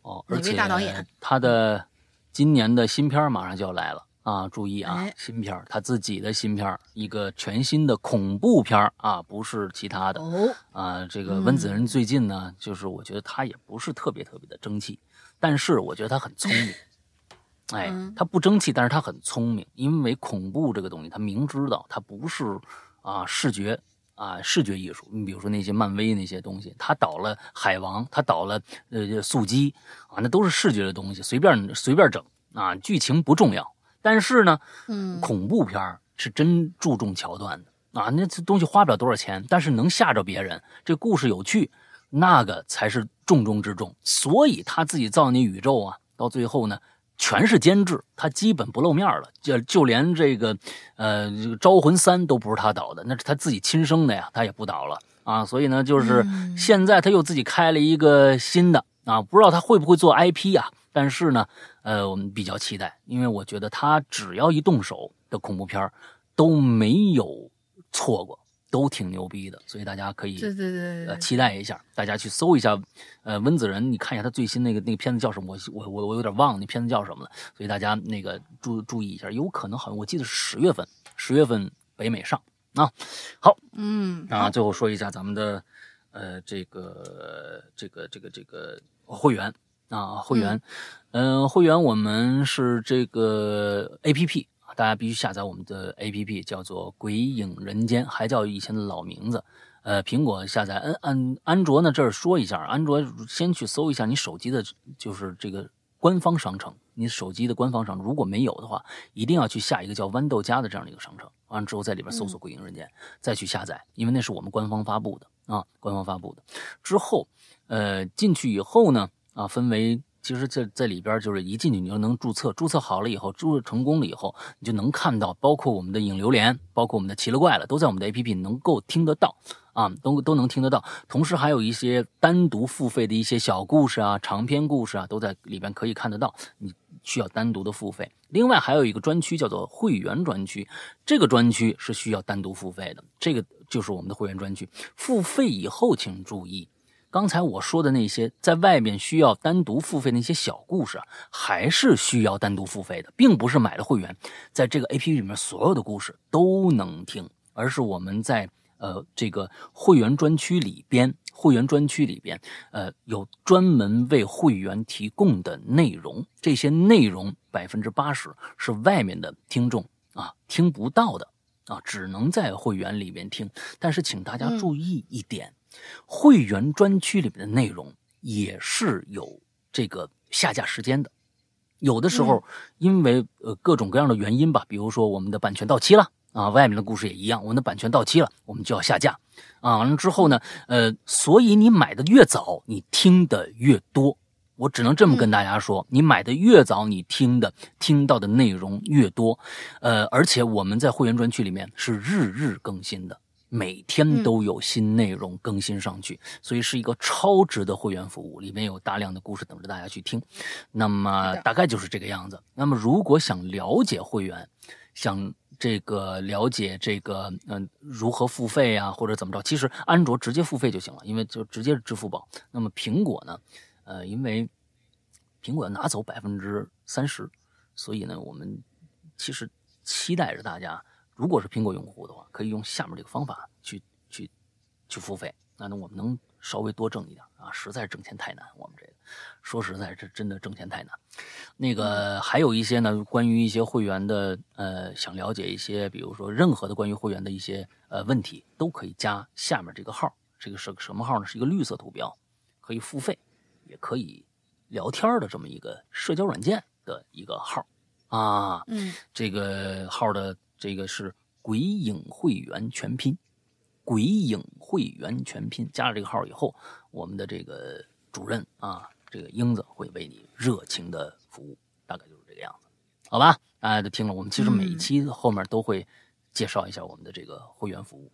[0.02, 1.86] 哦，哪位大导演他的
[2.30, 4.48] 今年的新片儿马上就要来了啊！
[4.48, 11.06] 注意啊，哎新片儿他自己的新片儿，一个全新的恐怖片儿啊，不是其他的哦，啊。
[11.06, 14.98] 这个嗯温子仁最近呢，就是我觉得他也不是特别特别的争气，
[15.38, 16.74] 但是我觉得他很聪明。
[17.72, 22.58] 哎嗯，他不争气，但是他很聪明，因为恐怖这个东西，他明知道他不是
[23.02, 23.78] 啊视觉
[24.14, 25.06] 啊视觉艺术。
[25.10, 28.60] 你比如说那些漫威那些东西，他导了海王，他导了
[28.90, 29.74] 呃速激
[30.08, 32.24] 啊，那都是视觉的东西，随便随便整
[32.54, 33.73] 啊，剧情不重要。
[34.04, 34.58] 但是呢，
[34.88, 41.70] 嗯，恐怖片儿是真注重桥段的啊，那这东西花不了多少钱，但是能吓着别人，这故事有趣，
[42.10, 43.94] 那个才是重中之重。
[44.04, 46.78] 所以他自己造那宇宙啊，到最后呢，
[47.16, 50.54] 全是监制，他基本不露面了，就就连这个
[50.96, 55.46] 呃这个《招魂三》都不是他导的，那是他自己亲生的呀，他也不导了啊。
[55.46, 60.68] 所以呢，就是嗯现在他又自己开了一个新的啊，不知道他会不会做 IP 啊？
[60.92, 61.48] 但是呢，
[61.84, 65.92] 呃，我们比较期待，因为我觉得他只要一动手的恐怖片儿
[66.34, 67.50] 都没有
[67.92, 68.38] 错过，
[68.70, 72.80] 都挺牛逼的，所以大家可以对对对呃，期待一下，大家去搜一下，
[73.22, 75.58] 呃，温子仁，你看一下他最新那个那个片子叫什么？
[75.72, 82.40] 我我我我有点忘了那片子叫什么了，所以大家那个注注意一下，有可能好像我记得是十月份，十月份北美上
[82.74, 82.90] 啊。
[83.40, 85.62] 好嗯啊，最后说一下咱们的
[86.12, 89.52] 呃这个这个这个这个会员
[89.90, 90.60] 啊会员，嗯、
[91.48, 94.48] 会员我们是这个 A P P。
[94.74, 99.44] 大家必须下载我们的 A P P，叫做《鬼影人间》，还叫以前的老名字。
[99.84, 101.92] 呃，苹果下载，安安安卓呢？
[101.92, 104.64] 这儿说一下，安卓先去搜一下你手机的，
[104.98, 105.70] 就是这个
[106.00, 106.74] 官方商城。
[106.94, 112.90] 你手机的官方商城如果没有的话，一定要去下一个叫豌豆荚的这样的一个商城，完了之后在里边搜索“鬼影人间”，
[113.22, 116.42] 再去下载，因为那是我们官方发布的啊，官方发布的。
[116.82, 117.28] 之后，
[117.68, 129.36] 呃，进去以后呢，啊，分为其实这在里边就是一进去你就能注册，注册好了以后，注册成功了以后，你就能看到，包括我们的影流连，包括我们的奇了怪了，都在我们的 APP 能够听得到
[129.74, 130.82] 啊，都都能听得到。
[131.08, 136.34] 同时还有一些单独付费的一些小故事啊、长篇故事啊，都在里边可以看得到。
[136.56, 136.72] 你
[137.02, 138.10] 需要单独的付费。
[138.30, 140.66] 另外还有一个专区叫做会员专区，
[141.04, 143.04] 这个专区是需要单独付费的。
[143.20, 144.66] 这个就是我们的会员专区。
[144.96, 146.66] 付费以后，请注意。
[147.14, 154.16] 刚才我说的那些在外面需要单独付费那些小故事啊，还是需要单独付费的，并不是买了会员，
[154.50, 162.40] 在这个 A P P 里面所有的故事都能听，而是我们在呃这个会员专区里边，会员专区里边，
[162.72, 168.28] 呃有专门为会员提供的内容，这些内容百分之八十
[168.58, 169.84] 是外面的听众
[170.14, 171.28] 啊听不到的
[171.66, 173.48] 啊，只能在会员里边听。
[173.78, 175.54] 但是请大家注意一点。
[176.06, 179.40] 会员专区里面的内容也是有
[179.72, 181.10] 这个下架时间的，
[181.78, 182.42] 有的时候
[182.78, 189.18] 因为呃各种各样的原因吧，比如说我们的版权到期了啊，外面的故事也一样，我们的版权到期了，我们就要下架
[189.60, 189.78] 啊。
[189.78, 194.16] 完了之后呢，呃，所以你买的越早，你听的越多。
[194.56, 199.36] 我只能这么跟大家说，你买的越早，你听的听到的内容越多。
[199.80, 203.18] 呃，而且我们在会员专区里面是日日更新的。
[203.54, 210.20] 每天都有新内容更新上去，所以是一个超值的会员服务，里面有大量的故事等着大家去听。
[210.72, 212.42] 那么大概就是这个样子。
[212.52, 214.48] 那么如果想了解会员，
[214.92, 222.28] 想这个了解这个嗯如何付费啊，或者怎么着，其实安卓直接付费就行了，因为就直接是支付宝。
[222.50, 223.38] 那么苹果呢，
[223.84, 224.48] 呃，因为
[225.44, 227.30] 苹果要拿走百分之三十，
[227.76, 228.60] 所以呢，我们
[229.16, 229.48] 其实
[229.84, 230.84] 期待着大家。
[231.14, 234.30] 如果是苹果用户的话，可以用下面这个方法去去
[234.88, 237.50] 去付费，那那我们能稍微多挣一点啊！
[237.52, 238.92] 实在挣钱太难，我们这个
[239.42, 240.92] 说实在，这真的挣钱太难。
[241.56, 250.12] 那个还有一些呢，关于一些会员的，呃，想了解一些，比如说任何的关于会员的一些呃问题，都可以加下面这个号。
[250.38, 251.26] 这个是个什么号呢？
[251.26, 252.14] 是一个绿色图标，
[252.60, 253.16] 可以付费，
[253.64, 254.26] 也可以
[254.68, 257.64] 聊天的这么一个社交软件的一个号
[258.08, 258.64] 啊。
[258.66, 260.36] 嗯，这个号的。
[260.58, 263.16] 这个是鬼影会员全拼，
[263.84, 265.68] 鬼影会员全拼。
[265.72, 266.54] 加了这个号以后，
[266.90, 271.56] 我们的这个主任啊，这个英子会为你热情的服务，
[271.86, 272.66] 大概就是这个样子，
[273.10, 273.38] 好吧？
[273.60, 275.86] 大家都听了，我们其实每一期后面都会
[276.32, 278.10] 介绍一下我们的这个会员服务，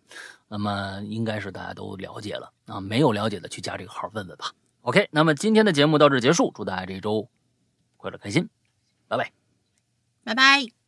[0.47, 4.53] 那么应该是大家都了解了啊，没有了解的去加这个号问问吧。
[4.81, 7.29] OK，那么今天的节目到这结束，祝大家这周
[7.97, 8.49] 快乐开心，
[9.07, 9.31] 拜拜，
[10.23, 10.80] 拜拜。